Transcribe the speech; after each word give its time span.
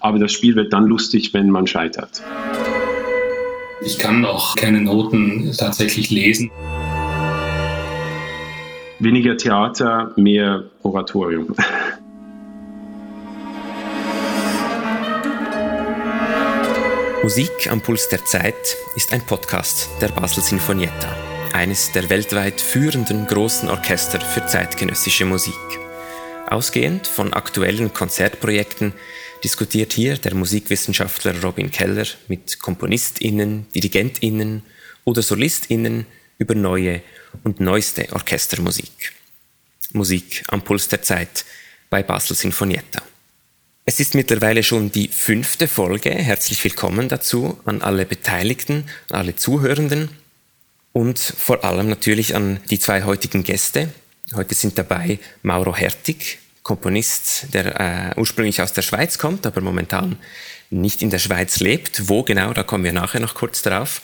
Aber 0.00 0.20
das 0.20 0.30
Spiel 0.32 0.54
wird 0.54 0.72
dann 0.72 0.86
lustig, 0.86 1.34
wenn 1.34 1.50
man 1.50 1.66
scheitert. 1.66 2.22
Ich 3.84 3.98
kann 3.98 4.24
auch 4.24 4.54
keine 4.54 4.80
Noten 4.80 5.52
tatsächlich 5.58 6.10
lesen. 6.10 6.52
Weniger 9.00 9.36
Theater, 9.36 10.12
mehr 10.14 10.66
Oratorium. 10.84 11.52
Musik 17.24 17.68
am 17.68 17.80
Puls 17.80 18.08
der 18.08 18.24
Zeit 18.24 18.76
ist 18.94 19.12
ein 19.12 19.26
Podcast 19.26 19.88
der 20.00 20.10
Basel 20.10 20.44
Sinfonietta, 20.44 21.16
eines 21.52 21.90
der 21.90 22.08
weltweit 22.08 22.60
führenden 22.60 23.26
großen 23.26 23.68
Orchester 23.68 24.20
für 24.20 24.46
zeitgenössische 24.46 25.24
Musik. 25.24 25.54
Ausgehend 26.46 27.08
von 27.08 27.32
aktuellen 27.32 27.92
Konzertprojekten 27.92 28.94
diskutiert 29.44 29.92
hier 29.92 30.16
der 30.16 30.34
Musikwissenschaftler 30.34 31.40
Robin 31.42 31.70
Keller 31.70 32.06
mit 32.28 32.58
KomponistInnen, 32.58 33.66
DirigentInnen 33.74 34.62
oder 35.04 35.22
SolistInnen 35.22 36.06
über 36.38 36.54
neue 36.54 37.02
und 37.44 37.60
neueste 37.60 38.12
Orchestermusik. 38.12 39.12
Musik 39.92 40.44
am 40.48 40.62
Puls 40.62 40.88
der 40.88 41.02
Zeit 41.02 41.44
bei 41.90 42.02
Basel 42.02 42.36
Sinfonietta. 42.36 43.02
Es 43.84 44.00
ist 44.00 44.14
mittlerweile 44.14 44.62
schon 44.62 44.92
die 44.92 45.08
fünfte 45.08 45.66
Folge. 45.66 46.10
Herzlich 46.10 46.62
willkommen 46.62 47.08
dazu 47.08 47.58
an 47.64 47.80
alle 47.80 48.04
Beteiligten, 48.04 48.84
an 49.08 49.20
alle 49.20 49.36
Zuhörenden 49.36 50.10
und 50.92 51.18
vor 51.18 51.64
allem 51.64 51.88
natürlich 51.88 52.34
an 52.34 52.60
die 52.68 52.78
zwei 52.78 53.04
heutigen 53.04 53.44
Gäste. 53.44 53.88
Heute 54.34 54.54
sind 54.54 54.76
dabei 54.76 55.18
Mauro 55.42 55.74
Hertig, 55.74 56.38
Komponist, 56.68 57.46
der 57.54 57.80
äh, 57.80 58.20
ursprünglich 58.20 58.60
aus 58.60 58.74
der 58.74 58.82
Schweiz 58.82 59.16
kommt, 59.16 59.46
aber 59.46 59.62
momentan 59.62 60.18
nicht 60.68 61.00
in 61.00 61.08
der 61.08 61.18
Schweiz 61.18 61.60
lebt. 61.60 62.10
Wo 62.10 62.24
genau, 62.24 62.52
da 62.52 62.62
kommen 62.62 62.84
wir 62.84 62.92
nachher 62.92 63.20
noch 63.20 63.34
kurz 63.34 63.62
drauf. 63.62 64.02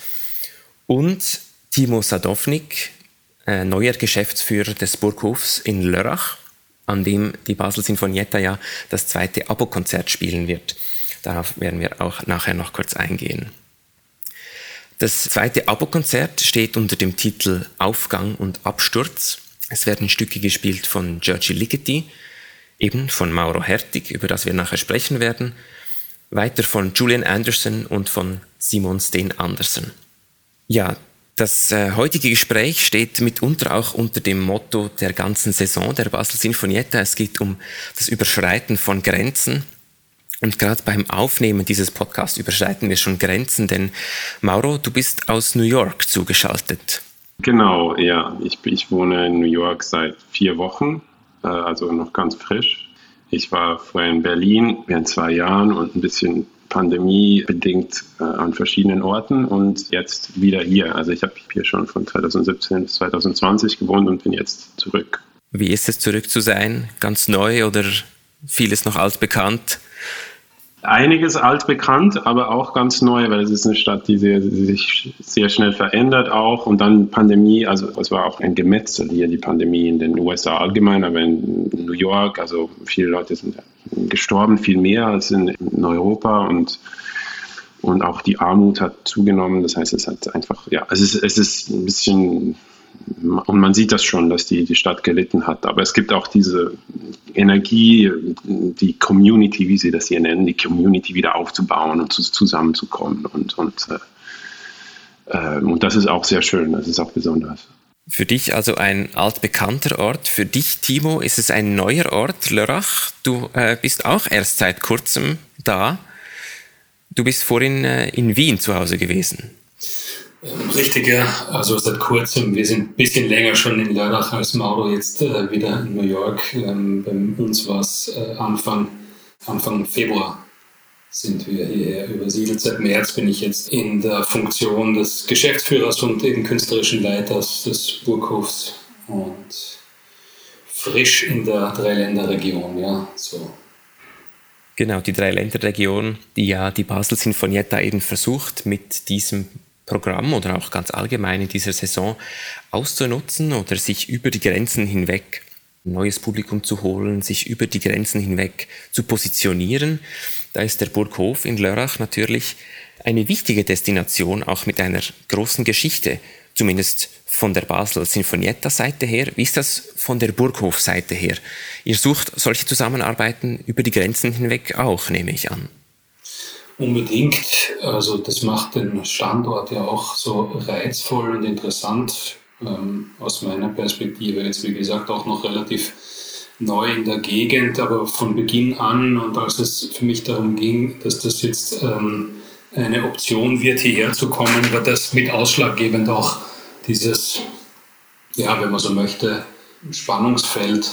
Und 0.86 1.40
Timo 1.70 2.00
Sadownik, 2.00 2.90
äh, 3.46 3.64
neuer 3.64 3.92
Geschäftsführer 3.92 4.72
des 4.72 4.96
Burghofs 4.96 5.58
in 5.58 5.82
Lörrach, 5.82 6.38
an 6.86 7.04
dem 7.04 7.34
die 7.46 7.54
Basel 7.54 7.84
Sinfonietta 7.84 8.38
ja 8.38 8.58
das 8.88 9.08
zweite 9.08 9.50
Abo-Konzert 9.50 10.08
spielen 10.08 10.48
wird. 10.48 10.74
Darauf 11.22 11.60
werden 11.60 11.80
wir 11.80 12.00
auch 12.00 12.26
nachher 12.26 12.54
noch 12.54 12.72
kurz 12.72 12.94
eingehen. 12.94 13.50
Das 15.00 15.24
zweite 15.24 15.68
Abo-Konzert 15.68 16.40
steht 16.40 16.78
unter 16.78 16.96
dem 16.96 17.14
Titel 17.14 17.66
Aufgang 17.76 18.36
und 18.36 18.60
Absturz. 18.64 19.36
Es 19.68 19.84
werden 19.84 20.08
Stücke 20.08 20.40
gespielt 20.40 20.86
von 20.86 21.20
Giorgi 21.20 21.52
Ligeti, 21.52 22.04
eben 22.78 23.08
von 23.08 23.32
Mauro 23.32 23.62
Hertig, 23.62 24.10
über 24.10 24.28
das 24.28 24.46
wir 24.46 24.54
nachher 24.54 24.78
sprechen 24.78 25.20
werden, 25.20 25.52
weiter 26.30 26.62
von 26.62 26.92
Julian 26.94 27.24
Anderson 27.24 27.86
und 27.86 28.08
von 28.08 28.40
Simon 28.58 29.00
Steen 29.00 29.32
Andersen. 29.38 29.92
Ja, 30.66 30.96
das 31.36 31.72
äh, 31.72 31.92
heutige 31.92 32.30
Gespräch 32.30 32.86
steht 32.86 33.20
mitunter 33.20 33.74
auch 33.74 33.94
unter 33.94 34.20
dem 34.20 34.40
Motto 34.40 34.88
der 35.00 35.12
ganzen 35.12 35.52
Saison 35.52 35.94
der 35.94 36.08
Basel 36.08 36.38
Sinfonietta. 36.38 37.00
Es 37.00 37.16
geht 37.16 37.40
um 37.40 37.56
das 37.96 38.08
Überschreiten 38.08 38.76
von 38.76 39.02
Grenzen. 39.02 39.64
Und 40.40 40.58
gerade 40.58 40.82
beim 40.84 41.08
Aufnehmen 41.10 41.64
dieses 41.64 41.90
Podcasts 41.90 42.38
überschreiten 42.38 42.88
wir 42.88 42.96
schon 42.96 43.18
Grenzen, 43.18 43.66
denn 43.66 43.90
Mauro, 44.42 44.78
du 44.78 44.90
bist 44.90 45.28
aus 45.28 45.54
New 45.54 45.62
York 45.62 46.06
zugeschaltet. 46.06 47.02
Genau, 47.40 47.96
ja. 47.96 48.36
Ich, 48.42 48.58
ich 48.64 48.90
wohne 48.90 49.26
in 49.26 49.40
New 49.40 49.46
York 49.46 49.82
seit 49.82 50.16
vier 50.30 50.56
Wochen 50.56 51.02
also 51.48 51.90
noch 51.92 52.12
ganz 52.12 52.34
frisch. 52.34 52.88
Ich 53.30 53.50
war 53.52 53.78
vorher 53.78 54.10
in 54.10 54.22
Berlin 54.22 54.78
während 54.86 55.08
zwei 55.08 55.32
Jahren 55.32 55.72
und 55.72 55.96
ein 55.96 56.00
bisschen 56.00 56.46
pandemiebedingt 56.68 58.04
äh, 58.20 58.24
an 58.24 58.52
verschiedenen 58.52 59.02
Orten 59.02 59.44
und 59.44 59.90
jetzt 59.90 60.40
wieder 60.40 60.60
hier. 60.60 60.94
Also 60.94 61.12
ich 61.12 61.22
habe 61.22 61.34
hier 61.52 61.64
schon 61.64 61.86
von 61.86 62.06
2017 62.06 62.82
bis 62.82 62.94
2020 62.94 63.78
gewohnt 63.78 64.08
und 64.08 64.24
bin 64.24 64.32
jetzt 64.32 64.80
zurück. 64.80 65.22
Wie 65.52 65.70
ist 65.70 65.88
es 65.88 66.00
zurück 66.00 66.28
zu 66.28 66.40
sein? 66.40 66.88
Ganz 66.98 67.28
neu 67.28 67.66
oder 67.66 67.84
vieles 68.46 68.84
noch 68.84 68.96
altbekannt? 68.96 69.78
Einiges 70.84 71.36
altbekannt, 71.36 72.26
aber 72.26 72.50
auch 72.50 72.74
ganz 72.74 73.02
neu, 73.02 73.30
weil 73.30 73.40
es 73.40 73.50
ist 73.50 73.66
eine 73.66 73.74
Stadt, 73.74 74.06
die, 74.08 74.18
sehr, 74.18 74.40
die 74.40 74.64
sich 74.64 75.14
sehr 75.20 75.48
schnell 75.48 75.72
verändert 75.72 76.28
auch. 76.28 76.66
Und 76.66 76.80
dann 76.80 77.08
Pandemie, 77.10 77.66
also 77.66 77.88
es 77.98 78.10
war 78.10 78.26
auch 78.26 78.40
ein 78.40 78.54
Gemetzel 78.54 79.08
hier, 79.10 79.28
die 79.28 79.38
Pandemie 79.38 79.88
in 79.88 79.98
den 79.98 80.18
USA 80.18 80.58
allgemein, 80.58 81.04
aber 81.04 81.20
in 81.20 81.70
New 81.72 81.92
York, 81.92 82.38
also 82.38 82.70
viele 82.84 83.08
Leute 83.08 83.36
sind 83.36 83.56
gestorben, 84.08 84.58
viel 84.58 84.78
mehr 84.78 85.06
als 85.06 85.30
in, 85.30 85.48
in 85.48 85.84
Europa 85.84 86.46
und 86.46 86.78
und 87.84 88.00
auch 88.00 88.22
die 88.22 88.38
Armut 88.38 88.80
hat 88.80 88.94
zugenommen. 89.04 89.62
Das 89.62 89.76
heißt, 89.76 89.92
es 89.92 90.08
hat 90.08 90.34
einfach, 90.34 90.66
ja, 90.70 90.86
es 90.90 91.00
ist, 91.00 91.22
es 91.22 91.36
ist 91.36 91.68
ein 91.68 91.84
bisschen 91.84 92.56
und 93.06 93.58
man 93.58 93.74
sieht 93.74 93.92
das 93.92 94.02
schon, 94.02 94.30
dass 94.30 94.46
die, 94.46 94.64
die 94.64 94.74
Stadt 94.74 95.02
gelitten 95.02 95.46
hat. 95.46 95.66
Aber 95.66 95.82
es 95.82 95.92
gibt 95.92 96.12
auch 96.12 96.26
diese 96.26 96.72
Energie, 97.34 98.10
die 98.44 98.98
Community, 98.98 99.68
wie 99.68 99.78
sie 99.78 99.90
das 99.90 100.08
hier 100.08 100.20
nennen, 100.20 100.46
die 100.46 100.56
Community 100.56 101.14
wieder 101.14 101.34
aufzubauen 101.34 102.00
und 102.00 102.12
zu, 102.12 102.22
zusammenzukommen. 102.22 103.26
Und, 103.26 103.58
und, 103.58 103.86
äh, 105.28 105.58
äh, 105.58 105.60
und 105.60 105.82
das 105.82 105.96
ist 105.96 106.06
auch 106.06 106.24
sehr 106.24 106.42
schön, 106.42 106.72
das 106.72 106.88
ist 106.88 106.98
auch 106.98 107.12
besonders. 107.12 107.66
Für 108.06 108.26
dich 108.26 108.54
also 108.54 108.74
ein 108.74 109.14
altbekannter 109.14 109.98
Ort. 109.98 110.28
Für 110.28 110.44
dich, 110.44 110.78
Timo, 110.80 111.20
ist 111.20 111.38
es 111.38 111.50
ein 111.50 111.74
neuer 111.74 112.12
Ort, 112.12 112.50
Lörrach. 112.50 113.10
Du 113.22 113.48
äh, 113.54 113.78
bist 113.80 114.04
auch 114.04 114.30
erst 114.30 114.58
seit 114.58 114.80
kurzem 114.80 115.38
da. 115.62 115.98
Du 117.10 117.24
bist 117.24 117.44
vorhin 117.44 117.84
äh, 117.84 118.08
in 118.10 118.36
Wien 118.36 118.60
zu 118.60 118.74
Hause 118.74 118.98
gewesen. 118.98 119.50
Richtig, 120.74 121.06
ja. 121.06 121.26
Also 121.50 121.78
seit 121.78 121.98
kurzem, 121.98 122.54
wir 122.54 122.66
sind 122.66 122.90
ein 122.90 122.94
bisschen 122.94 123.28
länger 123.28 123.54
schon 123.54 123.80
in 123.80 123.94
Lörrach 123.94 124.32
als 124.32 124.54
Mauro 124.54 124.90
jetzt 124.90 125.22
äh, 125.22 125.50
wieder 125.50 125.80
in 125.80 125.96
New 125.96 126.02
York. 126.02 126.54
Ähm, 126.54 127.02
bei 127.02 127.42
uns 127.42 127.66
war 127.66 127.80
es 127.80 128.12
äh, 128.14 128.36
Anfang, 128.36 128.88
Anfang 129.46 129.86
Februar 129.86 130.44
sind 131.14 131.46
wir 131.46 131.64
hierher 131.66 132.08
übersiedelt. 132.08 132.60
Seit 132.60 132.80
März 132.80 133.12
bin 133.12 133.28
ich 133.28 133.40
jetzt 133.40 133.68
in 133.68 134.02
der 134.02 134.24
Funktion 134.24 134.94
des 134.94 135.26
Geschäftsführers 135.28 136.02
und 136.02 136.24
eben 136.24 136.42
künstlerischen 136.42 137.04
Leiters 137.04 137.62
des 137.62 138.00
Burghofs 138.04 138.74
und 139.06 139.78
frisch 140.66 141.22
in 141.22 141.44
der 141.44 141.70
Dreiländerregion, 141.70 142.78
ja, 142.78 143.08
so. 143.14 143.54
Genau, 144.74 145.00
die 145.00 145.12
Dreiländerregion, 145.12 146.18
die 146.34 146.48
ja 146.48 146.72
die 146.72 146.82
Basel 146.82 147.16
Sinfonietta 147.16 147.80
eben 147.80 148.00
versucht, 148.00 148.66
mit 148.66 149.08
diesem 149.08 149.46
Programm 149.86 150.32
oder 150.32 150.56
auch 150.56 150.70
ganz 150.70 150.90
allgemein 150.90 151.42
in 151.42 151.48
dieser 151.48 151.72
Saison 151.72 152.16
auszunutzen 152.70 153.52
oder 153.52 153.76
sich 153.76 154.08
über 154.08 154.30
die 154.30 154.40
Grenzen 154.40 154.86
hinweg 154.86 155.42
ein 155.84 155.92
neues 155.92 156.18
Publikum 156.18 156.62
zu 156.62 156.82
holen, 156.82 157.20
sich 157.20 157.46
über 157.46 157.66
die 157.66 157.80
Grenzen 157.80 158.20
hinweg 158.20 158.68
zu 158.90 159.02
positionieren. 159.02 160.00
Da 160.54 160.62
ist 160.62 160.80
der 160.80 160.86
Burghof 160.86 161.44
in 161.44 161.58
Lörrach 161.58 161.98
natürlich 161.98 162.56
eine 163.04 163.28
wichtige 163.28 163.64
Destination, 163.64 164.42
auch 164.42 164.66
mit 164.66 164.80
einer 164.80 165.02
großen 165.28 165.64
Geschichte, 165.64 166.20
zumindest 166.54 167.10
von 167.26 167.52
der 167.52 167.62
Basel 167.62 168.06
Sinfonietta-Seite 168.06 169.04
her. 169.06 169.32
Wie 169.34 169.42
ist 169.42 169.56
das 169.56 169.92
von 169.96 170.18
der 170.18 170.32
Burghof-Seite 170.32 171.14
her? 171.14 171.36
Ihr 171.82 171.96
sucht 171.96 172.32
solche 172.36 172.64
Zusammenarbeiten 172.64 173.58
über 173.66 173.82
die 173.82 173.90
Grenzen 173.90 174.32
hinweg 174.32 174.78
auch, 174.78 175.10
nehme 175.10 175.32
ich 175.32 175.50
an. 175.50 175.68
Unbedingt. 176.78 177.72
Also 177.82 178.18
das 178.18 178.42
macht 178.42 178.74
den 178.74 179.04
Standort 179.04 179.70
ja 179.70 179.82
auch 179.82 180.16
so 180.16 180.60
reizvoll 180.66 181.36
und 181.36 181.44
interessant 181.44 182.36
ähm, 182.60 183.10
aus 183.20 183.42
meiner 183.42 183.68
Perspektive. 183.68 184.42
Jetzt 184.42 184.64
wie 184.64 184.74
gesagt 184.74 185.08
auch 185.10 185.24
noch 185.26 185.44
relativ 185.44 185.92
neu 186.58 186.92
in 186.92 187.04
der 187.04 187.18
Gegend, 187.18 187.78
aber 187.78 188.06
von 188.06 188.34
Beginn 188.34 188.78
an 188.78 189.16
und 189.16 189.36
als 189.36 189.58
es 189.58 189.90
für 189.92 190.04
mich 190.04 190.22
darum 190.24 190.56
ging, 190.56 190.98
dass 191.02 191.20
das 191.20 191.42
jetzt 191.42 191.82
ähm, 191.82 192.36
eine 192.74 193.04
Option 193.04 193.60
wird, 193.60 193.80
hierher 193.80 194.12
zu 194.12 194.28
kommen, 194.28 194.72
war 194.72 194.82
das 194.82 195.12
mit 195.12 195.30
ausschlaggebend 195.30 196.08
auch 196.08 196.38
dieses, 196.86 197.40
ja, 198.34 198.60
wenn 198.60 198.70
man 198.70 198.80
so 198.80 198.92
möchte, 198.92 199.44
Spannungsfeld 199.90 200.90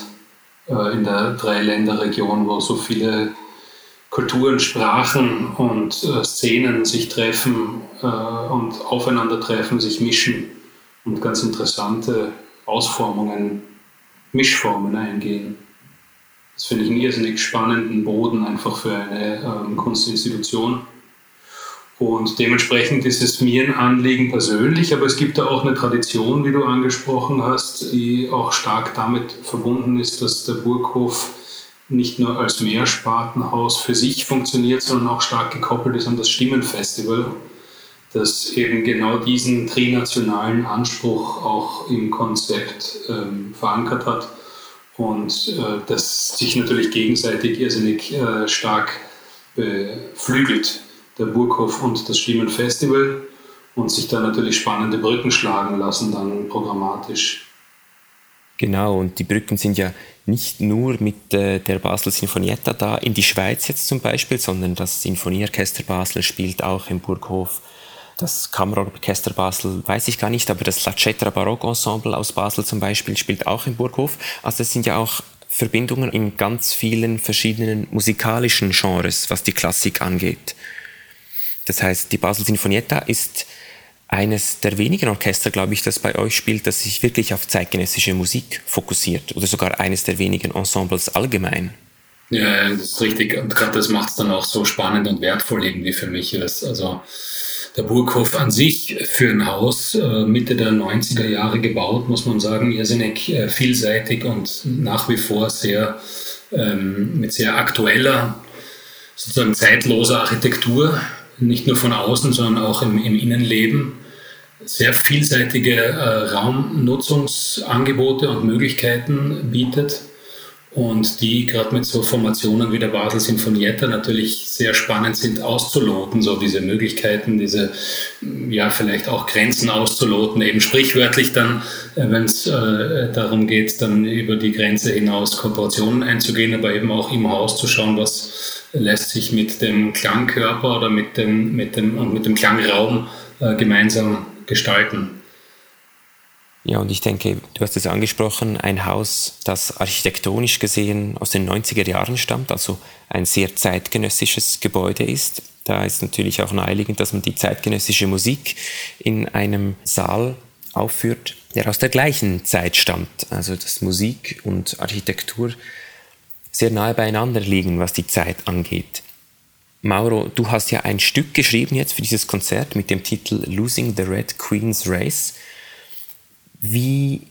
äh, 0.68 0.94
in 0.94 1.04
der 1.04 1.34
Dreiländerregion, 1.34 2.48
wo 2.48 2.60
so 2.60 2.75
viele 2.75 3.31
Kulturen, 4.12 4.60
Sprachen 4.60 5.48
und 5.56 6.04
äh, 6.04 6.24
Szenen 6.25 6.84
sich 6.84 7.08
treffen 7.08 7.81
äh, 8.02 8.06
und 8.06 8.74
aufeinandertreffen, 8.86 9.80
sich 9.80 10.02
mischen 10.02 10.52
und 11.06 11.22
ganz 11.22 11.44
interessante 11.44 12.34
Ausformungen, 12.66 13.63
Mischformen 14.34 14.98
eingehen. 14.98 15.58
Das 16.56 16.66
finde 16.66 16.84
ich 16.84 16.92
einen 16.92 17.00
irrsinnig 17.00 17.42
spannenden 17.42 18.04
Boden 18.04 18.46
einfach 18.46 18.78
für 18.78 18.94
eine 18.94 19.42
ähm, 19.44 19.78
Kunstinstitution. 19.78 20.81
Und 21.98 22.38
dementsprechend 22.38 23.06
ist 23.06 23.24
es 23.24 23.40
mir 23.40 23.63
ein 23.63 23.74
Anliegen 23.74 24.30
persönlich, 24.30 24.94
aber 24.94 25.06
es 25.06 25.16
gibt 25.16 25.38
da 25.38 25.46
auch 25.46 25.63
eine 25.63 25.74
Tradition, 25.74 26.44
wie 26.44 26.52
du 26.52 26.66
angesprochen 26.66 27.44
hast, 27.44 27.94
die 27.94 28.30
auch 28.30 28.52
stark 28.52 28.94
damit 28.94 29.31
verbunden 29.31 30.00
ist, 30.00 30.22
dass 30.22 30.44
der 30.44 30.56
Burghof 30.56 31.30
nicht 31.91 32.19
nur 32.19 32.39
als 32.39 32.61
Mehrspartenhaus 32.61 33.77
für 33.81 33.95
sich 33.95 34.25
funktioniert, 34.25 34.81
sondern 34.81 35.09
auch 35.09 35.21
stark 35.21 35.51
gekoppelt 35.51 35.95
ist 35.95 36.07
an 36.07 36.17
das 36.17 36.29
Stimmenfestival, 36.29 37.25
das 38.13 38.51
eben 38.53 38.83
genau 38.83 39.17
diesen 39.17 39.67
trinationalen 39.67 40.65
Anspruch 40.65 41.43
auch 41.43 41.89
im 41.89 42.09
Konzept 42.09 42.97
ähm, 43.09 43.53
verankert 43.57 44.05
hat 44.05 44.29
und 44.97 45.49
äh, 45.49 45.81
das 45.88 46.38
sich 46.38 46.55
natürlich 46.55 46.91
gegenseitig 46.91 47.59
irrsinnig 47.59 48.13
äh, 48.13 48.47
stark 48.47 48.91
beflügelt, 49.55 50.81
der 51.17 51.25
Burghof 51.25 51.83
und 51.83 52.07
das 52.07 52.17
Stimmenfestival 52.17 53.23
und 53.75 53.91
sich 53.91 54.07
da 54.07 54.19
natürlich 54.21 54.57
spannende 54.57 54.97
Brücken 54.97 55.31
schlagen 55.31 55.77
lassen 55.77 56.11
dann 56.13 56.47
programmatisch. 56.47 57.47
Genau, 58.57 58.99
und 58.99 59.17
die 59.17 59.23
Brücken 59.23 59.57
sind 59.57 59.77
ja 59.77 59.91
nicht 60.25 60.62
nur 60.62 60.97
mit 61.00 61.33
äh, 61.33 61.59
der 61.59 61.79
Basel 61.79 62.12
Sinfonietta 62.12 62.73
da 62.73 62.97
in 62.97 63.13
die 63.13 63.23
Schweiz 63.23 63.68
jetzt 63.68 63.88
zum 63.88 64.00
Beispiel, 64.00 64.38
sondern 64.38 64.75
das 64.75 65.01
Sinfonieorchester 65.01 65.83
Basel 65.83 66.23
spielt 66.23 66.63
auch 66.63 66.89
im 66.89 67.00
Burghof. 67.00 67.62
Das 68.18 68.51
Kammerorchester 68.51 69.33
Basel 69.33 69.81
weiß 69.85 70.07
ich 70.07 70.19
gar 70.19 70.29
nicht, 70.29 70.51
aber 70.51 70.63
das 70.63 70.85
La 70.85 70.95
Cetra 70.95 71.31
Baroque 71.31 71.63
Ensemble 71.63 72.15
aus 72.15 72.33
Basel 72.33 72.63
zum 72.63 72.79
Beispiel 72.79 73.18
spielt 73.18 73.47
auch 73.47 73.65
im 73.65 73.75
Burghof. 73.75 74.18
Also 74.44 74.62
es 74.62 74.71
sind 74.71 74.85
ja 74.85 74.97
auch 74.97 75.21
Verbindungen 75.47 76.12
in 76.12 76.38
ganz 76.38 76.71
vielen 76.71 77.17
verschiedenen 77.17 77.88
musikalischen 77.89 78.71
Genres, 78.71 79.29
was 79.29 79.44
die 79.44 79.51
Klassik 79.51 80.01
angeht. 80.01 80.56
Das 81.65 81.81
heißt, 81.81 82.12
die 82.12 82.17
Basel 82.17 82.45
Sinfonietta 82.45 83.00
ist 83.00 83.47
eines 84.12 84.60
der 84.60 84.78
wenigen 84.78 85.08
Orchester, 85.08 85.50
glaube 85.52 85.74
ich, 85.74 85.81
das 85.81 85.98
bei 85.98 86.16
euch 86.16 86.36
spielt, 86.36 86.68
das 86.68 86.84
sich 86.84 87.02
wirklich 87.02 87.34
auf 87.34 87.48
zeitgenössische 87.48 88.13
Musik 88.13 88.62
fokussiert 88.66 89.36
oder 89.36 89.48
sogar 89.48 89.80
eines 89.80 90.04
der 90.04 90.19
wenigen 90.19 90.54
Ensembles 90.54 91.16
allgemein. 91.16 91.74
Ja, 92.30 92.69
das 92.69 92.81
ist 92.81 93.02
richtig. 93.02 93.38
Und 93.38 93.56
gerade 93.56 93.72
das 93.72 93.90
macht 93.90 94.10
es 94.10 94.16
dann 94.18 94.31
auch 94.31 94.44
so 94.44 94.66
spannend 94.66 95.08
und 95.08 95.22
wertvoll 95.22 95.66
irgendwie 95.66 95.94
für 95.94 96.08
mich. 96.08 96.34
Ist. 96.34 96.63
Also 96.63 97.02
der 97.78 97.84
Burghof 97.84 98.36
an 98.36 98.52
sich 98.52 98.98
für 99.06 99.30
ein 99.30 99.46
Haus 99.46 99.96
äh, 99.96 100.25
Mitte 100.25 100.56
der 100.56 100.72
90er 100.72 101.28
Jahre 101.28 101.60
gebaut, 101.60 102.10
muss 102.10 102.25
man 102.25 102.42
sagen, 102.42 102.72
irrsinnig 102.74 103.34
äh, 103.34 103.48
vielseitig 103.48 104.25
und 104.25 104.62
nach 104.66 105.08
wie 105.08 105.18
vor 105.18 105.50
sehr 105.50 106.02
ähm, 106.52 107.18
mit 107.19 107.31
sehr 107.31 107.56
aktueller, 107.56 108.36
sozusagen 109.16 109.54
zeitloser 109.54 110.19
Architektur, 110.19 111.00
nicht 111.38 111.66
nur 111.66 111.78
von 111.78 111.94
außen, 111.94 112.34
sondern 112.34 112.63
auch 112.63 112.81
im, 112.81 113.02
im 113.02 113.18
Innenleben 113.18 114.00
sehr 114.66 114.94
vielseitige 114.94 115.75
äh, 115.75 116.34
Raumnutzungsangebote 116.34 118.30
und 118.30 118.46
Möglichkeiten 118.46 119.52
bietet 119.52 120.02
und 120.74 121.19
die 121.19 121.48
gerade 121.48 121.75
mit 121.75 121.86
so 121.86 122.02
Formationen 122.02 122.72
wie 122.72 122.80
der 122.80 122.88
Basel 122.88 123.19
Sinfonietta 123.19 123.88
natürlich 123.88 124.48
sehr 124.48 124.74
spannend 124.74 125.18
sind 125.18 125.42
auszuloten, 125.42 126.22
so 126.22 126.38
diese 126.38 126.62
Möglichkeiten, 126.62 127.38
diese 127.38 127.74
ja 128.50 128.69
vielleicht 128.69 129.10
auch 129.10 129.28
Grenzen 129.28 129.69
auszuloten, 129.69 130.42
eben 130.42 130.62
sprichwörtlich 130.62 131.34
dann, 131.34 131.62
äh, 131.96 132.06
wenn 132.10 132.24
es 132.24 132.48
äh, 132.48 133.12
darum 133.12 133.48
geht, 133.48 133.81
dann 133.81 134.06
über 134.06 134.38
die 134.38 134.54
Grenze 134.54 134.94
hinaus 134.94 135.38
Kooperationen 135.38 136.04
einzugehen, 136.04 136.54
aber 136.54 136.74
eben 136.74 136.92
auch 136.92 137.12
im 137.12 137.30
Haus 137.30 137.58
zu 137.58 137.68
schauen, 137.68 137.98
was 137.98 138.63
lässt 138.72 139.10
sich 139.10 139.34
mit 139.34 139.62
dem 139.62 139.92
Klangkörper 139.92 140.78
oder 140.78 140.90
mit 140.90 141.18
dem, 141.18 141.54
mit 141.54 141.75
dem, 141.75 141.98
und 141.98 142.13
mit 142.13 142.25
dem 142.25 142.36
Klangraum 142.36 143.08
äh, 143.42 143.56
gemeinsam 143.56 144.25
gestalten. 144.45 145.21
Ja, 146.63 146.77
und 146.77 146.91
ich 146.91 147.01
denke, 147.01 147.38
du 147.55 147.61
hast 147.61 147.75
es 147.75 147.88
angesprochen, 147.88 148.57
ein 148.57 148.85
Haus, 148.85 149.39
das 149.45 149.77
architektonisch 149.77 150.59
gesehen 150.59 151.17
aus 151.19 151.31
den 151.31 151.49
90er 151.49 151.88
Jahren 151.88 152.17
stammt, 152.17 152.51
also 152.51 152.77
ein 153.09 153.25
sehr 153.25 153.55
zeitgenössisches 153.55 154.59
Gebäude 154.59 155.03
ist. 155.03 155.41
Da 155.63 155.83
ist 155.83 156.03
natürlich 156.03 156.41
auch 156.41 156.51
naheliegend, 156.51 156.99
dass 156.99 157.13
man 157.13 157.23
die 157.23 157.33
zeitgenössische 157.33 158.05
Musik 158.05 158.55
in 158.99 159.27
einem 159.29 159.75
Saal 159.83 160.35
aufführt, 160.73 161.35
der 161.55 161.67
aus 161.67 161.79
der 161.79 161.89
gleichen 161.89 162.45
Zeit 162.45 162.75
stammt. 162.75 163.27
Also 163.31 163.55
dass 163.55 163.81
Musik 163.81 164.41
und 164.43 164.79
Architektur 164.79 165.53
sehr 166.51 166.69
nahe 166.69 166.93
beieinander 166.93 167.39
liegen, 167.39 167.79
was 167.79 167.93
die 167.93 168.07
Zeit 168.07 168.47
angeht. 168.47 169.01
Mauro, 169.81 170.30
du 170.33 170.51
hast 170.51 170.72
ja 170.72 170.81
ein 170.81 171.00
Stück 171.00 171.33
geschrieben 171.33 171.75
jetzt 171.75 171.94
für 171.94 172.01
dieses 172.01 172.28
Konzert 172.28 172.75
mit 172.75 172.89
dem 172.89 173.04
Titel 173.04 173.44
Losing 173.48 173.95
the 173.95 174.04
Red 174.04 174.38
Queen's 174.38 174.88
Race. 174.88 175.36
Wie 176.60 177.22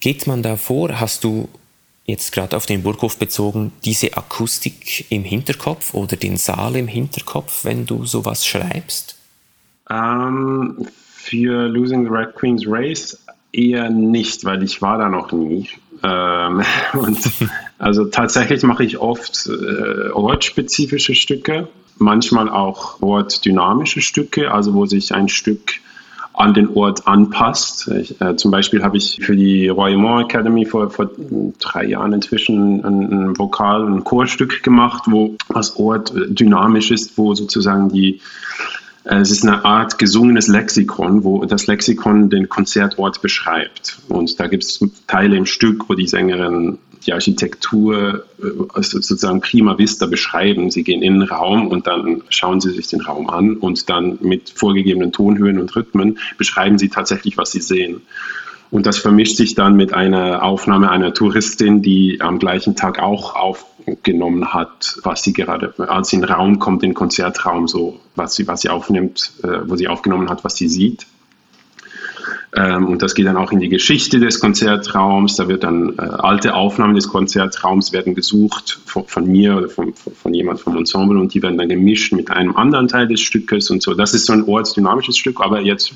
geht 0.00 0.26
man 0.26 0.42
da 0.42 0.56
vor? 0.56 1.00
Hast 1.00 1.24
du 1.24 1.48
jetzt 2.06 2.32
gerade 2.32 2.56
auf 2.56 2.64
den 2.64 2.82
Burghof 2.82 3.18
bezogen 3.18 3.72
diese 3.84 4.16
Akustik 4.16 5.04
im 5.10 5.24
Hinterkopf 5.24 5.92
oder 5.92 6.16
den 6.16 6.38
Saal 6.38 6.76
im 6.76 6.88
Hinterkopf, 6.88 7.64
wenn 7.64 7.84
du 7.84 8.06
sowas 8.06 8.46
schreibst? 8.46 9.16
Ähm, 9.90 10.88
für 11.12 11.68
Losing 11.68 12.04
the 12.04 12.10
Red 12.10 12.34
Queen's 12.34 12.64
Race 12.66 13.18
eher 13.52 13.90
nicht, 13.90 14.44
weil 14.46 14.62
ich 14.62 14.80
war 14.80 14.96
da 14.96 15.10
noch 15.10 15.32
nie. 15.32 15.68
Ähm, 16.02 16.62
und 16.94 17.18
also 17.78 18.06
tatsächlich 18.06 18.62
mache 18.62 18.84
ich 18.84 18.98
oft 18.98 19.46
äh, 19.46 20.08
ortsspezifische 20.10 21.14
Stücke, 21.14 21.68
manchmal 21.98 22.48
auch 22.48 23.00
ortdynamische 23.02 24.00
Stücke, 24.00 24.52
also 24.52 24.74
wo 24.74 24.86
sich 24.86 25.14
ein 25.14 25.28
Stück 25.28 25.80
an 26.38 26.54
den 26.54 26.68
Ort 26.76 27.08
anpasst. 27.08 27.88
Ich, 27.88 28.20
äh, 28.20 28.36
zum 28.36 28.52
Beispiel 28.52 28.84
habe 28.84 28.96
ich 28.96 29.18
für 29.20 29.34
die 29.34 29.68
Royaumont 29.68 30.26
Academy 30.26 30.64
vor, 30.64 30.88
vor 30.88 31.10
drei 31.58 31.86
Jahren 31.86 32.12
inzwischen 32.12 32.84
ein, 32.84 33.12
ein 33.12 33.38
Vokal- 33.38 33.84
und 33.84 34.04
Chorstück 34.04 34.62
gemacht, 34.62 35.04
wo 35.06 35.34
das 35.52 35.76
Ort 35.76 36.12
dynamisch 36.28 36.92
ist, 36.92 37.18
wo 37.18 37.34
sozusagen 37.34 37.88
die 37.88 38.20
es 39.16 39.30
ist 39.30 39.42
eine 39.42 39.64
Art 39.64 39.98
gesungenes 39.98 40.48
Lexikon, 40.48 41.24
wo 41.24 41.44
das 41.46 41.66
Lexikon 41.66 42.28
den 42.28 42.48
Konzertort 42.48 43.22
beschreibt. 43.22 43.98
Und 44.08 44.38
da 44.38 44.48
gibt 44.48 44.64
es 44.64 44.84
Teile 45.06 45.36
im 45.36 45.46
Stück, 45.46 45.88
wo 45.88 45.94
die 45.94 46.06
Sängerin 46.06 46.78
die 47.06 47.14
Architektur 47.14 48.24
äh, 48.42 48.82
sozusagen 48.82 49.40
prima 49.40 49.78
vista 49.78 50.06
beschreiben. 50.06 50.70
Sie 50.70 50.84
gehen 50.84 51.02
in 51.02 51.20
den 51.20 51.22
Raum 51.22 51.68
und 51.68 51.86
dann 51.86 52.22
schauen 52.28 52.60
sie 52.60 52.70
sich 52.70 52.88
den 52.88 53.00
Raum 53.00 53.30
an 53.30 53.56
und 53.56 53.88
dann 53.88 54.18
mit 54.20 54.50
vorgegebenen 54.50 55.12
Tonhöhen 55.12 55.58
und 55.58 55.74
Rhythmen 55.74 56.18
beschreiben 56.36 56.76
sie 56.76 56.90
tatsächlich, 56.90 57.38
was 57.38 57.52
sie 57.52 57.60
sehen. 57.60 58.02
Und 58.70 58.84
das 58.84 58.98
vermischt 58.98 59.36
sich 59.36 59.54
dann 59.54 59.76
mit 59.76 59.94
einer 59.94 60.42
Aufnahme 60.42 60.90
einer 60.90 61.14
Touristin, 61.14 61.80
die 61.80 62.20
am 62.20 62.38
gleichen 62.38 62.76
Tag 62.76 62.98
auch 62.98 63.34
aufgenommen 63.92 64.52
hat, 64.52 64.98
was 65.02 65.22
sie 65.22 65.32
gerade, 65.32 65.74
als 65.88 66.08
sie 66.08 66.16
in 66.16 66.22
den 66.22 66.30
Raum 66.30 66.58
kommt, 66.58 66.82
in 66.82 66.90
den 66.90 66.94
Konzertraum, 66.94 67.68
so 67.68 68.00
was 68.14 68.34
sie, 68.34 68.46
was 68.46 68.62
sie 68.62 68.68
aufnimmt, 68.68 69.32
äh, 69.42 69.60
wo 69.66 69.76
sie 69.76 69.88
aufgenommen 69.88 70.28
hat, 70.28 70.44
was 70.44 70.56
sie 70.56 70.68
sieht. 70.68 71.06
Ähm, 72.56 72.86
und 72.86 73.02
das 73.02 73.14
geht 73.14 73.26
dann 73.26 73.36
auch 73.36 73.52
in 73.52 73.60
die 73.60 73.68
Geschichte 73.68 74.20
des 74.20 74.40
Konzertraums. 74.40 75.36
Da 75.36 75.48
wird 75.48 75.64
dann 75.64 75.98
äh, 75.98 76.02
alte 76.02 76.54
Aufnahmen 76.54 76.94
des 76.94 77.08
Konzertraums 77.08 77.92
werden 77.92 78.14
gesucht 78.14 78.80
von, 78.86 79.06
von 79.06 79.26
mir 79.26 79.56
oder 79.56 79.68
von, 79.68 79.92
von 79.94 80.32
jemand 80.32 80.60
vom 80.60 80.76
Ensemble 80.76 81.18
und 81.18 81.34
die 81.34 81.42
werden 81.42 81.58
dann 81.58 81.68
gemischt 81.68 82.12
mit 82.12 82.30
einem 82.30 82.56
anderen 82.56 82.88
Teil 82.88 83.06
des 83.06 83.20
Stückes 83.20 83.70
und 83.70 83.82
so. 83.82 83.94
Das 83.94 84.14
ist 84.14 84.26
so 84.26 84.32
ein 84.32 84.44
ortsdynamisches 84.44 85.18
Stück, 85.18 85.40
aber 85.40 85.60
jetzt 85.60 85.92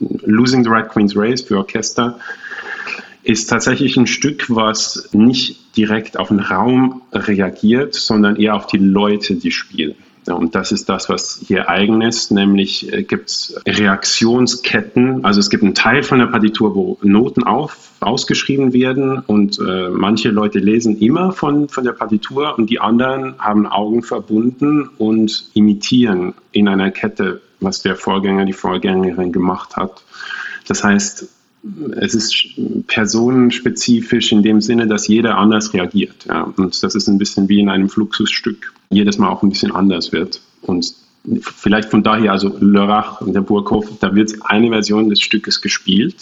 Losing 0.00 0.62
the 0.64 0.70
Red 0.70 0.88
Queen's 0.90 1.16
Race 1.16 1.40
für 1.40 1.56
Orchester 1.56 2.18
ist 3.24 3.46
tatsächlich 3.48 3.96
ein 3.96 4.06
Stück, 4.06 4.46
was 4.48 5.08
nicht 5.12 5.76
direkt 5.76 6.18
auf 6.18 6.28
den 6.28 6.40
Raum 6.40 7.02
reagiert, 7.12 7.94
sondern 7.94 8.36
eher 8.36 8.54
auf 8.54 8.66
die 8.66 8.78
Leute, 8.78 9.34
die 9.34 9.50
spielen. 9.50 9.94
Und 10.26 10.54
das 10.54 10.72
ist 10.72 10.88
das, 10.88 11.08
was 11.08 11.40
hier 11.46 11.68
eigen 11.68 12.00
ist, 12.00 12.30
nämlich 12.30 12.90
äh, 12.92 13.02
gibt 13.02 13.28
es 13.28 13.60
Reaktionsketten. 13.66 15.24
Also 15.24 15.40
es 15.40 15.50
gibt 15.50 15.62
einen 15.62 15.74
Teil 15.74 16.02
von 16.02 16.18
der 16.18 16.26
Partitur, 16.26 16.74
wo 16.74 16.98
Noten 17.02 17.42
auf, 17.42 17.90
ausgeschrieben 18.00 18.72
werden 18.72 19.18
und 19.18 19.58
äh, 19.58 19.90
manche 19.90 20.30
Leute 20.30 20.60
lesen 20.60 20.98
immer 20.98 21.32
von, 21.32 21.68
von 21.68 21.84
der 21.84 21.92
Partitur 21.92 22.56
und 22.56 22.70
die 22.70 22.80
anderen 22.80 23.38
haben 23.38 23.66
Augen 23.66 24.02
verbunden 24.02 24.88
und 24.96 25.50
imitieren 25.52 26.32
in 26.52 26.68
einer 26.68 26.90
Kette, 26.90 27.42
was 27.60 27.82
der 27.82 27.96
Vorgänger, 27.96 28.46
die 28.46 28.52
Vorgängerin 28.54 29.32
gemacht 29.32 29.76
hat. 29.76 30.04
Das 30.66 30.82
heißt, 30.82 31.28
es 31.96 32.14
ist 32.14 32.86
personenspezifisch 32.86 34.32
in 34.32 34.42
dem 34.42 34.60
Sinne, 34.60 34.86
dass 34.86 35.08
jeder 35.08 35.38
anders 35.38 35.72
reagiert. 35.72 36.26
Ja. 36.28 36.42
Und 36.56 36.82
das 36.82 36.94
ist 36.94 37.08
ein 37.08 37.18
bisschen 37.18 37.48
wie 37.48 37.60
in 37.60 37.68
einem 37.68 37.88
Fluxusstück, 37.88 38.72
jedes 38.90 39.18
Mal 39.18 39.28
auch 39.28 39.42
ein 39.42 39.48
bisschen 39.48 39.72
anders 39.72 40.12
wird. 40.12 40.40
Und 40.62 40.94
vielleicht 41.40 41.90
von 41.90 42.02
daher, 42.02 42.32
also 42.32 42.54
Lörrach 42.60 43.22
und 43.22 43.34
der 43.34 43.40
Burghof, 43.40 43.88
da 44.00 44.14
wird 44.14 44.34
eine 44.42 44.68
Version 44.68 45.08
des 45.08 45.20
Stückes 45.20 45.62
gespielt 45.62 46.16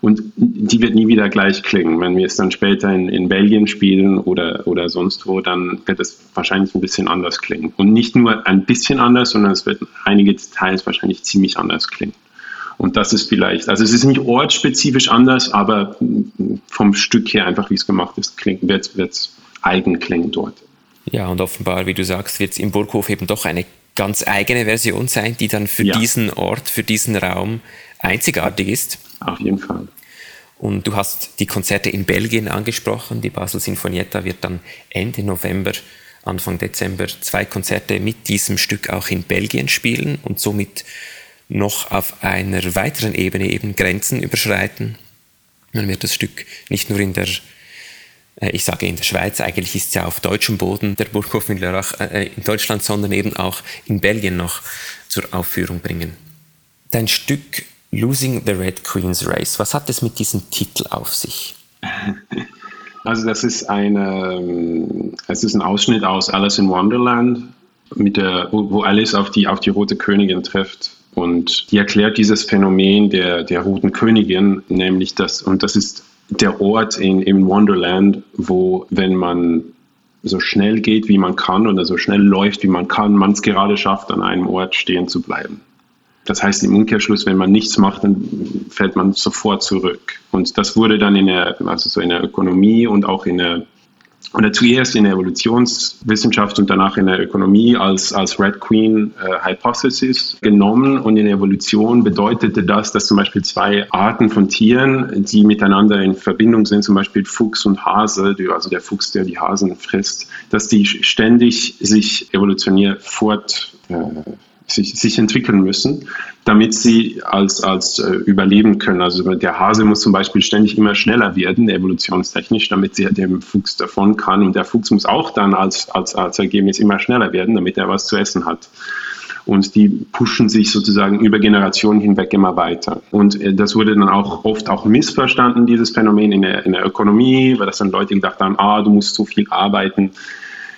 und 0.00 0.22
die 0.36 0.80
wird 0.80 0.94
nie 0.94 1.08
wieder 1.08 1.28
gleich 1.28 1.64
klingen. 1.64 2.00
Wenn 2.00 2.16
wir 2.16 2.26
es 2.26 2.36
dann 2.36 2.52
später 2.52 2.92
in, 2.92 3.08
in 3.08 3.28
Belgien 3.28 3.66
spielen 3.66 4.18
oder, 4.18 4.64
oder 4.66 4.88
sonst 4.88 5.26
wo, 5.26 5.40
dann 5.40 5.80
wird 5.86 5.98
es 5.98 6.20
wahrscheinlich 6.34 6.72
ein 6.74 6.80
bisschen 6.80 7.08
anders 7.08 7.40
klingen. 7.40 7.72
Und 7.76 7.92
nicht 7.92 8.14
nur 8.14 8.46
ein 8.46 8.64
bisschen 8.64 9.00
anders, 9.00 9.30
sondern 9.30 9.50
es 9.50 9.66
wird 9.66 9.80
einige 10.04 10.32
Details 10.34 10.86
wahrscheinlich 10.86 11.24
ziemlich 11.24 11.58
anders 11.58 11.88
klingen. 11.88 12.14
Und 12.78 12.96
das 12.96 13.12
ist 13.12 13.28
vielleicht, 13.28 13.68
also 13.68 13.84
es 13.84 13.92
ist 13.92 14.04
nicht 14.04 14.20
ortsspezifisch 14.20 15.08
anders, 15.08 15.50
aber 15.52 15.96
vom 16.66 16.94
Stück 16.94 17.32
her 17.32 17.46
einfach, 17.46 17.70
wie 17.70 17.74
es 17.74 17.86
gemacht 17.86 18.18
ist, 18.18 18.36
klingt, 18.36 18.68
wird 18.68 18.96
es 18.96 19.34
eigen 19.62 19.98
klingen 19.98 20.30
dort. 20.30 20.62
Ja, 21.10 21.28
und 21.28 21.40
offenbar, 21.40 21.86
wie 21.86 21.94
du 21.94 22.04
sagst, 22.04 22.40
wird 22.40 22.52
es 22.52 22.58
im 22.58 22.70
Burghof 22.70 23.08
eben 23.08 23.26
doch 23.26 23.44
eine 23.44 23.64
ganz 23.94 24.26
eigene 24.26 24.64
Version 24.64 25.08
sein, 25.08 25.36
die 25.38 25.48
dann 25.48 25.66
für 25.66 25.84
ja. 25.84 25.98
diesen 25.98 26.32
Ort, 26.32 26.68
für 26.68 26.82
diesen 26.82 27.16
Raum 27.16 27.60
einzigartig 28.00 28.68
ist. 28.68 28.98
Auf 29.20 29.40
jeden 29.40 29.58
Fall. 29.58 29.88
Und 30.58 30.86
du 30.86 30.94
hast 30.94 31.38
die 31.38 31.46
Konzerte 31.46 31.90
in 31.90 32.04
Belgien 32.04 32.48
angesprochen. 32.48 33.20
Die 33.20 33.30
Basel 33.30 33.60
Sinfonietta 33.60 34.24
wird 34.24 34.38
dann 34.40 34.60
Ende 34.90 35.22
November, 35.22 35.72
Anfang 36.24 36.58
Dezember 36.58 37.06
zwei 37.06 37.44
Konzerte 37.44 38.00
mit 38.00 38.28
diesem 38.28 38.58
Stück 38.58 38.90
auch 38.90 39.08
in 39.08 39.22
Belgien 39.22 39.68
spielen 39.68 40.18
und 40.22 40.40
somit 40.40 40.84
noch 41.48 41.90
auf 41.90 42.22
einer 42.22 42.74
weiteren 42.74 43.14
Ebene 43.14 43.50
eben 43.50 43.76
Grenzen 43.76 44.22
überschreiten. 44.22 44.96
Man 45.72 45.88
wird 45.88 46.04
das 46.04 46.14
Stück 46.14 46.46
nicht 46.68 46.90
nur 46.90 46.98
in 46.98 47.12
der 47.12 47.28
äh, 48.40 48.50
ich 48.50 48.64
sage 48.64 48.86
in 48.86 48.96
der 48.96 49.04
Schweiz, 49.04 49.40
eigentlich 49.40 49.74
ist 49.74 49.88
es 49.88 49.94
ja 49.94 50.04
auf 50.04 50.20
deutschem 50.20 50.58
Boden 50.58 50.96
der 50.96 51.06
Burghof 51.06 51.48
in 51.48 51.58
Lörrach 51.58 52.00
äh, 52.00 52.30
in 52.36 52.44
Deutschland, 52.44 52.82
sondern 52.82 53.12
eben 53.12 53.36
auch 53.36 53.60
in 53.86 54.00
Belgien 54.00 54.36
noch 54.36 54.60
zur 55.08 55.24
Aufführung 55.32 55.80
bringen. 55.80 56.12
Dein 56.90 57.08
Stück 57.08 57.64
Losing 57.92 58.42
the 58.44 58.52
Red 58.52 58.84
Queen's 58.84 59.26
Race, 59.26 59.58
was 59.58 59.74
hat 59.74 59.88
es 59.88 60.02
mit 60.02 60.18
diesem 60.18 60.50
Titel 60.50 60.86
auf 60.90 61.14
sich? 61.14 61.54
Also 63.04 63.24
das 63.24 63.44
ist 63.44 63.70
eine, 63.70 64.34
ähm, 64.34 65.14
es 65.28 65.44
ist 65.44 65.54
ein 65.54 65.62
Ausschnitt 65.62 66.02
aus 66.02 66.28
Alice 66.28 66.58
in 66.58 66.68
Wonderland, 66.68 67.44
der, 67.94 68.48
wo 68.50 68.82
Alice 68.82 69.14
auf 69.14 69.30
die, 69.30 69.46
auf 69.46 69.60
die 69.60 69.70
rote 69.70 69.94
Königin 69.94 70.42
trifft. 70.42 70.95
Und 71.16 71.72
die 71.72 71.78
erklärt 71.78 72.18
dieses 72.18 72.44
Phänomen 72.44 73.08
der, 73.08 73.42
der 73.42 73.62
roten 73.62 73.90
Königin, 73.90 74.62
nämlich 74.68 75.14
das, 75.14 75.40
und 75.40 75.62
das 75.62 75.74
ist 75.74 76.04
der 76.28 76.60
Ort 76.60 76.98
in, 76.98 77.22
im 77.22 77.46
Wonderland, 77.46 78.22
wo, 78.34 78.84
wenn 78.90 79.14
man 79.14 79.64
so 80.22 80.40
schnell 80.40 80.82
geht, 80.82 81.08
wie 81.08 81.16
man 81.16 81.34
kann 81.34 81.66
oder 81.66 81.86
so 81.86 81.96
schnell 81.96 82.20
läuft, 82.20 82.62
wie 82.64 82.68
man 82.68 82.86
kann, 82.86 83.14
man 83.14 83.32
es 83.32 83.40
gerade 83.40 83.78
schafft, 83.78 84.10
an 84.10 84.20
einem 84.20 84.46
Ort 84.46 84.74
stehen 84.74 85.08
zu 85.08 85.22
bleiben. 85.22 85.62
Das 86.26 86.42
heißt 86.42 86.62
im 86.64 86.76
Umkehrschluss, 86.76 87.24
wenn 87.24 87.38
man 87.38 87.50
nichts 87.50 87.78
macht, 87.78 88.04
dann 88.04 88.66
fällt 88.68 88.94
man 88.94 89.14
sofort 89.14 89.62
zurück. 89.62 90.20
Und 90.32 90.58
das 90.58 90.76
wurde 90.76 90.98
dann 90.98 91.16
in 91.16 91.28
der, 91.28 91.56
also 91.66 91.88
so 91.88 92.02
in 92.02 92.10
der 92.10 92.22
Ökonomie 92.22 92.86
und 92.86 93.06
auch 93.06 93.24
in 93.24 93.38
der 93.38 93.62
oder 94.34 94.52
zuerst 94.52 94.96
in 94.96 95.04
der 95.04 95.14
Evolutionswissenschaft 95.14 96.58
und 96.58 96.68
danach 96.68 96.96
in 96.96 97.06
der 97.06 97.20
Ökonomie 97.20 97.76
als, 97.76 98.12
als 98.12 98.38
Red 98.38 98.60
Queen 98.60 99.14
äh, 99.22 99.48
Hypothesis 99.48 100.36
genommen. 100.40 100.98
Und 100.98 101.16
in 101.16 101.26
der 101.26 101.34
Evolution 101.34 102.04
bedeutete 102.04 102.62
das, 102.62 102.92
dass 102.92 103.06
zum 103.06 103.16
Beispiel 103.16 103.42
zwei 103.42 103.90
Arten 103.90 104.28
von 104.28 104.48
Tieren, 104.48 105.24
die 105.24 105.44
miteinander 105.44 106.00
in 106.02 106.14
Verbindung 106.14 106.66
sind, 106.66 106.82
zum 106.82 106.94
Beispiel 106.94 107.24
Fuchs 107.24 107.64
und 107.64 107.84
Hase, 107.84 108.36
also 108.52 108.68
der 108.68 108.80
Fuchs, 108.80 109.12
der 109.12 109.24
die 109.24 109.38
Hasen 109.38 109.74
frisst, 109.76 110.28
dass 110.50 110.68
die 110.68 110.84
ständig 110.84 111.76
sich 111.80 112.32
evolutionär 112.34 112.96
fort 113.00 113.72
äh, 113.88 113.94
sich, 114.66 114.94
sich 114.94 115.18
entwickeln 115.18 115.62
müssen, 115.62 116.08
damit 116.44 116.74
sie 116.74 117.22
als, 117.24 117.62
als 117.62 117.98
äh, 117.98 118.12
überleben 118.12 118.78
können. 118.78 119.00
Also 119.00 119.34
der 119.34 119.58
Hase 119.58 119.84
muss 119.84 120.00
zum 120.00 120.12
Beispiel 120.12 120.42
ständig 120.42 120.76
immer 120.76 120.94
schneller 120.94 121.36
werden, 121.36 121.68
evolutionstechnisch, 121.68 122.68
damit 122.68 122.96
sie 122.96 123.06
dem 123.06 123.42
Fuchs 123.42 123.76
davon 123.76 124.16
kann. 124.16 124.42
Und 124.42 124.56
der 124.56 124.64
Fuchs 124.64 124.90
muss 124.90 125.06
auch 125.06 125.30
dann 125.30 125.54
als, 125.54 125.88
als, 125.90 126.14
als 126.14 126.38
Ergebnis 126.38 126.78
immer 126.78 126.98
schneller 126.98 127.32
werden, 127.32 127.54
damit 127.54 127.78
er 127.78 127.88
was 127.88 128.06
zu 128.06 128.16
essen 128.16 128.44
hat. 128.44 128.68
Und 129.44 129.76
die 129.76 129.88
pushen 129.88 130.48
sich 130.48 130.72
sozusagen 130.72 131.20
über 131.20 131.38
Generationen 131.38 132.00
hinweg 132.00 132.32
immer 132.32 132.56
weiter. 132.56 133.00
Und 133.12 133.40
äh, 133.40 133.54
das 133.54 133.76
wurde 133.76 133.94
dann 133.94 134.08
auch 134.08 134.44
oft 134.44 134.68
auch 134.68 134.84
missverstanden, 134.84 135.66
dieses 135.66 135.90
Phänomen 135.90 136.32
in 136.32 136.42
der, 136.42 136.66
in 136.66 136.72
der 136.72 136.84
Ökonomie, 136.84 137.56
weil 137.58 137.66
das 137.66 137.78
dann 137.78 137.92
Leute 137.92 138.14
gedacht 138.14 138.40
haben, 138.40 138.58
ah, 138.58 138.82
du 138.82 138.90
musst 138.90 139.14
so 139.14 139.24
viel 139.24 139.46
arbeiten 139.48 140.10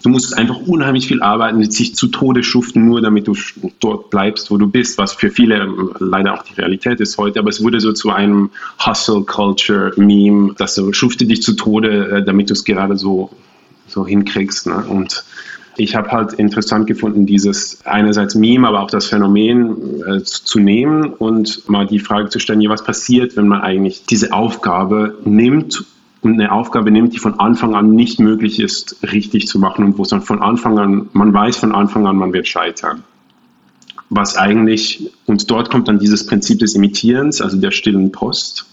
Du 0.02 0.10
musst 0.10 0.36
einfach 0.36 0.60
unheimlich 0.66 1.08
viel 1.08 1.22
arbeiten, 1.22 1.68
sich 1.70 1.94
zu 1.94 2.08
Tode 2.08 2.42
schuften, 2.42 2.86
nur 2.86 3.00
damit 3.00 3.26
du 3.26 3.34
dort 3.80 4.10
bleibst, 4.10 4.50
wo 4.50 4.56
du 4.56 4.68
bist, 4.68 4.98
was 4.98 5.12
für 5.12 5.30
viele 5.30 5.56
ähm, 5.56 5.90
leider 5.98 6.34
auch 6.34 6.42
die 6.42 6.54
Realität 6.54 7.00
ist 7.00 7.18
heute. 7.18 7.40
Aber 7.40 7.50
es 7.50 7.62
wurde 7.62 7.80
so 7.80 7.92
zu 7.92 8.10
einem 8.10 8.50
Hustle-Culture-Meme, 8.84 10.54
dass 10.56 10.74
du 10.76 10.92
schufte 10.92 11.26
dich 11.26 11.42
zu 11.42 11.54
Tode, 11.54 12.08
äh, 12.08 12.24
damit 12.24 12.50
du 12.50 12.52
es 12.52 12.64
gerade 12.64 12.96
so, 12.96 13.30
so 13.86 14.06
hinkriegst. 14.06 14.66
Ne? 14.66 14.84
Und 14.88 15.24
ich 15.76 15.94
habe 15.94 16.10
halt 16.10 16.32
interessant 16.34 16.86
gefunden, 16.86 17.24
dieses 17.26 17.84
einerseits 17.86 18.34
Meme, 18.34 18.66
aber 18.66 18.80
auch 18.80 18.90
das 18.90 19.06
Phänomen 19.06 20.02
äh, 20.06 20.22
zu 20.22 20.58
nehmen 20.58 21.12
und 21.12 21.68
mal 21.68 21.86
die 21.86 22.00
Frage 22.00 22.28
zu 22.28 22.40
stellen, 22.40 22.68
was 22.68 22.82
passiert, 22.82 23.36
wenn 23.36 23.48
man 23.48 23.62
eigentlich 23.62 24.04
diese 24.06 24.32
Aufgabe 24.32 25.18
nimmt 25.24 25.84
und 26.20 26.34
eine 26.34 26.52
Aufgabe 26.52 26.90
nimmt, 26.90 27.12
die 27.12 27.18
von 27.18 27.38
Anfang 27.38 27.74
an 27.74 27.94
nicht 27.94 28.18
möglich 28.18 28.60
ist, 28.60 28.96
richtig 29.12 29.46
zu 29.46 29.58
machen 29.58 29.84
und 29.84 29.98
wo 29.98 30.02
es 30.02 30.08
dann 30.08 30.22
von 30.22 30.42
Anfang 30.42 30.78
an, 30.78 31.08
man 31.12 31.32
weiß 31.32 31.56
von 31.56 31.72
Anfang 31.72 32.06
an, 32.06 32.16
man 32.16 32.32
wird 32.32 32.48
scheitern. 32.48 33.04
Was 34.10 34.36
eigentlich, 34.36 35.10
und 35.26 35.50
dort 35.50 35.70
kommt 35.70 35.86
dann 35.86 35.98
dieses 35.98 36.26
Prinzip 36.26 36.58
des 36.58 36.74
Imitierens, 36.74 37.40
also 37.40 37.58
der 37.58 37.70
stillen 37.70 38.10
Post, 38.10 38.66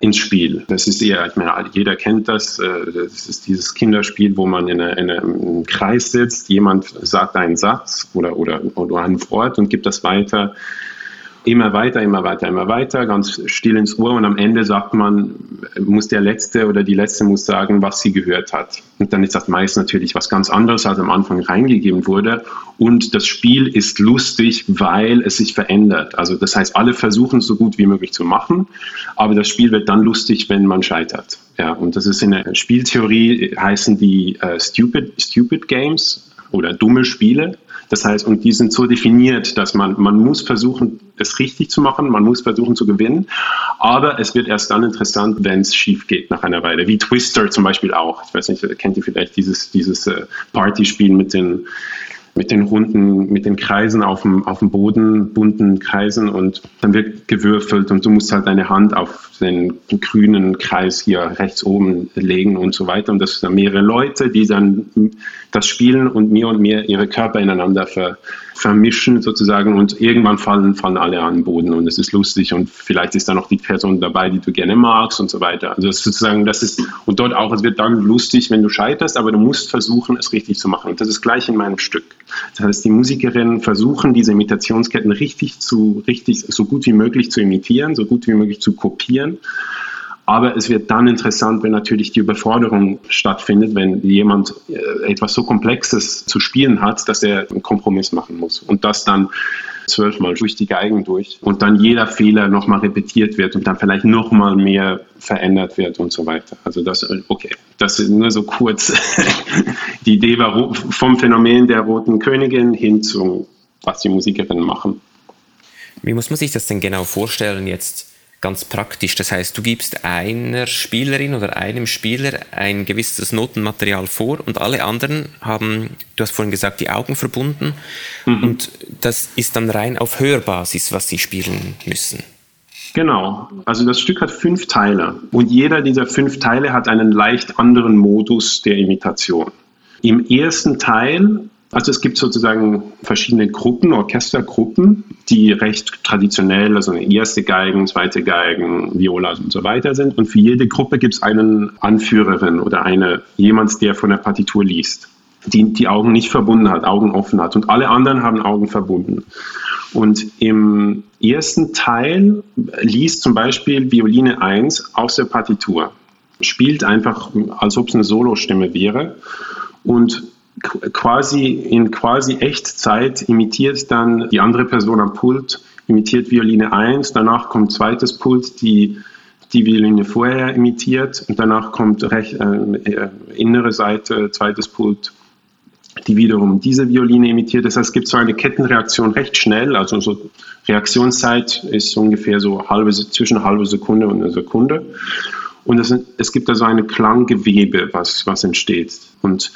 ins 0.00 0.16
Spiel. 0.16 0.64
Das 0.68 0.86
ist 0.86 1.02
eher, 1.02 1.26
ich 1.26 1.36
meine, 1.36 1.52
jeder 1.72 1.96
kennt 1.96 2.28
das, 2.28 2.58
äh, 2.58 2.92
das 2.94 3.26
ist 3.26 3.46
dieses 3.46 3.74
Kinderspiel, 3.74 4.36
wo 4.36 4.46
man 4.46 4.68
in, 4.68 4.80
einem 4.80 5.64
Kreis 5.66 6.12
sitzt, 6.12 6.48
jemand 6.48 6.86
sagt 7.02 7.34
einen 7.36 7.56
Satz 7.56 8.08
oder, 8.14 8.36
oder, 8.36 8.60
oder 8.76 8.98
ein 8.98 9.18
Wort 9.30 9.58
und 9.58 9.68
gibt 9.68 9.86
das 9.86 10.04
weiter 10.04 10.54
immer 11.50 11.72
weiter, 11.72 12.02
immer 12.02 12.22
weiter, 12.22 12.48
immer 12.48 12.68
weiter, 12.68 13.06
ganz 13.06 13.40
still 13.46 13.76
ins 13.76 13.98
Ohr 13.98 14.12
und 14.12 14.24
am 14.24 14.36
Ende 14.36 14.64
sagt 14.64 14.94
man, 14.94 15.34
muss 15.80 16.08
der 16.08 16.20
Letzte 16.20 16.66
oder 16.66 16.82
die 16.82 16.94
Letzte 16.94 17.24
muss 17.24 17.46
sagen, 17.46 17.82
was 17.82 18.00
sie 18.00 18.12
gehört 18.12 18.52
hat. 18.52 18.82
Und 18.98 19.12
dann 19.12 19.22
ist 19.22 19.34
das 19.34 19.48
meist 19.48 19.76
natürlich 19.76 20.14
was 20.14 20.28
ganz 20.28 20.50
anderes, 20.50 20.84
als 20.86 20.98
am 20.98 21.10
Anfang 21.10 21.40
reingegeben 21.40 22.06
wurde. 22.06 22.44
Und 22.76 23.14
das 23.14 23.26
Spiel 23.26 23.66
ist 23.66 23.98
lustig, 23.98 24.64
weil 24.68 25.22
es 25.22 25.38
sich 25.38 25.54
verändert. 25.54 26.18
Also 26.18 26.36
das 26.36 26.54
heißt, 26.54 26.76
alle 26.76 26.92
versuchen 26.92 27.38
es 27.38 27.46
so 27.46 27.56
gut 27.56 27.78
wie 27.78 27.86
möglich 27.86 28.12
zu 28.12 28.24
machen, 28.24 28.66
aber 29.16 29.34
das 29.34 29.48
Spiel 29.48 29.72
wird 29.72 29.88
dann 29.88 30.02
lustig, 30.02 30.48
wenn 30.48 30.66
man 30.66 30.82
scheitert. 30.82 31.38
Ja, 31.58 31.72
und 31.72 31.96
das 31.96 32.06
ist 32.06 32.22
in 32.22 32.32
der 32.32 32.54
Spieltheorie 32.54 33.56
heißen 33.58 33.98
die 33.98 34.38
uh, 34.42 34.58
Stupid, 34.60 35.20
Stupid 35.20 35.66
Games 35.66 36.30
oder 36.52 36.72
dumme 36.72 37.04
Spiele. 37.04 37.58
Das 37.88 38.04
heißt, 38.04 38.26
und 38.26 38.44
die 38.44 38.52
sind 38.52 38.72
so 38.72 38.86
definiert, 38.86 39.56
dass 39.56 39.74
man, 39.74 39.94
man 39.98 40.18
muss 40.18 40.42
versuchen, 40.42 41.00
es 41.20 41.38
richtig 41.38 41.70
zu 41.70 41.80
machen, 41.80 42.08
man 42.08 42.22
muss 42.22 42.42
versuchen 42.42 42.76
zu 42.76 42.86
gewinnen, 42.86 43.26
aber 43.78 44.18
es 44.18 44.34
wird 44.34 44.48
erst 44.48 44.70
dann 44.70 44.82
interessant, 44.82 45.38
wenn 45.40 45.60
es 45.60 45.74
schief 45.74 46.06
geht 46.06 46.30
nach 46.30 46.42
einer 46.42 46.62
Weile. 46.62 46.86
Wie 46.86 46.98
Twister 46.98 47.50
zum 47.50 47.64
Beispiel 47.64 47.94
auch. 47.94 48.22
Ich 48.26 48.34
weiß 48.34 48.48
nicht, 48.48 48.78
kennt 48.78 48.96
ihr 48.96 49.02
vielleicht 49.02 49.36
dieses, 49.36 49.70
dieses 49.70 50.06
äh, 50.06 50.26
Partyspiel 50.52 51.12
mit 51.12 51.34
den 51.34 51.66
mit 52.34 52.52
den 52.52 52.62
runden, 52.62 53.32
mit 53.32 53.44
den 53.44 53.56
Kreisen 53.56 54.02
auf 54.02 54.22
dem, 54.22 54.46
auf 54.46 54.60
dem 54.60 54.70
Boden, 54.70 55.34
bunten 55.34 55.80
Kreisen 55.80 56.28
und 56.28 56.62
dann 56.80 56.94
wird 56.94 57.26
gewürfelt 57.26 57.90
und 57.90 58.06
du 58.06 58.10
musst 58.10 58.30
halt 58.30 58.46
deine 58.46 58.68
Hand 58.68 58.96
auf 58.96 59.27
den 59.40 59.78
grünen 60.00 60.58
Kreis 60.58 61.00
hier 61.00 61.20
rechts 61.38 61.64
oben 61.64 62.10
legen 62.14 62.56
und 62.56 62.74
so 62.74 62.86
weiter. 62.86 63.12
Und 63.12 63.18
das 63.18 63.32
sind 63.32 63.44
dann 63.44 63.54
mehrere 63.54 63.80
Leute, 63.80 64.30
die 64.30 64.46
dann 64.46 64.86
das 65.50 65.66
spielen 65.66 66.08
und 66.08 66.30
mehr 66.30 66.48
und 66.48 66.60
mehr 66.60 66.88
ihre 66.88 67.06
Körper 67.06 67.40
ineinander 67.40 67.86
ver, 67.86 68.18
vermischen 68.58 69.22
sozusagen 69.22 69.78
und 69.78 70.00
irgendwann 70.00 70.36
fallen, 70.36 70.74
fallen 70.74 70.96
alle 70.96 71.20
an 71.20 71.36
den 71.36 71.44
Boden 71.44 71.72
und 71.72 71.86
es 71.86 71.96
ist 71.96 72.12
lustig 72.12 72.52
und 72.52 72.68
vielleicht 72.68 73.14
ist 73.14 73.28
da 73.28 73.34
noch 73.34 73.48
die 73.48 73.56
Person 73.56 74.00
dabei, 74.00 74.30
die 74.30 74.40
du 74.40 74.50
gerne 74.50 74.74
magst 74.74 75.20
und 75.20 75.30
so 75.30 75.40
weiter. 75.40 75.76
Also 75.76 75.92
sozusagen, 75.92 76.44
das 76.44 76.62
ist, 76.62 76.82
und 77.06 77.20
dort 77.20 77.34
auch, 77.34 77.52
es 77.52 77.62
wird 77.62 77.78
dann 77.78 78.00
lustig, 78.00 78.50
wenn 78.50 78.62
du 78.62 78.68
scheiterst, 78.68 79.16
aber 79.16 79.30
du 79.30 79.38
musst 79.38 79.70
versuchen, 79.70 80.16
es 80.16 80.32
richtig 80.32 80.58
zu 80.58 80.68
machen. 80.68 80.90
Und 80.90 81.00
das 81.00 81.08
ist 81.08 81.20
gleich 81.20 81.48
in 81.48 81.56
meinem 81.56 81.78
Stück. 81.78 82.04
Das 82.56 82.66
heißt, 82.66 82.84
die 82.84 82.90
Musikerinnen 82.90 83.60
versuchen, 83.60 84.12
diese 84.12 84.32
Imitationsketten 84.32 85.12
richtig 85.12 85.60
zu, 85.60 86.02
richtig, 86.06 86.44
so 86.48 86.64
gut 86.64 86.84
wie 86.86 86.92
möglich 86.92 87.30
zu 87.30 87.40
imitieren, 87.40 87.94
so 87.94 88.06
gut 88.06 88.26
wie 88.26 88.34
möglich 88.34 88.60
zu 88.60 88.72
kopieren. 88.72 89.27
Aber 90.26 90.56
es 90.56 90.68
wird 90.68 90.90
dann 90.90 91.08
interessant, 91.08 91.62
wenn 91.62 91.70
natürlich 91.70 92.12
die 92.12 92.20
Überforderung 92.20 92.98
stattfindet, 93.08 93.74
wenn 93.74 94.02
jemand 94.02 94.52
äh, 94.68 95.10
etwas 95.10 95.32
so 95.32 95.42
Komplexes 95.42 96.26
zu 96.26 96.38
spielen 96.38 96.82
hat, 96.82 97.08
dass 97.08 97.22
er 97.22 97.50
einen 97.50 97.62
Kompromiss 97.62 98.12
machen 98.12 98.36
muss. 98.38 98.60
Und 98.60 98.84
das 98.84 99.04
dann 99.04 99.30
zwölfmal 99.88 100.34
durch 100.34 100.54
die 100.54 100.66
Geigen 100.66 101.04
durch 101.04 101.38
und 101.40 101.62
dann 101.62 101.80
jeder 101.80 102.06
Fehler 102.06 102.48
nochmal 102.48 102.80
repetiert 102.80 103.38
wird 103.38 103.56
und 103.56 103.66
dann 103.66 103.78
vielleicht 103.78 104.04
nochmal 104.04 104.54
mehr 104.54 105.00
verändert 105.18 105.78
wird 105.78 105.98
und 105.98 106.12
so 106.12 106.26
weiter. 106.26 106.56
Also 106.64 106.82
das, 106.82 107.08
okay, 107.28 107.50
das 107.78 107.98
ist 107.98 108.10
nur 108.10 108.30
so 108.30 108.42
kurz 108.42 108.92
die 110.06 110.14
Idee 110.14 110.38
war 110.38 110.74
vom 110.74 111.18
Phänomen 111.18 111.66
der 111.66 111.80
roten 111.80 112.18
Königin 112.18 112.74
hin 112.74 113.02
zu, 113.02 113.48
was 113.82 114.00
die 114.00 114.08
Musikerinnen 114.08 114.64
machen. 114.64 115.00
Wie 116.02 116.14
muss 116.14 116.30
man 116.30 116.36
sich 116.36 116.52
das 116.52 116.66
denn 116.66 116.80
genau 116.80 117.04
vorstellen 117.04 117.66
jetzt? 117.66 118.12
Ganz 118.40 118.64
praktisch. 118.64 119.14
Das 119.14 119.32
heißt, 119.32 119.56
du 119.56 119.62
gibst 119.62 120.04
einer 120.04 120.66
Spielerin 120.66 121.34
oder 121.34 121.56
einem 121.56 121.86
Spieler 121.86 122.40
ein 122.50 122.84
gewisses 122.84 123.32
Notenmaterial 123.32 124.06
vor 124.06 124.38
und 124.46 124.60
alle 124.60 124.84
anderen 124.84 125.26
haben, 125.40 125.90
du 126.16 126.22
hast 126.22 126.30
vorhin 126.30 126.50
gesagt, 126.50 126.80
die 126.80 126.90
Augen 126.90 127.16
verbunden 127.16 127.74
mhm. 128.26 128.44
und 128.44 128.70
das 129.00 129.30
ist 129.36 129.56
dann 129.56 129.70
rein 129.70 129.98
auf 129.98 130.20
Hörbasis, 130.20 130.92
was 130.92 131.08
sie 131.08 131.18
spielen 131.18 131.74
müssen. 131.84 132.22
Genau. 132.94 133.48
Also 133.64 133.84
das 133.84 134.00
Stück 134.00 134.20
hat 134.20 134.30
fünf 134.30 134.66
Teile 134.66 135.20
und 135.30 135.50
jeder 135.50 135.82
dieser 135.82 136.06
fünf 136.06 136.38
Teile 136.38 136.72
hat 136.72 136.88
einen 136.88 137.12
leicht 137.12 137.58
anderen 137.58 137.96
Modus 137.96 138.62
der 138.62 138.76
Imitation. 138.76 139.52
Im 140.02 140.24
ersten 140.26 140.78
Teil 140.78 141.48
also 141.70 141.90
es 141.90 142.00
gibt 142.00 142.16
sozusagen 142.16 142.82
verschiedene 143.02 143.48
Gruppen, 143.48 143.92
Orchestergruppen, 143.92 145.04
die 145.28 145.52
recht 145.52 146.02
traditionell, 146.02 146.76
also 146.76 146.94
erste 146.94 147.42
Geigen, 147.42 147.86
zweite 147.86 148.22
Geigen, 148.22 148.98
Viola 148.98 149.32
und 149.32 149.52
so 149.52 149.62
weiter 149.64 149.94
sind. 149.94 150.16
Und 150.16 150.26
für 150.26 150.38
jede 150.38 150.66
Gruppe 150.66 150.98
gibt 150.98 151.14
es 151.14 151.22
einen 151.22 151.72
Anführerin 151.80 152.60
oder 152.60 152.86
eine, 152.86 153.22
jemand, 153.36 153.82
der 153.82 153.94
von 153.94 154.08
der 154.08 154.16
Partitur 154.16 154.64
liest, 154.64 155.08
die 155.44 155.74
die 155.74 155.88
Augen 155.88 156.12
nicht 156.12 156.30
verbunden 156.30 156.70
hat, 156.70 156.84
Augen 156.84 157.10
offen 157.10 157.40
hat. 157.40 157.54
Und 157.54 157.68
alle 157.68 157.90
anderen 157.90 158.22
haben 158.22 158.40
Augen 158.40 158.68
verbunden. 158.68 159.24
Und 159.92 160.26
im 160.38 161.04
ersten 161.20 161.74
Teil 161.74 162.42
liest 162.80 163.22
zum 163.22 163.34
Beispiel 163.34 163.92
Violine 163.92 164.40
1 164.40 164.94
aus 164.94 165.16
der 165.16 165.24
Partitur, 165.24 165.92
spielt 166.40 166.82
einfach, 166.82 167.30
als 167.58 167.76
ob 167.76 167.88
es 167.88 167.94
eine 167.94 168.04
Solostimme 168.04 168.72
wäre. 168.72 169.16
Und 169.84 170.24
quasi 170.60 171.52
in 171.52 171.90
quasi 171.90 172.36
Echtzeit 172.36 173.22
imitiert 173.22 173.90
dann 173.90 174.28
die 174.30 174.40
andere 174.40 174.64
Person 174.64 175.00
am 175.00 175.12
Pult, 175.12 175.60
imitiert 175.86 176.30
Violine 176.30 176.72
1, 176.72 177.12
danach 177.12 177.48
kommt 177.48 177.72
zweites 177.72 178.18
Pult, 178.18 178.60
die 178.60 178.98
die 179.52 179.64
Violine 179.64 180.04
vorher 180.04 180.54
imitiert 180.54 181.24
und 181.28 181.38
danach 181.38 181.72
kommt 181.72 182.04
rech, 182.10 182.34
äh, 182.34 183.08
innere 183.34 183.72
Seite, 183.72 184.30
zweites 184.30 184.68
Pult, 184.68 185.12
die 186.06 186.16
wiederum 186.16 186.60
diese 186.60 186.88
Violine 186.88 187.28
imitiert. 187.30 187.64
Das 187.64 187.76
heißt, 187.76 187.88
es 187.88 187.92
gibt 187.92 188.08
so 188.08 188.18
eine 188.18 188.34
Kettenreaktion 188.34 189.12
recht 189.12 189.36
schnell, 189.36 189.74
also 189.74 190.00
so 190.00 190.30
Reaktionszeit 190.66 191.64
ist 191.64 191.96
ungefähr 191.96 192.40
so 192.40 192.68
halbe, 192.68 192.92
zwischen 192.92 193.38
einer 193.38 193.46
halben 193.46 193.64
Sekunde 193.64 194.06
und 194.06 194.22
einer 194.22 194.30
Sekunde. 194.30 194.84
Und 195.64 195.78
es, 195.78 195.94
es 196.18 196.32
gibt 196.32 196.48
also 196.48 196.64
eine 196.64 196.84
Klanggewebe, 196.84 197.88
was, 197.92 198.26
was 198.26 198.44
entsteht. 198.44 198.92
Und 199.22 199.50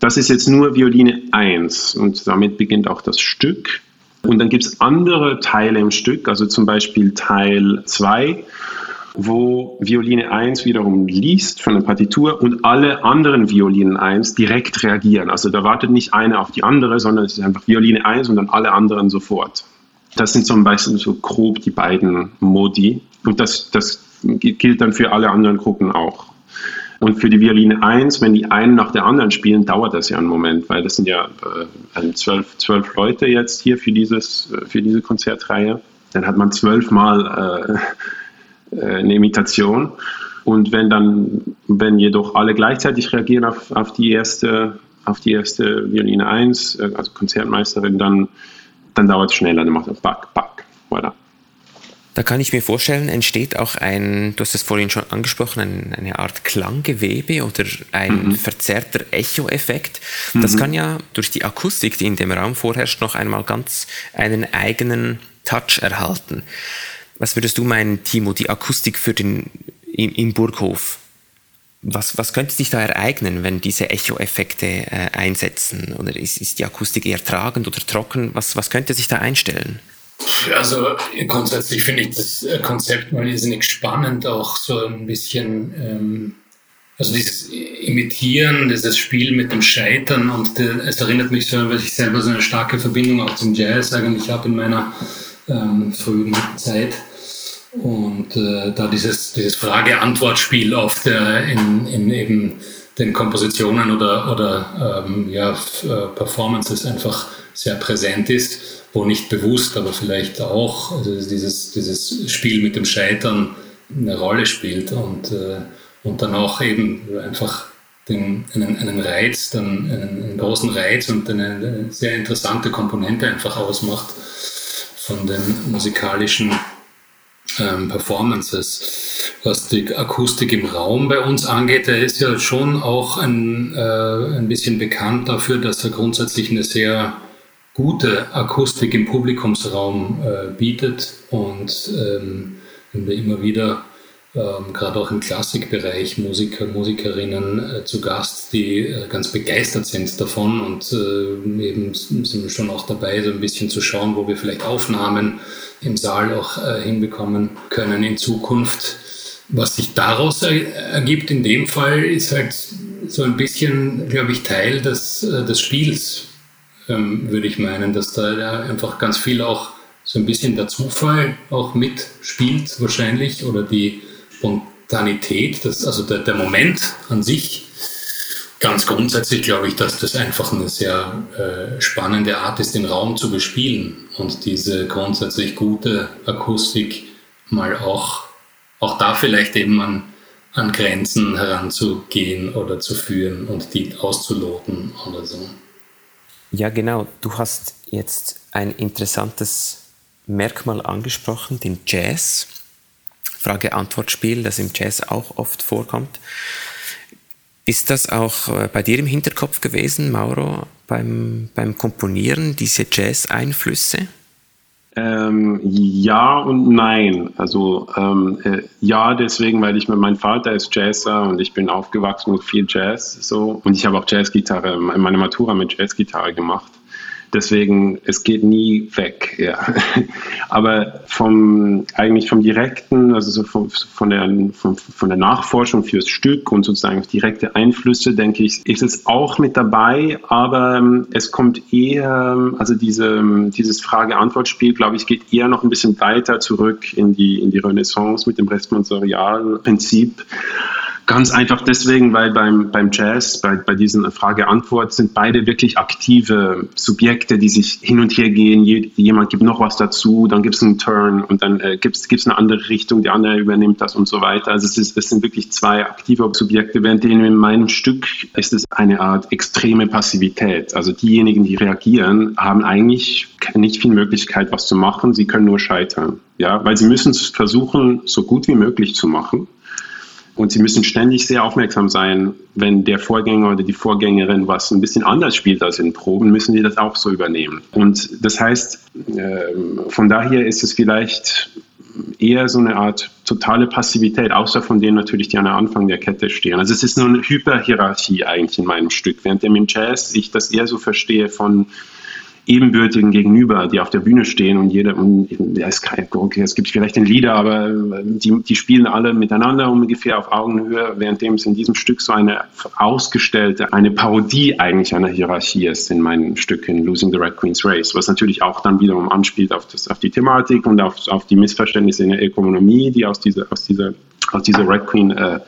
das 0.00 0.16
ist 0.16 0.28
jetzt 0.28 0.48
nur 0.48 0.74
Violine 0.74 1.22
1 1.32 1.94
und 1.94 2.26
damit 2.26 2.56
beginnt 2.56 2.88
auch 2.88 3.00
das 3.00 3.18
Stück. 3.18 3.80
Und 4.22 4.38
dann 4.38 4.48
gibt 4.48 4.64
es 4.64 4.80
andere 4.80 5.40
Teile 5.40 5.78
im 5.78 5.90
Stück, 5.90 6.28
also 6.28 6.46
zum 6.46 6.66
Beispiel 6.66 7.14
Teil 7.14 7.82
2, 7.84 8.44
wo 9.14 9.78
Violine 9.80 10.30
1 10.30 10.64
wiederum 10.64 11.06
liest 11.06 11.62
von 11.62 11.74
der 11.74 11.82
Partitur 11.82 12.40
und 12.42 12.64
alle 12.64 13.04
anderen 13.04 13.50
Violinen 13.50 13.96
1 13.96 14.34
direkt 14.34 14.82
reagieren. 14.82 15.30
Also 15.30 15.50
da 15.50 15.64
wartet 15.64 15.90
nicht 15.90 16.14
eine 16.14 16.38
auf 16.38 16.50
die 16.50 16.62
andere, 16.62 17.00
sondern 17.00 17.24
es 17.24 17.38
ist 17.38 17.44
einfach 17.44 17.66
Violine 17.66 18.04
1 18.04 18.28
und 18.28 18.36
dann 18.36 18.48
alle 18.48 18.72
anderen 18.72 19.10
sofort. 19.10 19.64
Das 20.16 20.32
sind 20.32 20.46
zum 20.46 20.64
Beispiel 20.64 20.98
so 20.98 21.14
grob 21.14 21.60
die 21.62 21.70
beiden 21.70 22.32
Modi. 22.40 23.00
Und 23.24 23.40
das, 23.40 23.70
das 23.70 24.04
gilt 24.22 24.80
dann 24.80 24.92
für 24.92 25.12
alle 25.12 25.30
anderen 25.30 25.58
Gruppen 25.58 25.92
auch. 25.92 26.26
Und 27.00 27.20
für 27.20 27.30
die 27.30 27.38
Violine 27.38 27.82
1, 27.82 28.20
wenn 28.20 28.34
die 28.34 28.50
einen 28.50 28.74
nach 28.74 28.90
der 28.90 29.04
anderen 29.04 29.30
spielen, 29.30 29.64
dauert 29.64 29.94
das 29.94 30.08
ja 30.08 30.18
einen 30.18 30.26
Moment, 30.26 30.68
weil 30.68 30.82
das 30.82 30.96
sind 30.96 31.06
ja 31.06 31.28
äh, 31.94 32.12
zwölf, 32.12 32.58
zwölf 32.58 32.94
Leute 32.96 33.26
jetzt 33.26 33.60
hier 33.60 33.78
für, 33.78 33.92
dieses, 33.92 34.52
äh, 34.52 34.66
für 34.66 34.82
diese 34.82 35.00
Konzertreihe. 35.00 35.80
Dann 36.12 36.26
hat 36.26 36.36
man 36.36 36.50
zwölfmal 36.50 37.78
äh, 38.72 38.76
äh, 38.76 38.96
eine 38.96 39.14
Imitation. 39.14 39.92
Und 40.44 40.72
wenn 40.72 40.90
dann, 40.90 41.56
wenn 41.68 41.98
jedoch 41.98 42.34
alle 42.34 42.54
gleichzeitig 42.54 43.12
reagieren 43.12 43.44
auf, 43.44 43.70
auf 43.70 43.92
die 43.92 44.10
erste, 44.10 44.78
auf 45.04 45.20
die 45.20 45.32
erste 45.32 45.92
Violine 45.92 46.26
1, 46.26 46.76
äh, 46.76 46.90
also 46.94 47.12
Konzertmeisterin, 47.12 47.98
dann, 47.98 48.28
dann 48.94 49.06
dauert 49.06 49.30
es 49.30 49.36
schneller, 49.36 49.64
dann 49.64 49.72
macht 49.72 49.86
er 49.86 49.94
Back, 49.94 50.34
Back, 50.34 50.64
voilà. 50.90 51.12
Da 52.18 52.24
kann 52.24 52.40
ich 52.40 52.52
mir 52.52 52.62
vorstellen, 52.62 53.08
entsteht 53.08 53.56
auch 53.60 53.76
ein, 53.76 54.34
du 54.34 54.40
hast 54.40 54.56
es 54.56 54.64
vorhin 54.64 54.90
schon 54.90 55.08
angesprochen, 55.08 55.60
ein, 55.60 55.94
eine 55.94 56.18
Art 56.18 56.42
Klanggewebe 56.42 57.44
oder 57.44 57.64
ein 57.92 58.30
mhm. 58.30 58.34
verzerrter 58.34 59.04
Echo-Effekt. 59.12 60.00
Das 60.34 60.54
mhm. 60.54 60.58
kann 60.58 60.74
ja 60.74 60.98
durch 61.12 61.30
die 61.30 61.44
Akustik, 61.44 61.96
die 61.96 62.06
in 62.06 62.16
dem 62.16 62.32
Raum 62.32 62.56
vorherrscht, 62.56 63.00
noch 63.00 63.14
einmal 63.14 63.44
ganz 63.44 63.86
einen 64.14 64.52
eigenen 64.52 65.20
Touch 65.44 65.78
erhalten. 65.80 66.42
Was 67.20 67.36
würdest 67.36 67.56
du 67.56 67.62
meinen, 67.62 68.02
Timo, 68.02 68.32
die 68.32 68.50
Akustik 68.50 68.98
für 68.98 69.14
den, 69.14 69.48
im, 69.86 70.12
im 70.12 70.34
Burghof? 70.34 70.98
Was, 71.82 72.18
was 72.18 72.32
könnte 72.32 72.52
sich 72.52 72.68
da 72.68 72.80
ereignen, 72.80 73.44
wenn 73.44 73.60
diese 73.60 73.90
Echo-Effekte 73.90 74.66
äh, 74.66 75.10
einsetzen? 75.12 75.92
Oder 75.92 76.16
ist, 76.16 76.38
ist 76.38 76.58
die 76.58 76.64
Akustik 76.64 77.06
eher 77.06 77.24
tragend 77.24 77.68
oder 77.68 77.78
trocken? 77.78 78.30
Was, 78.32 78.56
was 78.56 78.70
könnte 78.70 78.92
sich 78.92 79.06
da 79.06 79.18
einstellen? 79.18 79.78
Also 80.56 80.96
grundsätzlich 81.26 81.84
finde 81.84 82.02
ich 82.02 82.16
das 82.16 82.46
Konzept 82.62 83.12
mal 83.12 83.28
irrsinnig 83.28 83.64
spannend, 83.64 84.26
auch 84.26 84.56
so 84.56 84.86
ein 84.86 85.06
bisschen, 85.06 85.74
ähm, 85.78 86.34
also 86.98 87.14
dieses 87.14 87.48
Imitieren, 87.48 88.68
dieses 88.68 88.96
Spiel 88.96 89.32
mit 89.32 89.52
dem 89.52 89.62
Scheitern 89.62 90.30
und 90.30 90.58
äh, 90.58 90.80
es 90.86 91.00
erinnert 91.00 91.30
mich 91.30 91.46
so, 91.48 91.68
weil 91.68 91.76
ich 91.76 91.92
selber 91.92 92.20
so 92.20 92.30
eine 92.30 92.42
starke 92.42 92.78
Verbindung 92.78 93.22
auch 93.22 93.34
zum 93.36 93.54
Jazz 93.54 93.92
eigentlich 93.92 94.30
habe 94.30 94.48
in 94.48 94.56
meiner 94.56 94.92
ähm, 95.48 95.92
frühen 95.92 96.36
Zeit. 96.56 96.94
Und 97.72 98.34
äh, 98.36 98.72
da 98.74 98.88
dieses, 98.88 99.34
dieses 99.34 99.54
Frage-Antwort-Spiel 99.56 100.74
oft 100.74 101.06
äh, 101.06 101.52
in, 101.52 101.86
in 101.86 102.10
eben 102.10 102.60
den 102.98 103.12
Kompositionen 103.12 103.90
oder, 103.94 104.32
oder 104.32 105.04
ähm, 105.06 105.28
ja, 105.30 105.52
äh, 105.52 106.08
Performances 106.16 106.84
einfach 106.86 107.26
sehr 107.58 107.74
präsent 107.74 108.30
ist 108.30 108.60
wo 108.92 109.04
nicht 109.04 109.28
bewusst, 109.28 109.76
aber 109.76 109.92
vielleicht 109.92 110.40
auch 110.40 110.92
also 110.92 111.14
dieses, 111.14 111.72
dieses 111.72 112.30
Spiel 112.32 112.62
mit 112.62 112.76
dem 112.76 112.84
Scheitern 112.84 113.54
eine 113.94 114.18
Rolle 114.18 114.46
spielt 114.46 114.92
und, 114.92 115.32
äh, 115.32 115.60
und 116.02 116.22
dann 116.22 116.34
auch 116.34 116.60
eben 116.60 117.02
einfach 117.22 117.66
den, 118.08 118.44
einen, 118.54 118.78
einen 118.78 119.00
Reiz, 119.00 119.50
dann 119.50 119.90
einen, 119.90 120.24
einen 120.24 120.38
großen 120.38 120.70
Reiz 120.70 121.08
und 121.10 121.28
eine, 121.28 121.56
eine, 121.56 121.86
sehr 121.90 122.14
interessante 122.16 122.70
Komponente 122.70 123.26
einfach 123.26 123.56
ausmacht 123.56 124.14
von 124.96 125.26
den 125.26 125.70
musikalischen 125.70 126.52
ähm, 127.58 127.88
Performances. 127.88 129.32
Was 129.44 129.68
die 129.68 129.94
Akustik 129.94 130.52
im 130.52 130.66
Raum 130.66 131.08
bei 131.08 131.20
uns 131.20 131.46
angeht, 131.46 131.86
der 131.86 132.02
ist 132.02 132.20
ja 132.20 132.38
schon 132.38 132.82
auch 132.82 133.18
ein, 133.18 133.74
äh, 133.74 134.36
ein 134.36 134.48
bisschen 134.48 134.78
bekannt 134.78 135.28
dafür, 135.28 135.58
dass 135.58 135.84
er 135.84 135.90
grundsätzlich 135.90 136.50
eine 136.50 136.64
sehr 136.64 137.16
gute 137.78 138.34
Akustik 138.34 138.92
im 138.92 139.06
Publikumsraum 139.06 140.18
äh, 140.20 140.50
bietet 140.50 141.14
und 141.30 141.90
ähm, 141.96 142.56
wenn 142.92 143.06
wir 143.06 143.14
immer 143.14 143.40
wieder 143.40 143.84
ähm, 144.34 144.72
gerade 144.72 144.98
auch 144.98 145.12
im 145.12 145.20
Klassikbereich 145.20 146.18
Musiker, 146.18 146.66
Musikerinnen 146.66 147.76
äh, 147.76 147.84
zu 147.84 148.00
Gast, 148.00 148.52
die 148.52 148.80
äh, 148.80 149.06
ganz 149.08 149.28
begeistert 149.28 149.86
sind 149.86 150.20
davon 150.20 150.60
und 150.60 150.92
äh, 150.92 151.68
eben 151.68 151.94
sind 151.94 152.42
wir 152.42 152.50
schon 152.50 152.68
auch 152.68 152.84
dabei, 152.84 153.22
so 153.22 153.30
ein 153.30 153.38
bisschen 153.38 153.70
zu 153.70 153.80
schauen, 153.80 154.16
wo 154.16 154.26
wir 154.26 154.36
vielleicht 154.36 154.66
Aufnahmen 154.66 155.38
im 155.80 155.96
Saal 155.96 156.34
auch 156.34 156.58
äh, 156.58 156.82
hinbekommen 156.82 157.50
können 157.70 158.02
in 158.02 158.18
Zukunft. 158.18 158.96
Was 159.50 159.76
sich 159.76 159.94
daraus 159.94 160.42
ergibt 160.42 161.30
in 161.30 161.44
dem 161.44 161.68
Fall 161.68 162.02
ist 162.02 162.32
halt 162.32 162.56
so 163.06 163.22
ein 163.22 163.36
bisschen, 163.36 164.08
glaube 164.08 164.32
ich, 164.32 164.42
Teil 164.42 164.82
des, 164.82 165.22
äh, 165.22 165.44
des 165.44 165.60
Spiels 165.60 166.27
ähm, 166.88 167.30
würde 167.30 167.46
ich 167.46 167.58
meinen, 167.58 167.92
dass 167.92 168.12
da 168.12 168.32
ja 168.32 168.60
einfach 168.60 168.98
ganz 168.98 169.18
viel 169.18 169.42
auch 169.42 169.72
so 170.04 170.18
ein 170.18 170.26
bisschen 170.26 170.56
der 170.56 170.68
Zufall 170.68 171.36
auch 171.50 171.74
mitspielt 171.74 172.80
wahrscheinlich 172.80 173.44
oder 173.44 173.62
die 173.62 174.02
Spontanität, 174.30 175.64
das, 175.64 175.86
also 175.86 176.02
der, 176.02 176.18
der 176.20 176.34
Moment 176.34 176.80
an 177.10 177.22
sich. 177.22 177.66
Ganz 178.60 178.86
grundsätzlich 178.86 179.42
glaube 179.42 179.68
ich, 179.68 179.76
dass 179.76 180.00
das 180.00 180.16
einfach 180.16 180.52
eine 180.52 180.68
sehr 180.68 181.22
äh, 181.36 181.80
spannende 181.80 182.38
Art 182.38 182.58
ist, 182.58 182.74
den 182.74 182.86
Raum 182.86 183.16
zu 183.16 183.30
bespielen 183.30 184.08
und 184.16 184.46
diese 184.46 184.86
grundsätzlich 184.86 185.54
gute 185.54 186.08
Akustik 186.26 187.04
mal 187.50 187.76
auch, 187.76 188.24
auch 188.80 188.98
da 188.98 189.14
vielleicht 189.14 189.54
eben 189.56 189.80
an, 189.80 190.02
an 190.54 190.72
Grenzen 190.72 191.36
heranzugehen 191.36 192.54
oder 192.54 192.80
zu 192.80 192.94
führen 192.94 193.46
und 193.46 193.74
die 193.74 193.94
auszuloten 194.00 194.92
oder 195.06 195.24
so. 195.24 195.48
Ja, 196.50 196.70
genau. 196.70 197.06
Du 197.20 197.36
hast 197.36 197.74
jetzt 197.86 198.40
ein 198.52 198.72
interessantes 198.72 199.82
Merkmal 200.26 200.84
angesprochen, 200.84 201.60
den 201.60 201.80
Jazz. 201.86 202.48
Frage-Antwort-Spiel, 203.22 204.42
das 204.42 204.58
im 204.58 204.70
Jazz 204.74 205.00
auch 205.00 205.36
oft 205.36 205.62
vorkommt. 205.62 206.18
Ist 207.64 207.90
das 207.90 208.08
auch 208.08 208.48
äh, 208.48 208.68
bei 208.72 208.82
dir 208.82 208.98
im 208.98 209.06
Hinterkopf 209.06 209.60
gewesen, 209.60 210.10
Mauro, 210.10 210.66
beim, 210.86 211.50
beim 211.54 211.76
Komponieren, 211.76 212.56
diese 212.56 212.86
Jazz-Einflüsse? 212.90 214.08
Ähm, 214.98 215.60
ja 215.62 216.38
und 216.38 216.68
nein. 216.68 217.30
Also 217.36 217.86
ähm, 217.96 218.38
äh, 218.42 218.62
ja, 218.80 219.14
deswegen, 219.14 219.62
weil 219.62 219.76
ich 219.76 219.88
mein 219.88 220.16
Vater 220.16 220.52
ist 220.52 220.74
Jazzer 220.74 221.22
und 221.22 221.40
ich 221.40 221.54
bin 221.54 221.68
aufgewachsen 221.68 222.32
mit 222.32 222.42
viel 222.42 222.66
Jazz 222.68 223.16
so 223.20 223.60
und 223.62 223.74
ich 223.74 223.86
habe 223.86 223.96
auch 223.96 224.04
Jazzgitarre, 224.08 224.76
meine 224.76 225.18
Matura 225.18 225.54
mit 225.54 225.78
Jazzgitarre 225.78 226.34
gemacht. 226.34 226.72
Deswegen, 227.34 227.98
es 228.04 228.24
geht 228.24 228.42
nie 228.42 228.88
weg, 228.94 229.36
ja. 229.38 229.58
Aber 230.48 231.00
vom, 231.06 231.84
eigentlich 231.94 232.28
vom 232.28 232.42
direkten, 232.42 233.14
also 233.14 233.30
so 233.30 233.42
von, 233.42 233.68
von, 233.68 234.10
der, 234.10 234.28
von, 234.52 234.76
von 234.76 235.08
der 235.08 235.18
Nachforschung 235.18 235.84
fürs 235.84 236.08
Stück 236.08 236.50
und 236.50 236.64
sozusagen 236.64 237.02
direkte 237.02 237.54
Einflüsse, 237.54 238.14
denke 238.14 238.44
ich, 238.44 238.66
ist 238.66 238.82
es 238.82 239.06
auch 239.06 239.38
mit 239.38 239.56
dabei, 239.56 240.18
aber 240.28 240.78
ähm, 240.78 241.06
es 241.12 241.30
kommt 241.30 241.72
eher, 241.72 242.52
also 242.58 242.74
diese, 242.74 243.22
dieses 243.50 243.82
Frage-Antwort-Spiel, 243.82 244.72
glaube 244.72 244.96
ich, 244.96 245.06
geht 245.06 245.32
eher 245.32 245.48
noch 245.48 245.62
ein 245.62 245.70
bisschen 245.70 246.00
weiter 246.00 246.40
zurück 246.40 246.94
in 246.94 247.14
die, 247.14 247.40
in 247.40 247.50
die 247.50 247.58
Renaissance 247.58 248.28
mit 248.28 248.38
dem 248.38 248.48
Responsorial-Prinzip. 248.48 250.24
Ganz 251.08 251.30
einfach 251.30 251.62
deswegen, 251.62 252.12
weil 252.12 252.32
beim, 252.32 252.70
beim 252.70 252.90
Jazz, 252.92 253.40
bei, 253.40 253.56
bei 253.56 253.74
diesen 253.74 254.10
Frage-Antwort 254.10 254.92
sind 254.92 255.14
beide 255.14 255.46
wirklich 255.46 255.78
aktive 255.78 256.68
Subjekte, 256.74 257.38
die 257.38 257.48
sich 257.48 257.78
hin 257.80 257.98
und 257.98 258.12
her 258.18 258.28
gehen. 258.28 258.62
jemand 258.62 259.30
gibt 259.30 259.42
noch 259.42 259.58
was 259.58 259.78
dazu, 259.78 260.26
dann 260.28 260.42
gibt 260.42 260.56
es 260.56 260.62
einen 260.62 260.76
Turn 260.76 261.24
und 261.24 261.40
dann 261.40 261.60
äh, 261.60 261.78
gibt 261.78 261.96
es 261.96 262.26
eine 262.26 262.36
andere 262.36 262.68
Richtung, 262.68 263.02
der 263.02 263.14
andere 263.14 263.38
übernimmt 263.38 263.80
das 263.80 263.96
und 263.96 264.06
so 264.06 264.20
weiter. 264.20 264.52
Also 264.52 264.66
es, 264.66 264.76
ist, 264.76 264.98
es 264.98 265.08
sind 265.08 265.22
wirklich 265.22 265.50
zwei 265.50 265.82
aktive 265.82 266.30
Subjekte, 266.34 266.82
während 266.82 267.02
denen 267.02 267.24
in 267.24 267.36
meinem 267.36 267.68
Stück 267.68 268.06
ist 268.36 268.52
es 268.52 268.66
eine 268.70 269.00
Art 269.00 269.32
extreme 269.32 269.86
Passivität. 269.86 270.76
Also 270.76 270.92
diejenigen, 270.92 271.42
die 271.42 271.54
reagieren, 271.54 272.34
haben 272.36 272.66
eigentlich 272.66 273.28
nicht 273.54 273.80
viel 273.80 273.92
Möglichkeit, 273.92 274.52
was 274.52 274.66
zu 274.66 274.76
machen. 274.76 275.14
Sie 275.14 275.26
können 275.26 275.46
nur 275.46 275.58
scheitern. 275.58 276.20
Ja, 276.36 276.62
weil 276.66 276.76
sie 276.76 276.86
müssen 276.86 277.12
es 277.12 277.28
versuchen, 277.28 278.02
so 278.04 278.24
gut 278.24 278.46
wie 278.46 278.54
möglich 278.54 278.94
zu 278.94 279.08
machen. 279.08 279.48
Und 280.38 280.52
sie 280.52 280.60
müssen 280.60 280.84
ständig 280.84 281.26
sehr 281.26 281.42
aufmerksam 281.42 281.88
sein, 281.88 282.32
wenn 282.54 282.84
der 282.84 283.00
Vorgänger 283.00 283.50
oder 283.50 283.64
die 283.64 283.72
Vorgängerin 283.72 284.46
was 284.46 284.70
ein 284.70 284.80
bisschen 284.80 285.02
anders 285.02 285.34
spielt 285.34 285.64
als 285.64 285.80
in 285.80 285.92
Proben, 285.92 286.30
müssen 286.30 286.54
die 286.54 286.62
das 286.62 286.78
auch 286.78 286.94
so 286.94 287.10
übernehmen. 287.10 287.60
Und 287.72 288.24
das 288.24 288.40
heißt, 288.40 288.78
ähm, 289.16 289.80
von 289.88 290.08
daher 290.08 290.46
ist 290.46 290.62
es 290.62 290.74
vielleicht 290.74 291.50
eher 292.20 292.48
so 292.48 292.60
eine 292.60 292.76
Art 292.76 293.10
totale 293.24 293.66
Passivität, 293.66 294.30
außer 294.30 294.62
von 294.62 294.80
denen 294.80 294.94
natürlich, 294.94 295.26
die 295.26 295.38
an 295.38 295.48
Anfang 295.48 295.88
der 295.88 295.98
Kette 295.98 296.30
stehen. 296.30 296.60
Also 296.60 296.72
es 296.72 296.84
ist 296.84 296.96
nur 296.96 297.08
eine 297.08 297.20
Hyperhierarchie 297.20 298.24
eigentlich 298.24 298.60
in 298.60 298.64
meinem 298.64 298.90
Stück, 298.90 299.24
während 299.24 299.42
im 299.42 299.66
Jazz 299.68 300.14
ich 300.14 300.30
das 300.30 300.52
eher 300.52 300.68
so 300.68 300.78
verstehe 300.78 301.28
von 301.28 301.66
Ebenbürtigen 302.48 303.10
gegenüber, 303.10 303.68
die 303.68 303.78
auf 303.78 303.90
der 303.90 304.00
Bühne 304.00 304.24
stehen 304.24 304.56
und 304.56 304.70
jeder, 304.70 304.96
und, 304.96 305.28
ja, 305.56 305.68
es, 305.68 305.82
okay, 306.12 306.40
es 306.40 306.54
gibt 306.54 306.68
vielleicht 306.68 306.96
den 306.96 307.04
Lieder, 307.04 307.34
aber 307.34 307.70
die, 307.70 308.42
die 308.42 308.56
spielen 308.56 308.86
alle 308.86 309.12
miteinander 309.12 309.70
ungefähr 309.70 310.18
auf 310.18 310.32
Augenhöhe, 310.32 310.94
währenddem 310.96 311.34
es 311.34 311.44
in 311.44 311.54
diesem 311.54 311.74
Stück 311.74 312.00
so 312.00 312.12
eine 312.12 312.44
ausgestellte, 312.76 313.74
eine 313.74 313.90
Parodie 313.90 314.58
eigentlich 314.58 314.94
einer 314.94 315.08
Hierarchie 315.08 315.66
ist 315.66 315.90
in 315.90 316.00
meinem 316.00 316.36
Stück 316.36 316.68
in 316.70 316.84
Losing 316.84 317.10
the 317.10 317.18
Red 317.18 317.36
Queen's 317.36 317.66
Race, 317.66 317.94
was 317.94 318.08
natürlich 318.08 318.40
auch 318.40 318.60
dann 318.60 318.80
wiederum 318.80 319.10
anspielt 319.10 319.52
auf, 319.52 319.66
das, 319.66 319.88
auf 319.88 319.98
die 319.98 320.10
Thematik 320.10 320.66
und 320.66 320.80
auf, 320.80 321.06
auf 321.08 321.26
die 321.26 321.36
Missverständnisse 321.36 322.04
in 322.04 322.10
der 322.10 322.22
Ökonomie, 322.22 322.90
die 322.90 323.04
aus 323.04 323.20
dieser, 323.20 323.46
aus 323.50 323.66
dieser, 323.66 323.92
aus 324.32 324.42
dieser 324.42 324.66
Red 324.66 324.86
Queen 324.86 325.10
äh, 325.10 325.40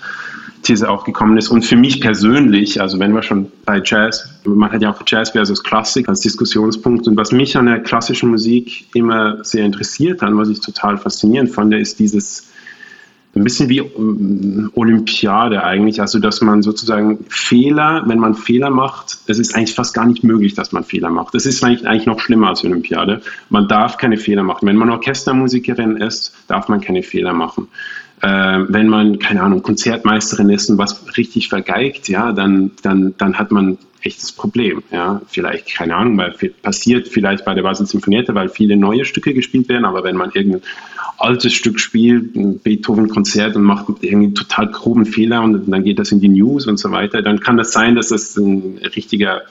These 0.63 0.89
auch 0.89 1.05
gekommen 1.05 1.39
ist. 1.39 1.49
Und 1.49 1.65
für 1.65 1.77
mich 1.77 2.01
persönlich, 2.01 2.81
also 2.81 2.99
wenn 2.99 3.15
wir 3.15 3.23
schon 3.23 3.51
bei 3.65 3.81
Jazz, 3.85 4.29
man 4.45 4.71
hat 4.71 4.83
ja 4.83 4.93
auch 4.93 5.03
Jazz 5.07 5.31
versus 5.31 5.63
Klassik 5.63 6.09
als 6.09 6.21
Diskussionspunkt. 6.21 7.07
Und 7.09 7.17
was 7.17 7.33
mich 7.33 7.57
an 7.57 7.67
der 7.67 7.81
klassischen 7.81 8.31
Musik 8.31 8.87
immer 8.95 9.43
sehr 9.45 9.65
interessiert 9.65 10.23
hat, 10.23 10.31
was 10.35 10.49
ich 10.49 10.61
total 10.61 10.99
faszinierend 10.99 11.51
fand, 11.51 11.73
ist 11.75 11.99
dieses 11.99 12.51
ein 13.35 13.45
bisschen 13.45 13.69
wie 13.69 13.79
ähm, 13.79 14.73
Olympiade 14.75 15.63
eigentlich, 15.63 16.01
also 16.01 16.19
dass 16.19 16.41
man 16.41 16.63
sozusagen 16.63 17.25
Fehler, 17.29 18.03
wenn 18.07 18.19
man 18.19 18.35
Fehler 18.35 18.71
macht, 18.71 19.19
es 19.27 19.39
ist 19.39 19.55
eigentlich 19.55 19.75
fast 19.75 19.95
gar 19.95 20.07
nicht 20.07 20.25
möglich, 20.25 20.55
dass 20.55 20.73
man 20.73 20.83
Fehler 20.83 21.11
macht. 21.11 21.35
Das 21.35 21.47
ist 21.47 21.63
eigentlich 21.63 22.07
noch 22.07 22.19
schlimmer 22.19 22.49
als 22.49 22.65
Olympiade. 22.65 23.23
Man 23.49 23.69
darf 23.69 23.99
keine 23.99 24.17
Fehler 24.17 24.43
machen. 24.43 24.67
Wenn 24.67 24.77
man 24.77 24.91
Orchestermusikerin 24.91 25.97
ist, 25.97 26.35
darf 26.49 26.69
man 26.69 26.81
keine 26.81 27.05
Fehler 27.05 27.33
machen 27.33 27.69
äh, 28.23 28.61
wenn 28.69 28.89
man, 28.89 29.19
keine 29.19 29.43
Ahnung, 29.43 29.63
Konzertmeisterin 29.63 30.51
ist 30.51 30.69
und 30.71 30.79
was 30.79 31.17
richtig 31.17 31.49
vergeigt, 31.49 32.09
ja, 32.09 32.33
dann, 32.33 32.73
dann, 32.83 33.15
dann 33.17 33.39
hat 33.39 33.51
man 33.51 33.79
echtes 34.03 34.33
Problem. 34.33 34.83
Ja, 34.91 35.21
vielleicht, 35.29 35.75
keine 35.75 35.95
Ahnung, 35.95 36.17
weil 36.17 36.35
passiert 36.63 37.09
vielleicht 37.09 37.45
bei 37.45 37.55
der 37.55 37.63
Basel 37.63 37.87
Sinfoniette, 37.87 38.35
weil 38.35 38.49
viele 38.49 38.77
neue 38.77 39.05
Stücke 39.05 39.35
gespielt 39.35 39.69
werden, 39.69 39.85
aber 39.85 40.05
wenn 40.05 40.17
man 40.17 40.31
irgendein 40.33 40.63
altes 41.19 41.53
Stück 41.53 41.79
spielt, 41.79 42.35
ein 42.35 42.59
Beethoven-Konzert 42.61 43.57
und 43.57 43.63
macht 43.63 43.87
irgendwie 44.01 44.33
total 44.33 44.69
groben 44.69 45.05
Fehler 45.05 45.43
und 45.43 45.71
dann 45.71 45.85
geht 45.85 45.99
das 45.99 46.13
in 46.13 46.21
die 46.21 46.31
News 46.31 46.67
und 46.67 46.79
so 46.79 46.91
weiter, 46.91 47.21
dann 47.21 47.41
kann 47.41 47.59
das 47.59 47.73
sein, 47.73 47.95
dass 47.95 48.09
das 48.09 48.37
ein 48.37 48.79
richtiger 48.97 49.43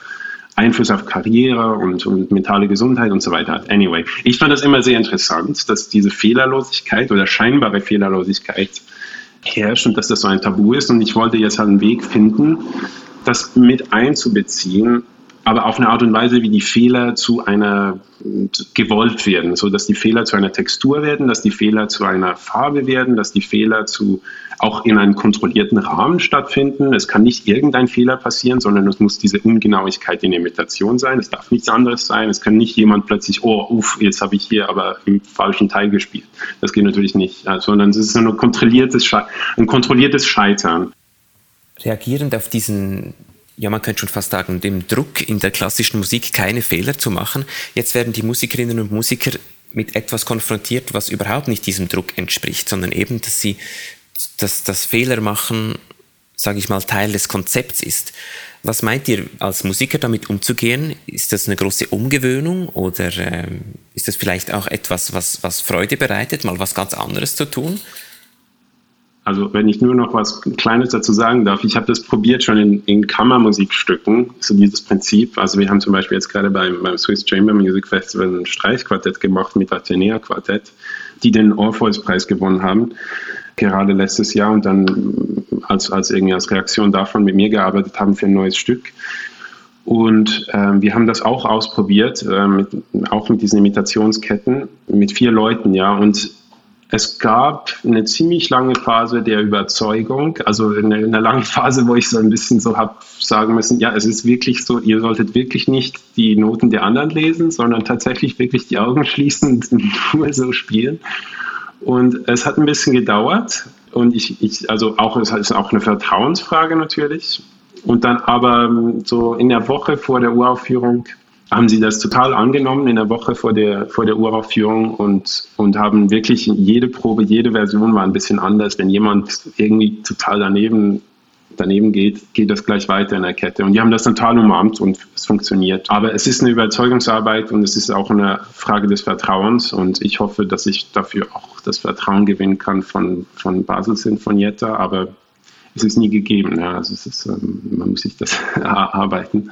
Einfluss 0.60 0.90
auf 0.90 1.06
Karriere 1.06 1.72
und, 1.74 2.04
und 2.06 2.30
mentale 2.30 2.68
Gesundheit 2.68 3.10
und 3.12 3.22
so 3.22 3.30
weiter 3.30 3.52
hat. 3.52 3.70
Anyway, 3.70 4.04
ich 4.24 4.36
fand 4.36 4.52
das 4.52 4.60
immer 4.60 4.82
sehr 4.82 4.98
interessant, 4.98 5.68
dass 5.70 5.88
diese 5.88 6.10
Fehlerlosigkeit 6.10 7.10
oder 7.10 7.26
scheinbare 7.26 7.80
Fehlerlosigkeit 7.80 8.70
herrscht 9.42 9.86
und 9.86 9.96
dass 9.96 10.08
das 10.08 10.20
so 10.20 10.28
ein 10.28 10.42
Tabu 10.42 10.74
ist. 10.74 10.90
Und 10.90 11.00
ich 11.00 11.14
wollte 11.14 11.38
jetzt 11.38 11.58
halt 11.58 11.70
einen 11.70 11.80
Weg 11.80 12.04
finden, 12.04 12.58
das 13.24 13.56
mit 13.56 13.90
einzubeziehen, 13.90 15.02
aber 15.44 15.66
auf 15.66 15.78
eine 15.78 15.88
Art 15.88 16.02
und 16.02 16.12
Weise, 16.12 16.42
wie 16.42 16.50
die 16.50 16.60
Fehler 16.60 17.14
zu 17.14 17.44
einer 17.44 18.00
gewollt 18.74 19.26
werden, 19.26 19.56
so 19.56 19.70
dass 19.70 19.86
die 19.86 19.94
Fehler 19.94 20.24
zu 20.24 20.36
einer 20.36 20.52
Textur 20.52 21.02
werden, 21.02 21.28
dass 21.28 21.40
die 21.40 21.50
Fehler 21.50 21.88
zu 21.88 22.04
einer 22.04 22.36
Farbe 22.36 22.86
werden, 22.86 23.16
dass 23.16 23.32
die 23.32 23.40
Fehler 23.40 23.86
zu 23.86 24.20
auch 24.58 24.84
in 24.84 24.98
einem 24.98 25.14
kontrollierten 25.14 25.78
Rahmen 25.78 26.20
stattfinden. 26.20 26.92
Es 26.92 27.08
kann 27.08 27.22
nicht 27.22 27.48
irgendein 27.48 27.88
Fehler 27.88 28.18
passieren, 28.18 28.60
sondern 28.60 28.86
es 28.88 29.00
muss 29.00 29.18
diese 29.18 29.40
Ungenauigkeit 29.40 30.22
in 30.22 30.32
der 30.32 30.40
Imitation 30.40 30.98
sein. 30.98 31.18
Es 31.18 31.30
darf 31.30 31.50
nichts 31.50 31.70
anderes 31.70 32.06
sein. 32.06 32.28
Es 32.28 32.42
kann 32.42 32.58
nicht 32.58 32.76
jemand 32.76 33.06
plötzlich, 33.06 33.42
oh, 33.42 33.66
uff, 33.70 33.96
jetzt 34.00 34.20
habe 34.20 34.36
ich 34.36 34.42
hier 34.42 34.68
aber 34.68 34.98
im 35.06 35.22
falschen 35.22 35.70
Teil 35.70 35.88
gespielt. 35.88 36.26
Das 36.60 36.74
geht 36.74 36.84
natürlich 36.84 37.14
nicht, 37.14 37.46
sondern 37.60 37.88
es 37.88 37.96
ist 37.96 38.14
ein 38.14 38.36
kontrolliertes, 38.36 39.10
ein 39.56 39.66
kontrolliertes 39.66 40.26
Scheitern. 40.26 40.92
Reagierend 41.82 42.34
auf 42.34 42.50
diesen 42.50 43.14
ja, 43.60 43.68
man 43.68 43.82
könnte 43.82 44.00
schon 44.00 44.08
fast 44.08 44.30
sagen, 44.30 44.62
dem 44.62 44.88
Druck 44.88 45.28
in 45.28 45.38
der 45.38 45.50
klassischen 45.50 45.98
Musik 45.98 46.32
keine 46.32 46.62
Fehler 46.62 46.96
zu 46.96 47.10
machen. 47.10 47.44
Jetzt 47.74 47.94
werden 47.94 48.14
die 48.14 48.22
Musikerinnen 48.22 48.80
und 48.80 48.90
Musiker 48.90 49.32
mit 49.72 49.94
etwas 49.94 50.24
konfrontiert, 50.24 50.94
was 50.94 51.10
überhaupt 51.10 51.46
nicht 51.46 51.66
diesem 51.66 51.86
Druck 51.86 52.16
entspricht, 52.16 52.70
sondern 52.70 52.90
eben, 52.90 53.20
dass 53.20 53.38
sie, 53.38 53.58
dass 54.38 54.64
das 54.64 54.86
Fehler 54.86 55.20
machen, 55.20 55.74
sage 56.36 56.58
ich 56.58 56.70
mal, 56.70 56.80
Teil 56.80 57.12
des 57.12 57.28
Konzepts 57.28 57.82
ist. 57.82 58.14
Was 58.62 58.80
meint 58.80 59.06
ihr 59.08 59.26
als 59.40 59.62
Musiker 59.62 59.98
damit 59.98 60.30
umzugehen? 60.30 60.96
Ist 61.04 61.34
das 61.34 61.46
eine 61.46 61.56
große 61.56 61.88
Umgewöhnung 61.88 62.70
oder 62.70 63.14
ähm, 63.18 63.60
ist 63.92 64.08
das 64.08 64.16
vielleicht 64.16 64.54
auch 64.54 64.68
etwas, 64.68 65.12
was, 65.12 65.42
was 65.42 65.60
Freude 65.60 65.98
bereitet, 65.98 66.44
mal 66.44 66.58
was 66.58 66.74
ganz 66.74 66.94
anderes 66.94 67.36
zu 67.36 67.44
tun? 67.44 67.78
Also 69.30 69.54
wenn 69.54 69.68
ich 69.68 69.80
nur 69.80 69.94
noch 69.94 70.12
was 70.12 70.40
Kleines 70.56 70.88
dazu 70.88 71.12
sagen 71.12 71.44
darf, 71.44 71.62
ich 71.62 71.76
habe 71.76 71.86
das 71.86 72.02
probiert 72.02 72.42
schon 72.42 72.58
in, 72.58 72.82
in, 72.86 73.06
Kammermusikstücken, 73.06 74.30
so 74.40 74.54
dieses 74.54 74.80
Prinzip. 74.80 75.38
Also 75.38 75.60
wir 75.60 75.68
haben 75.68 75.80
zum 75.80 75.92
Beispiel 75.92 76.16
jetzt 76.16 76.30
gerade 76.30 76.50
beim, 76.50 76.82
beim 76.82 76.98
Swiss 76.98 77.24
Chamber 77.24 77.54
Music 77.54 77.86
Festival 77.86 78.40
ein 78.40 78.44
Streichquartett 78.44 79.20
gemacht 79.20 79.54
mit 79.54 79.72
Athenea 79.72 80.18
Quartett, 80.18 80.72
die 81.22 81.30
den 81.30 81.52
Orpheus-Preis 81.52 82.26
gewonnen 82.26 82.64
haben, 82.64 82.90
gerade 83.54 83.92
letztes 83.92 84.34
Jahr 84.34 84.50
und 84.50 84.66
dann 84.66 85.44
als, 85.62 85.92
als 85.92 86.10
irgendwie 86.10 86.34
als 86.34 86.50
Reaktion 86.50 86.90
davon 86.90 87.22
mit 87.22 87.36
mir 87.36 87.50
gearbeitet 87.50 88.00
haben 88.00 88.16
für 88.16 88.26
ein 88.26 88.34
neues 88.34 88.56
Stück. 88.56 88.92
Und 89.84 90.48
ähm, 90.52 90.82
wir 90.82 90.92
haben 90.92 91.06
das 91.06 91.22
auch 91.22 91.44
ausprobiert, 91.44 92.24
äh, 92.28 92.48
mit, 92.48 92.66
auch 93.10 93.28
mit 93.28 93.42
diesen 93.42 93.60
Imitationsketten, 93.60 94.68
mit 94.88 95.12
vier 95.12 95.30
Leuten, 95.30 95.72
ja. 95.72 95.94
Und 95.94 96.32
es 96.92 97.18
gab 97.18 97.70
eine 97.84 98.04
ziemlich 98.04 98.50
lange 98.50 98.74
Phase 98.74 99.22
der 99.22 99.40
Überzeugung, 99.40 100.38
also 100.44 100.70
eine, 100.70 100.96
eine 100.96 101.20
lange 101.20 101.42
Phase, 101.42 101.86
wo 101.86 101.94
ich 101.94 102.08
so 102.08 102.18
ein 102.18 102.30
bisschen 102.30 102.60
so 102.60 102.76
habe 102.76 102.96
sagen 103.18 103.54
müssen, 103.54 103.78
ja, 103.78 103.94
es 103.94 104.04
ist 104.04 104.24
wirklich 104.24 104.64
so, 104.64 104.80
ihr 104.80 105.00
solltet 105.00 105.34
wirklich 105.34 105.68
nicht 105.68 106.00
die 106.16 106.36
Noten 106.36 106.70
der 106.70 106.82
anderen 106.82 107.10
lesen, 107.10 107.50
sondern 107.50 107.84
tatsächlich 107.84 108.38
wirklich 108.38 108.66
die 108.66 108.78
Augen 108.78 109.04
schließen 109.06 109.62
und 109.70 109.84
nur 110.14 110.32
so 110.32 110.52
spielen. 110.52 111.00
Und 111.80 112.28
es 112.28 112.44
hat 112.44 112.58
ein 112.58 112.66
bisschen 112.66 112.92
gedauert 112.92 113.66
und 113.92 114.14
ich, 114.14 114.42
ich 114.42 114.68
also 114.68 114.98
auch, 114.98 115.16
es 115.16 115.30
ist 115.30 115.52
auch 115.52 115.70
eine 115.72 115.80
Vertrauensfrage 115.80 116.76
natürlich. 116.76 117.42
Und 117.84 118.04
dann 118.04 118.18
aber 118.18 118.70
so 119.04 119.34
in 119.34 119.48
der 119.48 119.66
Woche 119.66 119.96
vor 119.96 120.20
der 120.20 120.34
Uraufführung 120.34 121.06
haben 121.50 121.68
sie 121.68 121.80
das 121.80 121.98
total 121.98 122.32
angenommen 122.32 122.86
in 122.86 122.96
der 122.96 123.08
Woche 123.08 123.34
vor 123.34 123.52
der, 123.52 123.86
vor 123.86 124.06
der 124.06 124.16
Uraufführung 124.16 124.94
und, 124.94 125.48
und 125.56 125.76
haben 125.76 126.10
wirklich 126.10 126.46
jede 126.46 126.88
Probe, 126.88 127.24
jede 127.24 127.52
Version 127.52 127.94
war 127.94 128.04
ein 128.04 128.12
bisschen 128.12 128.38
anders. 128.38 128.78
Wenn 128.78 128.88
jemand 128.88 129.40
irgendwie 129.56 130.00
total 130.02 130.38
daneben, 130.38 131.02
daneben 131.56 131.90
geht, 131.90 132.32
geht 132.34 132.50
das 132.50 132.64
gleich 132.64 132.88
weiter 132.88 133.16
in 133.16 133.22
der 133.22 133.34
Kette. 133.34 133.64
Und 133.64 133.72
die 133.72 133.80
haben 133.80 133.90
das 133.90 134.04
total 134.04 134.38
umarmt 134.38 134.80
und 134.80 134.98
es 135.16 135.26
funktioniert. 135.26 135.90
Aber 135.90 136.14
es 136.14 136.28
ist 136.28 136.40
eine 136.40 136.50
Überzeugungsarbeit 136.50 137.50
und 137.50 137.64
es 137.64 137.76
ist 137.76 137.90
auch 137.90 138.10
eine 138.10 138.40
Frage 138.52 138.86
des 138.86 139.00
Vertrauens 139.00 139.72
und 139.72 140.02
ich 140.02 140.20
hoffe, 140.20 140.46
dass 140.46 140.66
ich 140.66 140.92
dafür 140.92 141.26
auch 141.32 141.60
das 141.60 141.78
Vertrauen 141.78 142.26
gewinnen 142.26 142.58
kann 142.58 142.82
von, 142.82 143.26
von 143.34 143.64
Basel 143.64 143.96
Sinfonietta, 143.96 144.76
aber 144.76 145.08
es 145.74 145.84
ist 145.84 145.98
nie 145.98 146.08
gegeben. 146.08 146.58
Ja. 146.60 146.76
Also 146.76 146.94
ist, 146.94 147.26
ähm, 147.26 147.60
man 147.70 147.90
muss 147.90 148.02
sich 148.02 148.16
das 148.16 148.38
erarbeiten. 148.54 149.50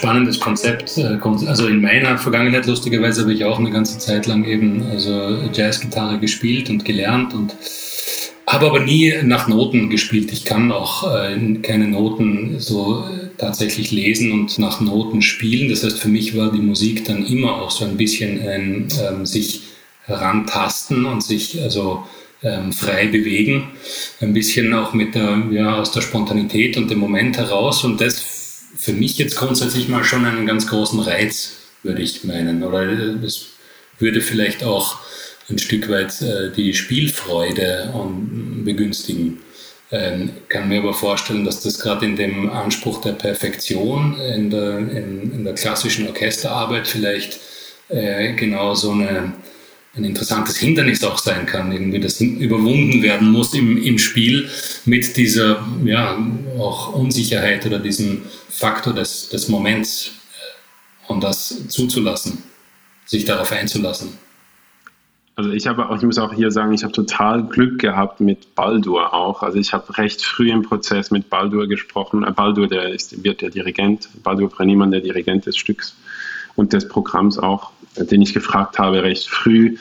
Spannendes 0.00 0.40
Konzept. 0.40 0.96
Äh, 0.96 1.18
also 1.46 1.66
in 1.66 1.80
meiner 1.80 2.16
Vergangenheit 2.18 2.66
lustigerweise 2.66 3.22
habe 3.22 3.34
ich 3.34 3.44
auch 3.44 3.58
eine 3.58 3.70
ganze 3.70 3.98
Zeit 3.98 4.26
lang 4.26 4.44
eben 4.44 4.82
also 4.90 5.38
Jazzgitarre 5.52 6.18
gespielt 6.18 6.70
und 6.70 6.84
gelernt 6.84 7.34
und 7.34 7.54
habe 8.46 8.66
aber 8.66 8.80
nie 8.80 9.14
nach 9.22 9.46
Noten 9.46 9.90
gespielt. 9.90 10.32
Ich 10.32 10.44
kann 10.44 10.72
auch 10.72 11.14
äh, 11.14 11.36
keine 11.62 11.86
Noten 11.86 12.58
so 12.58 13.04
tatsächlich 13.38 13.90
lesen 13.90 14.32
und 14.32 14.58
nach 14.58 14.80
Noten 14.80 15.22
spielen. 15.22 15.68
Das 15.68 15.84
heißt, 15.84 15.98
für 15.98 16.08
mich 16.08 16.36
war 16.36 16.50
die 16.50 16.62
Musik 16.62 17.04
dann 17.04 17.24
immer 17.26 17.56
auch 17.56 17.70
so 17.70 17.84
ein 17.84 17.96
bisschen 17.96 18.40
ein 18.40 18.88
ähm, 19.00 19.26
sich 19.26 19.62
herantasten 20.06 21.04
und 21.04 21.22
sich 21.22 21.62
also 21.62 22.04
ähm, 22.42 22.72
frei 22.72 23.06
bewegen, 23.06 23.68
ein 24.20 24.32
bisschen 24.32 24.72
auch 24.72 24.94
mit 24.94 25.14
der 25.14 25.42
ja 25.50 25.76
aus 25.76 25.92
der 25.92 26.00
Spontanität 26.00 26.76
und 26.76 26.90
dem 26.90 26.98
Moment 26.98 27.36
heraus 27.36 27.84
und 27.84 28.00
das 28.00 28.29
für 28.80 28.94
mich 28.94 29.18
jetzt 29.18 29.36
grundsätzlich 29.36 29.88
mal 29.88 30.04
schon 30.04 30.24
einen 30.24 30.46
ganz 30.46 30.66
großen 30.66 31.00
Reiz, 31.00 31.52
würde 31.82 32.00
ich 32.00 32.24
meinen. 32.24 32.62
Oder 32.64 32.88
es 33.22 33.46
würde 33.98 34.22
vielleicht 34.22 34.64
auch 34.64 34.96
ein 35.50 35.58
Stück 35.58 35.90
weit 35.90 36.22
äh, 36.22 36.50
die 36.50 36.72
Spielfreude 36.72 37.92
begünstigen. 38.64 39.42
Ähm, 39.92 40.30
kann 40.48 40.68
mir 40.68 40.78
aber 40.78 40.94
vorstellen, 40.94 41.44
dass 41.44 41.60
das 41.60 41.78
gerade 41.80 42.06
in 42.06 42.16
dem 42.16 42.48
Anspruch 42.48 43.02
der 43.02 43.12
Perfektion 43.12 44.18
in 44.18 44.48
der, 44.48 44.78
in, 44.78 45.32
in 45.32 45.44
der 45.44 45.54
klassischen 45.54 46.06
Orchesterarbeit 46.06 46.88
vielleicht 46.88 47.38
äh, 47.88 48.32
genau 48.32 48.74
so 48.74 48.92
eine 48.92 49.32
ein 49.96 50.04
interessantes 50.04 50.56
Hindernis 50.56 51.02
auch 51.02 51.18
sein 51.18 51.46
kann, 51.46 51.72
irgendwie 51.72 52.00
das 52.00 52.20
überwunden 52.20 53.02
werden 53.02 53.30
muss 53.30 53.54
im, 53.54 53.82
im 53.82 53.98
Spiel 53.98 54.48
mit 54.84 55.16
dieser 55.16 55.66
ja, 55.84 56.16
auch 56.58 56.94
Unsicherheit 56.94 57.66
oder 57.66 57.80
diesem 57.80 58.22
Faktor 58.48 58.94
des, 58.94 59.28
des 59.30 59.48
Moments 59.48 60.12
äh, 61.08 61.12
und 61.12 61.24
das 61.24 61.68
zuzulassen, 61.68 62.42
sich 63.04 63.24
darauf 63.24 63.50
einzulassen. 63.50 64.10
Also 65.34 65.52
ich 65.52 65.66
habe 65.66 65.88
auch, 65.88 65.96
ich 65.96 66.02
muss 66.02 66.18
auch 66.18 66.34
hier 66.34 66.50
sagen, 66.50 66.72
ich 66.72 66.84
habe 66.84 66.92
total 66.92 67.44
Glück 67.44 67.80
gehabt 67.80 68.20
mit 68.20 68.54
Baldur 68.54 69.14
auch. 69.14 69.42
Also 69.42 69.58
ich 69.58 69.72
habe 69.72 69.96
recht 69.96 70.22
früh 70.22 70.52
im 70.52 70.62
Prozess 70.62 71.10
mit 71.10 71.30
Baldur 71.30 71.66
gesprochen. 71.66 72.22
Äh, 72.22 72.30
Baldur, 72.30 72.68
der 72.68 72.90
ist, 72.90 73.24
wird 73.24 73.40
der 73.40 73.50
Dirigent, 73.50 74.08
Baldur 74.22 74.50
Breniemann, 74.50 74.92
der 74.92 75.00
Dirigent 75.00 75.46
des 75.46 75.56
Stücks 75.56 75.96
und 76.54 76.72
des 76.72 76.86
Programms 76.86 77.38
auch 77.38 77.72
den 77.96 78.22
ich 78.22 78.34
gefragt 78.34 78.78
habe 78.78 79.02
recht 79.02 79.28
früh, 79.28 79.76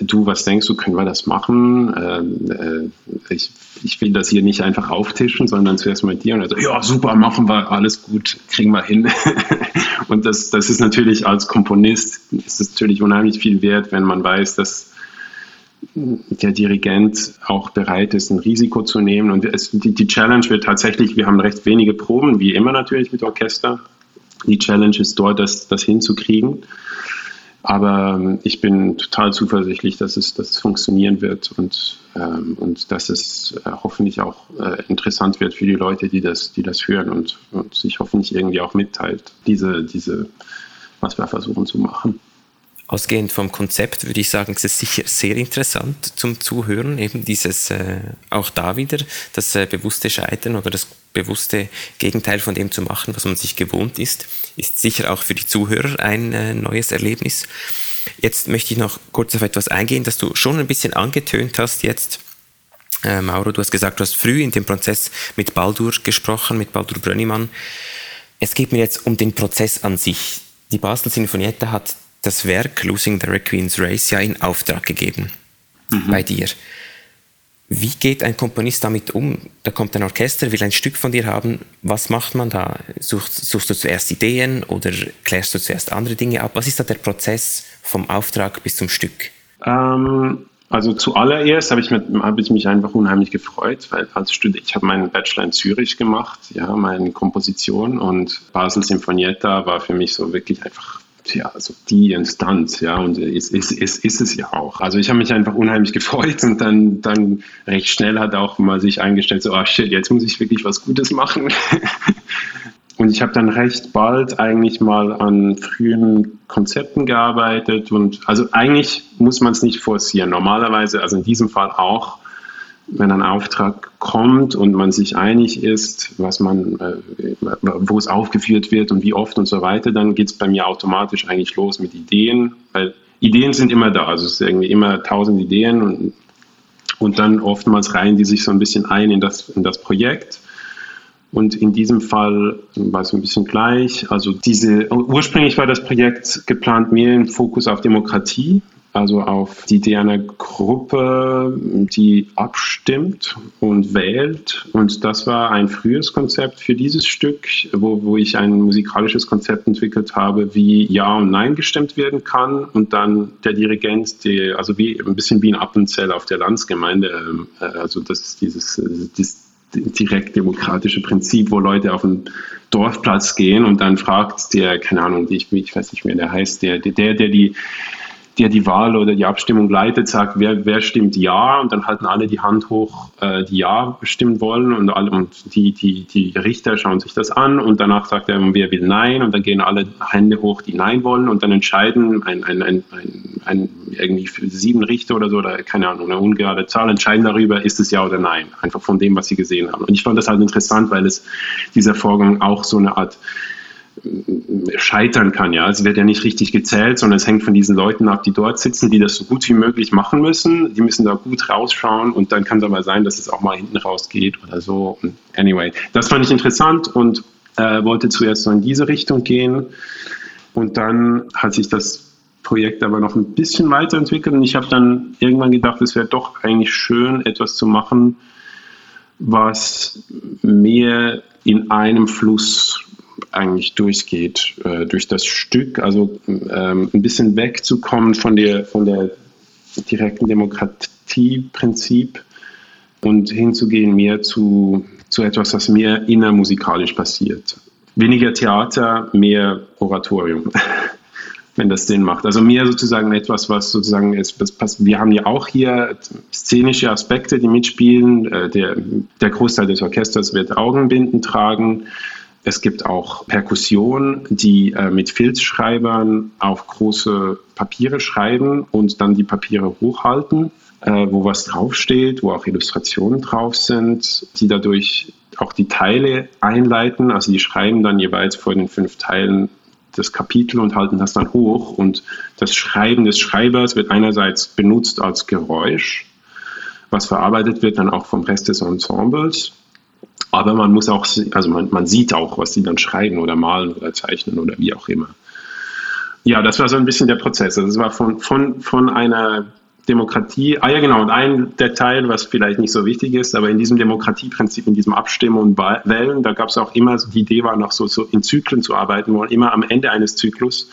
du, 0.00 0.26
was 0.26 0.44
denkst 0.44 0.66
du, 0.66 0.74
können 0.74 0.96
wir 0.96 1.04
das 1.04 1.26
machen? 1.26 1.94
Ähm, 1.96 2.90
äh, 3.30 3.34
ich, 3.34 3.50
ich 3.82 4.00
will 4.00 4.12
das 4.12 4.28
hier 4.28 4.42
nicht 4.42 4.62
einfach 4.62 4.90
auftischen, 4.90 5.48
sondern 5.48 5.78
zuerst 5.78 6.04
mit 6.04 6.24
dir. 6.24 6.34
Und 6.34 6.42
er 6.42 6.48
so, 6.48 6.56
ja, 6.56 6.82
super, 6.82 7.14
machen 7.14 7.48
wir, 7.48 7.70
alles 7.70 8.02
gut, 8.02 8.36
kriegen 8.48 8.72
wir 8.72 8.82
hin. 8.82 9.08
und 10.08 10.26
das, 10.26 10.50
das 10.50 10.70
ist 10.70 10.80
natürlich 10.80 11.26
als 11.26 11.46
Komponist, 11.46 12.32
ist 12.32 12.60
es 12.60 12.72
natürlich 12.72 13.02
unheimlich 13.02 13.38
viel 13.38 13.62
wert, 13.62 13.92
wenn 13.92 14.02
man 14.02 14.24
weiß, 14.24 14.56
dass 14.56 14.92
der 15.94 16.52
Dirigent 16.52 17.34
auch 17.46 17.70
bereit 17.70 18.14
ist, 18.14 18.30
ein 18.30 18.38
Risiko 18.38 18.82
zu 18.82 19.00
nehmen. 19.00 19.30
Und 19.30 19.44
es, 19.44 19.70
die, 19.70 19.94
die 19.94 20.06
Challenge 20.06 20.48
wird 20.48 20.64
tatsächlich, 20.64 21.16
wir 21.16 21.26
haben 21.26 21.40
recht 21.40 21.64
wenige 21.64 21.94
Proben, 21.94 22.40
wie 22.40 22.54
immer 22.54 22.72
natürlich 22.72 23.12
mit 23.12 23.22
Orchester. 23.22 23.80
Die 24.46 24.58
Challenge 24.58 24.96
ist 24.98 25.18
dort, 25.18 25.38
das, 25.38 25.68
das 25.68 25.82
hinzukriegen. 25.82 26.62
Aber 27.68 28.14
ähm, 28.14 28.38
ich 28.44 28.60
bin 28.60 28.96
total 28.96 29.32
zuversichtlich, 29.32 29.96
dass 29.96 30.16
es, 30.16 30.34
dass 30.34 30.50
es 30.50 30.60
funktionieren 30.60 31.20
wird 31.20 31.50
und, 31.56 31.98
ähm, 32.14 32.56
und 32.60 32.92
dass 32.92 33.08
es 33.08 33.60
äh, 33.64 33.70
hoffentlich 33.82 34.20
auch 34.20 34.36
äh, 34.60 34.84
interessant 34.86 35.40
wird 35.40 35.52
für 35.52 35.66
die 35.66 35.72
Leute, 35.72 36.08
die 36.08 36.20
das, 36.20 36.52
die 36.52 36.62
das 36.62 36.86
hören 36.86 37.10
und, 37.10 37.36
und 37.50 37.74
sich 37.74 37.98
hoffentlich 37.98 38.36
irgendwie 38.36 38.60
auch 38.60 38.74
mitteilt, 38.74 39.32
diese, 39.48 39.82
diese, 39.82 40.28
was 41.00 41.18
wir 41.18 41.26
versuchen 41.26 41.66
zu 41.66 41.78
machen. 41.78 42.20
Ausgehend 42.88 43.32
vom 43.32 43.50
Konzept 43.50 44.06
würde 44.06 44.20
ich 44.20 44.30
sagen, 44.30 44.52
es 44.56 44.62
ist 44.62 44.78
sicher 44.78 45.02
sehr 45.06 45.36
interessant 45.36 46.12
zum 46.16 46.38
Zuhören, 46.38 46.98
eben 46.98 47.24
dieses, 47.24 47.70
äh, 47.70 47.98
auch 48.30 48.48
da 48.48 48.76
wieder, 48.76 48.98
das 49.32 49.56
äh, 49.56 49.66
bewusste 49.66 50.08
Scheitern 50.08 50.54
oder 50.54 50.70
das 50.70 50.86
bewusste 51.12 51.68
Gegenteil 51.98 52.38
von 52.38 52.54
dem 52.54 52.70
zu 52.70 52.82
machen, 52.82 53.16
was 53.16 53.24
man 53.24 53.34
sich 53.34 53.56
gewohnt 53.56 53.98
ist, 53.98 54.28
ist 54.56 54.78
sicher 54.78 55.12
auch 55.12 55.24
für 55.24 55.34
die 55.34 55.46
Zuhörer 55.46 55.98
ein 55.98 56.32
äh, 56.32 56.54
neues 56.54 56.92
Erlebnis. 56.92 57.48
Jetzt 58.18 58.46
möchte 58.46 58.74
ich 58.74 58.78
noch 58.78 59.00
kurz 59.10 59.34
auf 59.34 59.42
etwas 59.42 59.66
eingehen, 59.66 60.04
das 60.04 60.16
du 60.16 60.36
schon 60.36 60.60
ein 60.60 60.68
bisschen 60.68 60.92
angetönt 60.92 61.58
hast 61.58 61.82
jetzt. 61.82 62.20
Äh, 63.02 63.20
Mauro, 63.20 63.50
du 63.50 63.60
hast 63.60 63.72
gesagt, 63.72 63.98
du 63.98 64.02
hast 64.02 64.14
früh 64.14 64.42
in 64.42 64.52
dem 64.52 64.64
Prozess 64.64 65.10
mit 65.34 65.54
Baldur 65.54 65.92
gesprochen, 66.04 66.56
mit 66.56 66.72
Baldur 66.72 67.00
Brönnimann. 67.00 67.48
Es 68.38 68.54
geht 68.54 68.70
mir 68.70 68.78
jetzt 68.78 69.06
um 69.06 69.16
den 69.16 69.32
Prozess 69.32 69.82
an 69.82 69.96
sich. 69.96 70.40
Die 70.70 70.78
Basel 70.78 71.10
Sinfonietta 71.10 71.72
hat 71.72 71.96
das 72.26 72.46
Werk 72.46 72.82
Losing 72.84 73.20
the 73.20 73.28
Requiem's 73.28 73.78
Race 73.78 74.10
ja 74.10 74.18
in 74.18 74.40
Auftrag 74.42 74.84
gegeben 74.84 75.30
mhm. 75.90 76.10
bei 76.10 76.22
dir. 76.22 76.46
Wie 77.68 77.90
geht 77.98 78.22
ein 78.22 78.36
Komponist 78.36 78.84
damit 78.84 79.10
um? 79.12 79.38
Da 79.64 79.72
kommt 79.72 79.96
ein 79.96 80.02
Orchester, 80.04 80.52
will 80.52 80.62
ein 80.62 80.70
Stück 80.70 80.96
von 80.96 81.10
dir 81.10 81.26
haben. 81.26 81.60
Was 81.82 82.10
macht 82.10 82.36
man 82.36 82.48
da? 82.48 82.76
Suchst, 83.00 83.44
suchst 83.44 83.70
du 83.70 83.74
zuerst 83.74 84.10
Ideen 84.12 84.62
oder 84.64 84.92
klärst 85.24 85.54
du 85.54 85.58
zuerst 85.58 85.92
andere 85.92 86.14
Dinge 86.14 86.42
ab? 86.42 86.52
Was 86.54 86.68
ist 86.68 86.78
da 86.78 86.84
der 86.84 86.94
Prozess 86.94 87.64
vom 87.82 88.08
Auftrag 88.08 88.62
bis 88.62 88.76
zum 88.76 88.88
Stück? 88.88 89.30
Ähm, 89.64 90.46
also 90.68 90.92
zuallererst 90.92 91.72
habe 91.72 91.80
ich, 91.80 91.90
hab 91.90 92.38
ich 92.38 92.50
mich 92.50 92.68
einfach 92.68 92.94
unheimlich 92.94 93.32
gefreut, 93.32 93.88
weil 93.90 94.08
als 94.14 94.32
Student, 94.32 94.64
ich 94.64 94.74
habe 94.76 94.86
meinen 94.86 95.10
Bachelor 95.10 95.44
in 95.44 95.52
Zürich 95.52 95.96
gemacht, 95.96 96.38
ja, 96.50 96.74
meine 96.76 97.10
Komposition 97.10 97.98
und 97.98 98.52
Basel 98.52 98.84
Sinfonietta 98.84 99.66
war 99.66 99.80
für 99.80 99.94
mich 99.94 100.14
so 100.14 100.32
wirklich 100.32 100.64
einfach 100.64 100.95
ja, 101.34 101.46
also 101.46 101.74
die 101.88 102.12
Instanz, 102.12 102.80
ja, 102.80 102.96
und 102.98 103.18
es 103.18 103.50
ist, 103.50 103.72
ist, 103.72 104.04
ist 104.04 104.20
es 104.20 104.36
ja 104.36 104.52
auch. 104.52 104.80
Also 104.80 104.98
ich 104.98 105.08
habe 105.08 105.18
mich 105.18 105.32
einfach 105.32 105.54
unheimlich 105.54 105.92
gefreut 105.94 106.42
und 106.44 106.60
dann, 106.60 107.00
dann 107.00 107.42
recht 107.66 107.88
schnell 107.88 108.18
hat 108.18 108.34
auch 108.34 108.58
mal 108.58 108.80
sich 108.80 109.00
eingestellt, 109.00 109.42
so, 109.42 109.52
ah 109.52 109.66
shit, 109.66 109.90
jetzt 109.90 110.10
muss 110.10 110.22
ich 110.22 110.40
wirklich 110.40 110.64
was 110.64 110.84
Gutes 110.84 111.10
machen. 111.10 111.48
und 112.96 113.10
ich 113.10 113.22
habe 113.22 113.32
dann 113.32 113.48
recht 113.48 113.92
bald 113.92 114.38
eigentlich 114.38 114.80
mal 114.80 115.12
an 115.12 115.56
frühen 115.56 116.38
Konzepten 116.48 117.06
gearbeitet 117.06 117.92
und 117.92 118.20
also 118.26 118.46
eigentlich 118.52 119.04
muss 119.18 119.40
man 119.40 119.52
es 119.52 119.62
nicht 119.62 119.80
forcieren. 119.80 120.30
Normalerweise, 120.30 121.02
also 121.02 121.16
in 121.16 121.22
diesem 121.22 121.48
Fall 121.48 121.70
auch, 121.70 122.18
wenn 122.88 123.10
ein 123.10 123.22
Auftrag 123.22 123.90
kommt 123.98 124.54
und 124.54 124.72
man 124.72 124.92
sich 124.92 125.16
einig 125.16 125.62
ist, 125.64 126.14
was 126.18 126.38
man, 126.40 126.78
äh, 126.78 127.34
wo 127.62 127.98
es 127.98 128.06
aufgeführt 128.06 128.70
wird 128.70 128.92
und 128.92 129.02
wie 129.02 129.12
oft 129.12 129.38
und 129.38 129.46
so 129.46 129.60
weiter, 129.60 129.90
dann 129.90 130.14
geht 130.14 130.28
es 130.28 130.34
bei 130.34 130.46
mir 130.46 130.66
automatisch 130.66 131.28
eigentlich 131.28 131.56
los 131.56 131.78
mit 131.80 131.94
Ideen, 131.94 132.54
weil 132.72 132.94
Ideen 133.20 133.52
sind 133.52 133.72
immer 133.72 133.90
da, 133.90 134.06
also 134.06 134.26
es 134.26 134.34
ist 134.34 134.40
irgendwie 134.40 134.70
immer 134.70 135.02
tausend 135.02 135.40
Ideen 135.40 135.82
und, 135.82 136.12
und 136.98 137.18
dann 137.18 137.40
oftmals 137.40 137.94
reihen 137.94 138.16
die 138.16 138.24
sich 138.24 138.44
so 138.44 138.50
ein 138.50 138.58
bisschen 138.58 138.86
ein 138.86 139.10
in 139.10 139.20
das, 139.20 139.48
in 139.48 139.62
das 139.62 139.80
Projekt. 139.80 140.40
Und 141.32 141.54
in 141.54 141.72
diesem 141.72 142.00
Fall 142.00 142.60
war 142.76 143.02
es 143.02 143.12
ein 143.12 143.20
bisschen 143.20 143.44
gleich. 143.44 144.10
Also 144.10 144.32
diese, 144.32 144.90
ursprünglich 144.90 145.58
war 145.58 145.66
das 145.66 145.84
Projekt 145.84 146.46
geplant 146.46 146.92
mehr 146.92 147.14
im 147.14 147.26
Fokus 147.26 147.66
auf 147.66 147.80
Demokratie, 147.80 148.62
also 148.96 149.20
auf 149.20 149.64
die 149.66 149.76
Idee 149.76 149.96
einer 149.96 150.18
Gruppe, 150.18 151.56
die 151.60 152.28
abstimmt 152.34 153.36
und 153.60 153.94
wählt. 153.94 154.66
Und 154.72 155.04
das 155.04 155.26
war 155.26 155.50
ein 155.50 155.68
frühes 155.68 156.12
Konzept 156.12 156.60
für 156.60 156.74
dieses 156.74 157.06
Stück, 157.06 157.46
wo, 157.72 158.02
wo 158.02 158.16
ich 158.16 158.36
ein 158.36 158.60
musikalisches 158.60 159.26
Konzept 159.26 159.66
entwickelt 159.66 160.16
habe, 160.16 160.54
wie 160.54 160.90
Ja 160.90 161.16
und 161.16 161.30
Nein 161.30 161.54
gestimmt 161.54 161.96
werden 161.96 162.24
kann. 162.24 162.64
Und 162.64 162.92
dann 162.92 163.32
der 163.44 163.52
Dirigent, 163.52 164.24
die, 164.24 164.52
also 164.52 164.78
wie, 164.78 165.00
ein 165.00 165.14
bisschen 165.14 165.42
wie 165.42 165.52
ein 165.52 165.60
Appenzell 165.60 166.10
auf 166.10 166.24
der 166.24 166.38
Landsgemeinde, 166.38 167.08
ähm, 167.28 167.48
äh, 167.60 167.64
also 167.64 168.00
das 168.00 168.20
ist 168.20 168.40
dieses, 168.40 168.82
dieses 169.16 169.46
direkt 169.74 170.36
demokratische 170.36 171.02
Prinzip, 171.02 171.50
wo 171.50 171.60
Leute 171.60 171.92
auf 171.92 172.02
den 172.02 172.24
Dorfplatz 172.70 173.36
gehen 173.36 173.64
und 173.64 173.80
dann 173.80 173.96
fragt 173.96 174.54
der, 174.54 174.78
keine 174.78 175.02
Ahnung, 175.02 175.26
ich, 175.30 175.52
ich 175.52 175.74
weiß 175.74 175.92
nicht 175.92 176.04
mehr, 176.04 176.14
der 176.14 176.32
heißt, 176.32 176.62
der, 176.62 176.78
der, 176.78 177.14
der 177.14 177.28
die 177.28 177.54
der 178.38 178.50
die 178.50 178.66
Wahl 178.66 178.96
oder 178.96 179.14
die 179.14 179.24
Abstimmung 179.24 179.70
leitet, 179.70 180.08
sagt, 180.08 180.38
wer, 180.38 180.66
wer 180.66 180.82
stimmt 180.82 181.16
Ja? 181.16 181.60
Und 181.60 181.72
dann 181.72 181.86
halten 181.86 182.04
alle 182.04 182.26
die 182.26 182.40
Hand 182.40 182.68
hoch, 182.68 183.08
äh, 183.20 183.44
die 183.44 183.58
Ja 183.58 183.96
bestimmen 183.98 184.40
wollen 184.40 184.74
und, 184.74 184.90
alle, 184.90 185.10
und 185.10 185.54
die, 185.54 185.72
die, 185.72 186.04
die 186.04 186.32
Richter 186.36 186.76
schauen 186.76 187.00
sich 187.00 187.14
das 187.14 187.30
an 187.30 187.58
und 187.58 187.80
danach 187.80 188.04
sagt 188.06 188.28
er, 188.28 188.38
wer 188.52 188.70
will 188.70 188.86
Nein? 188.86 189.22
Und 189.22 189.32
dann 189.32 189.42
gehen 189.42 189.60
alle 189.60 189.86
Hände 190.10 190.42
hoch, 190.42 190.60
die 190.60 190.74
Nein 190.74 191.02
wollen 191.02 191.28
und 191.28 191.42
dann 191.42 191.52
entscheiden 191.52 192.22
ein, 192.24 192.44
ein, 192.44 192.62
ein, 192.62 192.84
ein, 192.90 193.18
ein 193.46 193.68
irgendwie 193.90 194.28
sieben 194.48 194.84
Richter 194.84 195.16
oder 195.16 195.30
so 195.30 195.38
oder 195.38 195.62
keine 195.62 195.88
Ahnung, 195.88 196.10
eine 196.10 196.20
ungerade 196.20 196.66
Zahl 196.66 196.90
entscheiden 196.90 197.24
darüber, 197.24 197.64
ist 197.64 197.80
es 197.80 197.90
Ja 197.90 198.04
oder 198.04 198.18
Nein, 198.18 198.48
einfach 198.60 198.82
von 198.82 198.98
dem, 198.98 199.16
was 199.16 199.28
sie 199.28 199.36
gesehen 199.36 199.72
haben. 199.72 199.84
Und 199.84 199.94
ich 199.94 200.02
fand 200.02 200.18
das 200.18 200.28
halt 200.28 200.42
interessant, 200.42 200.90
weil 200.90 201.06
es 201.06 201.24
dieser 201.74 201.94
Vorgang 201.94 202.42
auch 202.42 202.64
so 202.64 202.76
eine 202.76 202.98
Art 202.98 203.16
scheitern 204.76 205.32
kann. 205.32 205.52
Ja, 205.52 205.68
es 205.68 205.84
wird 205.84 205.96
ja 205.96 206.04
nicht 206.04 206.24
richtig 206.24 206.52
gezählt, 206.52 206.98
sondern 206.98 207.16
es 207.16 207.26
hängt 207.26 207.42
von 207.42 207.54
diesen 207.54 207.76
Leuten 207.76 208.08
ab, 208.08 208.22
die 208.22 208.32
dort 208.32 208.58
sitzen, 208.58 208.90
die 208.90 208.98
das 208.98 209.16
so 209.16 209.24
gut 209.24 209.48
wie 209.48 209.54
möglich 209.54 209.92
machen 209.92 210.20
müssen. 210.20 210.74
Die 210.74 210.80
müssen 210.80 211.04
da 211.04 211.14
gut 211.14 211.48
rausschauen 211.48 212.12
und 212.12 212.32
dann 212.32 212.44
kann 212.44 212.58
es 212.58 212.64
aber 212.64 212.82
sein, 212.82 213.04
dass 213.04 213.18
es 213.18 213.28
auch 213.28 213.40
mal 213.40 213.56
hinten 213.56 213.76
rausgeht 213.76 214.42
oder 214.42 214.60
so. 214.60 214.98
Anyway, 215.36 215.72
das 215.92 216.08
fand 216.08 216.24
ich 216.24 216.30
interessant 216.30 216.88
und 216.88 217.22
äh, 217.56 217.82
wollte 217.84 218.08
zuerst 218.08 218.42
so 218.42 218.50
in 218.50 218.60
diese 218.60 218.88
Richtung 218.88 219.24
gehen 219.24 219.66
und 220.54 220.76
dann 220.76 221.24
hat 221.34 221.54
sich 221.54 221.68
das 221.68 222.14
Projekt 222.42 222.82
aber 222.82 223.00
noch 223.00 223.16
ein 223.16 223.34
bisschen 223.34 223.70
weiterentwickelt 223.70 224.34
und 224.34 224.42
ich 224.42 224.54
habe 224.54 224.66
dann 224.68 225.16
irgendwann 225.18 225.50
gedacht, 225.50 225.82
es 225.82 225.96
wäre 225.96 226.06
doch 226.06 226.44
eigentlich 226.44 226.72
schön, 226.72 227.26
etwas 227.26 227.56
zu 227.56 227.66
machen, 227.66 228.16
was 229.18 230.04
mehr 230.42 231.22
in 231.44 231.70
einem 231.70 232.06
Fluss 232.06 232.84
eigentlich 233.32 233.74
durchgeht 233.74 234.54
äh, 234.64 234.86
durch 234.86 235.08
das 235.08 235.24
Stück, 235.24 235.78
also 235.78 236.18
ähm, 236.28 236.90
ein 236.92 237.02
bisschen 237.02 237.36
wegzukommen 237.36 238.14
von 238.14 238.36
der, 238.36 238.64
von 238.64 238.84
der 238.84 239.10
direkten 239.90 240.26
Demokratieprinzip 240.26 242.22
und 243.02 243.30
hinzugehen 243.30 243.94
mehr 243.94 244.22
zu, 244.22 244.84
zu 245.08 245.22
etwas, 245.22 245.54
was 245.54 245.68
mehr 245.68 246.08
innermusikalisch 246.08 246.92
passiert. 246.92 247.58
Weniger 247.94 248.34
Theater, 248.34 249.08
mehr 249.12 249.62
Oratorium, 249.78 250.50
wenn 251.56 251.68
das 251.68 251.86
Sinn 251.86 252.02
macht. 252.02 252.26
Also 252.26 252.42
mehr 252.42 252.66
sozusagen 252.66 253.12
etwas, 253.12 253.48
was 253.48 253.70
sozusagen 253.72 254.12
ist, 254.12 254.38
wir 254.84 254.98
haben 254.98 255.12
ja 255.12 255.24
auch 255.24 255.48
hier 255.48 255.96
szenische 256.32 256.90
Aspekte, 256.90 257.38
die 257.38 257.48
mitspielen. 257.48 258.30
Äh, 258.30 258.50
der, 258.50 258.76
der 259.20 259.30
Großteil 259.30 259.66
des 259.66 259.80
Orchesters 259.82 260.34
wird 260.34 260.56
Augenbinden 260.56 261.22
tragen. 261.22 261.86
Es 262.48 262.60
gibt 262.60 262.86
auch 262.86 263.26
Perkussion, 263.26 264.24
die 264.30 264.72
äh, 264.72 264.88
mit 264.92 265.10
Filzschreibern 265.10 266.30
auf 266.38 266.68
große 266.68 267.40
Papiere 267.56 267.98
schreiben 267.98 268.68
und 268.70 269.00
dann 269.00 269.16
die 269.16 269.24
Papiere 269.24 269.74
hochhalten, 269.80 270.52
äh, 270.80 271.08
wo 271.10 271.24
was 271.24 271.42
draufsteht, 271.46 272.22
wo 272.22 272.30
auch 272.30 272.46
Illustrationen 272.46 273.20
drauf 273.20 273.56
sind, 273.56 274.28
die 274.38 274.46
dadurch 274.46 275.12
auch 275.38 275.52
die 275.52 275.66
Teile 275.66 276.28
einleiten. 276.40 277.10
Also 277.10 277.32
die 277.32 277.40
schreiben 277.40 277.82
dann 277.82 277.98
jeweils 277.98 278.36
vor 278.36 278.54
den 278.54 278.68
fünf 278.68 278.94
Teilen 278.94 279.48
das 279.96 280.12
Kapitel 280.12 280.60
und 280.60 280.76
halten 280.76 280.98
das 280.98 281.14
dann 281.14 281.32
hoch. 281.32 281.76
Und 281.76 282.04
das 282.36 282.54
Schreiben 282.54 283.04
des 283.04 283.18
Schreibers 283.18 283.74
wird 283.74 283.90
einerseits 283.90 284.46
benutzt 284.46 285.02
als 285.02 285.26
Geräusch, 285.26 286.06
was 286.90 287.06
verarbeitet 287.06 287.62
wird 287.62 287.78
dann 287.78 287.90
auch 287.90 288.06
vom 288.06 288.22
Rest 288.22 288.46
des 288.46 288.60
Ensembles. 288.60 289.50
Aber 290.36 290.52
man 290.52 290.72
muss 290.72 290.88
auch, 290.88 291.06
also 291.32 291.48
man, 291.48 291.68
man 291.70 291.86
sieht 291.86 292.12
auch, 292.12 292.36
was 292.36 292.52
die 292.52 292.62
dann 292.62 292.76
schreiben 292.76 293.18
oder 293.18 293.36
malen 293.36 293.72
oder 293.72 293.92
zeichnen 293.94 294.38
oder 294.38 294.54
wie 294.58 294.74
auch 294.74 294.88
immer. 294.88 295.08
Ja, 296.24 296.42
das 296.42 296.58
war 296.58 296.68
so 296.68 296.76
ein 296.76 296.84
bisschen 296.84 297.08
der 297.08 297.14
Prozess. 297.14 297.56
Also 297.56 297.68
es 297.68 297.78
war 297.78 297.90
von, 297.90 298.18
von, 298.20 298.60
von 298.60 298.90
einer 298.90 299.46
Demokratie, 299.88 300.58
ah 300.60 300.68
ja 300.68 300.80
genau, 300.80 301.00
und 301.00 301.10
ein 301.10 301.56
Detail, 301.56 302.08
was 302.08 302.24
vielleicht 302.24 302.58
nicht 302.58 302.72
so 302.72 302.84
wichtig 302.84 303.14
ist, 303.14 303.34
aber 303.34 303.48
in 303.48 303.56
diesem 303.56 303.78
Demokratieprinzip, 303.78 304.66
in 304.66 304.74
diesem 304.74 304.92
Abstimmen 304.92 305.38
und 305.38 305.56
Wählen, 305.56 306.22
da 306.22 306.32
gab 306.32 306.48
es 306.48 306.58
auch 306.58 306.74
immer, 306.74 306.96
die 306.96 307.20
Idee 307.20 307.44
war 307.44 307.56
noch 307.56 307.72
so, 307.72 307.86
so 307.86 308.04
in 308.10 308.22
Zyklen 308.22 308.62
zu 308.62 308.74
arbeiten, 308.74 309.14
wo 309.14 309.24
immer 309.24 309.52
am 309.52 309.62
Ende 309.62 309.90
eines 309.90 310.16
Zyklus 310.16 310.70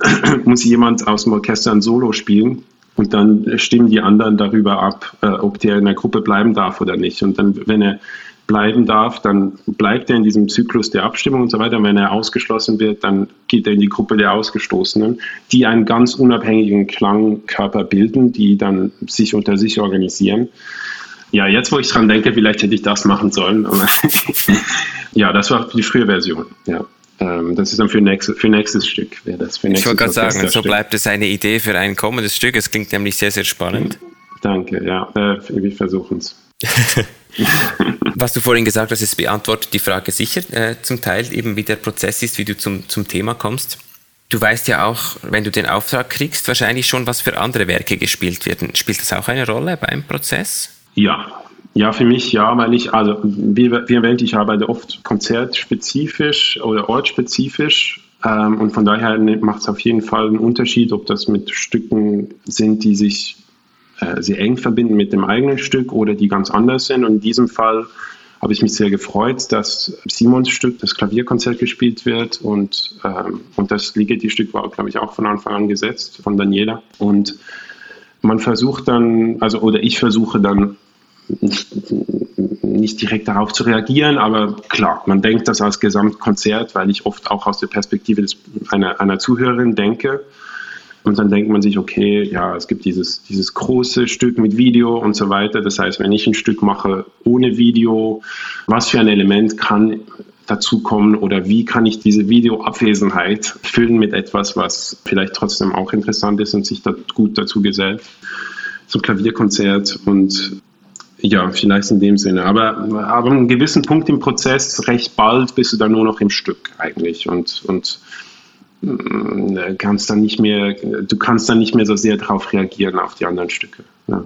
muss 0.44 0.64
jemand 0.64 1.06
aus 1.06 1.24
dem 1.24 1.32
Orchester 1.32 1.72
ein 1.72 1.80
Solo 1.80 2.12
spielen 2.12 2.64
und 2.96 3.14
dann 3.14 3.58
stimmen 3.58 3.88
die 3.88 4.00
anderen 4.00 4.36
darüber 4.36 4.82
ab, 4.82 5.16
äh, 5.22 5.28
ob 5.28 5.60
der 5.60 5.78
in 5.78 5.84
der 5.84 5.94
Gruppe 5.94 6.20
bleiben 6.20 6.54
darf 6.54 6.80
oder 6.80 6.96
nicht. 6.96 7.22
Und 7.22 7.38
dann, 7.38 7.54
wenn 7.66 7.80
er 7.80 8.00
bleiben 8.48 8.86
darf, 8.86 9.20
dann 9.20 9.52
bleibt 9.66 10.10
er 10.10 10.16
in 10.16 10.24
diesem 10.24 10.48
Zyklus 10.48 10.90
der 10.90 11.04
Abstimmung 11.04 11.42
und 11.42 11.50
so 11.50 11.60
weiter. 11.60 11.76
Und 11.76 11.84
wenn 11.84 11.96
er 11.96 12.10
ausgeschlossen 12.10 12.80
wird, 12.80 13.04
dann 13.04 13.28
geht 13.46 13.68
er 13.68 13.74
in 13.74 13.80
die 13.80 13.88
Gruppe 13.88 14.16
der 14.16 14.32
Ausgestoßenen, 14.32 15.20
die 15.52 15.66
einen 15.66 15.84
ganz 15.84 16.14
unabhängigen 16.14 16.88
Klangkörper 16.88 17.84
bilden, 17.84 18.32
die 18.32 18.58
dann 18.58 18.90
sich 19.06 19.34
unter 19.34 19.56
sich 19.56 19.78
organisieren. 19.78 20.48
Ja, 21.30 21.46
jetzt 21.46 21.70
wo 21.70 21.78
ich 21.78 21.88
dran 21.88 22.08
denke, 22.08 22.32
vielleicht 22.32 22.62
hätte 22.62 22.74
ich 22.74 22.82
das 22.82 23.04
machen 23.04 23.30
sollen. 23.30 23.68
ja, 25.12 25.32
das 25.32 25.50
war 25.50 25.68
die 25.68 25.82
frühe 25.82 26.06
Version. 26.06 26.46
Ja. 26.66 26.84
Ähm, 27.20 27.54
das 27.54 27.72
ist 27.72 27.78
dann 27.78 27.90
für, 27.90 28.00
nächstes, 28.00 28.38
für 28.38 28.48
nächstes 28.48 28.86
Stück. 28.86 29.18
Das 29.26 29.58
für 29.58 29.68
nächstes 29.68 29.80
ich 29.80 29.86
wollte 29.86 30.04
gerade 30.04 30.12
sagen, 30.12 30.48
so 30.48 30.62
bleibt 30.62 30.94
es 30.94 31.06
eine 31.06 31.26
Idee 31.26 31.60
für 31.60 31.78
ein 31.78 31.96
kommendes 31.96 32.34
Stück. 32.34 32.56
Es 32.56 32.70
klingt 32.70 32.90
nämlich 32.92 33.16
sehr, 33.16 33.30
sehr 33.30 33.44
spannend. 33.44 33.98
Danke, 34.40 34.82
ja. 34.82 35.10
Äh, 35.14 35.38
wir 35.50 35.72
versuchen 35.72 36.18
es. 36.18 36.34
Was 38.14 38.32
du 38.32 38.40
vorhin 38.40 38.64
gesagt 38.64 38.90
hast, 38.90 39.00
es 39.00 39.14
beantwortet 39.14 39.72
die 39.72 39.78
Frage 39.78 40.10
sicher 40.10 40.42
äh, 40.52 40.76
zum 40.82 41.00
Teil, 41.00 41.32
eben 41.32 41.56
wie 41.56 41.62
der 41.62 41.76
Prozess 41.76 42.22
ist, 42.22 42.38
wie 42.38 42.44
du 42.44 42.56
zum, 42.56 42.88
zum 42.88 43.06
Thema 43.06 43.34
kommst. 43.34 43.78
Du 44.28 44.40
weißt 44.40 44.68
ja 44.68 44.84
auch, 44.84 45.16
wenn 45.22 45.44
du 45.44 45.50
den 45.50 45.66
Auftrag 45.66 46.10
kriegst, 46.10 46.48
wahrscheinlich 46.48 46.86
schon, 46.86 47.06
was 47.06 47.20
für 47.20 47.38
andere 47.38 47.66
Werke 47.66 47.96
gespielt 47.96 48.44
werden. 48.44 48.74
Spielt 48.74 49.00
das 49.00 49.12
auch 49.12 49.28
eine 49.28 49.46
Rolle 49.46 49.76
beim 49.76 50.02
Prozess? 50.02 50.70
Ja, 50.94 51.38
ja, 51.74 51.92
für 51.92 52.04
mich 52.04 52.32
ja, 52.32 52.56
weil 52.58 52.74
ich, 52.74 52.92
also 52.92 53.20
wie, 53.22 53.70
wie 53.70 53.94
erwähnt, 53.94 54.20
ich 54.20 54.34
arbeite 54.34 54.68
oft 54.68 55.04
konzertspezifisch 55.04 56.60
oder 56.60 56.88
ortsspezifisch 56.88 58.00
ähm, 58.24 58.60
und 58.60 58.72
von 58.72 58.84
daher 58.84 59.16
macht 59.18 59.60
es 59.60 59.68
auf 59.68 59.78
jeden 59.80 60.02
Fall 60.02 60.26
einen 60.26 60.38
Unterschied, 60.38 60.92
ob 60.92 61.06
das 61.06 61.28
mit 61.28 61.50
Stücken 61.50 62.34
sind, 62.44 62.82
die 62.82 62.96
sich 62.96 63.36
äh, 64.00 64.22
sehr 64.22 64.38
eng 64.38 64.56
verbinden 64.56 64.96
mit 64.96 65.12
dem 65.12 65.24
eigenen 65.24 65.58
Stück 65.58 65.92
oder 65.92 66.14
die 66.14 66.28
ganz 66.28 66.50
anders 66.50 66.86
sind. 66.86 67.04
Und 67.04 67.14
in 67.14 67.20
diesem 67.20 67.48
Fall 67.48 67.86
habe 68.40 68.52
ich 68.52 68.62
mich 68.62 68.74
sehr 68.74 68.90
gefreut, 68.90 69.50
dass 69.50 69.98
Simons 70.06 70.50
Stück, 70.50 70.78
das 70.78 70.94
Klavierkonzert 70.94 71.58
gespielt 71.58 72.06
wird 72.06 72.40
und, 72.40 72.94
ähm, 73.04 73.40
und 73.56 73.70
das 73.70 73.96
Ligeti-Stück 73.96 74.54
war, 74.54 74.68
glaube 74.70 74.88
ich, 74.88 74.98
auch 74.98 75.12
von 75.12 75.26
Anfang 75.26 75.54
an 75.54 75.68
gesetzt 75.68 76.20
von 76.22 76.36
Daniela. 76.36 76.82
Und 76.98 77.38
man 78.22 78.38
versucht 78.38 78.86
dann, 78.86 79.38
also 79.40 79.60
oder 79.60 79.82
ich 79.82 79.98
versuche 79.98 80.40
dann 80.40 80.76
nicht, 81.40 81.92
nicht 82.62 83.02
direkt 83.02 83.28
darauf 83.28 83.52
zu 83.52 83.64
reagieren, 83.64 84.18
aber 84.18 84.56
klar, 84.68 85.02
man 85.06 85.20
denkt 85.20 85.48
das 85.48 85.60
als 85.60 85.80
Gesamtkonzert, 85.80 86.74
weil 86.74 86.90
ich 86.90 87.04
oft 87.04 87.30
auch 87.30 87.46
aus 87.46 87.58
der 87.58 87.66
Perspektive 87.66 88.22
des, 88.22 88.36
einer, 88.70 89.00
einer 89.00 89.18
Zuhörerin 89.18 89.74
denke 89.74 90.24
und 91.08 91.18
dann 91.18 91.30
denkt 91.30 91.50
man 91.50 91.62
sich, 91.62 91.78
okay, 91.78 92.22
ja, 92.22 92.54
es 92.54 92.68
gibt 92.68 92.84
dieses, 92.84 93.22
dieses 93.22 93.54
große 93.54 94.06
Stück 94.08 94.38
mit 94.38 94.56
Video 94.56 94.98
und 94.98 95.14
so 95.14 95.28
weiter. 95.28 95.60
Das 95.60 95.78
heißt, 95.78 95.98
wenn 96.00 96.12
ich 96.12 96.26
ein 96.26 96.34
Stück 96.34 96.62
mache 96.62 97.06
ohne 97.24 97.56
Video, 97.56 98.22
was 98.66 98.90
für 98.90 99.00
ein 99.00 99.08
Element 99.08 99.58
kann 99.58 100.00
dazukommen 100.46 101.14
oder 101.14 101.46
wie 101.46 101.64
kann 101.64 101.86
ich 101.86 102.00
diese 102.00 102.28
Videoabwesenheit 102.28 103.46
füllen 103.62 103.98
mit 103.98 104.12
etwas, 104.12 104.56
was 104.56 104.96
vielleicht 105.04 105.34
trotzdem 105.34 105.74
auch 105.74 105.92
interessant 105.92 106.40
ist 106.40 106.54
und 106.54 106.66
sich 106.66 106.82
da 106.82 106.94
gut 107.14 107.36
dazu 107.36 107.60
gesellt. 107.60 108.02
Zum 108.86 109.02
Klavierkonzert 109.02 109.98
und 110.06 110.62
ja, 111.20 111.50
vielleicht 111.50 111.90
in 111.90 112.00
dem 112.00 112.16
Sinne. 112.16 112.44
Aber, 112.44 112.78
an 112.78 113.26
einem 113.26 113.48
gewissen 113.48 113.82
Punkt 113.82 114.08
im 114.08 114.20
Prozess, 114.20 114.86
recht 114.86 115.16
bald 115.16 115.54
bist 115.54 115.72
du 115.72 115.76
dann 115.76 115.92
nur 115.92 116.04
noch 116.04 116.20
im 116.20 116.30
Stück 116.30 116.70
eigentlich 116.78 117.28
und, 117.28 117.62
und 117.66 117.98
kannst 119.78 120.08
dann 120.10 120.20
nicht 120.20 120.40
mehr, 120.40 120.74
du 120.74 121.16
kannst 121.16 121.48
dann 121.48 121.58
nicht 121.58 121.74
mehr 121.74 121.86
so 121.86 121.96
sehr 121.96 122.16
darauf 122.16 122.52
reagieren 122.52 122.98
auf 122.98 123.14
die 123.14 123.26
anderen 123.26 123.50
Stücke. 123.50 123.84
Ja. 124.06 124.24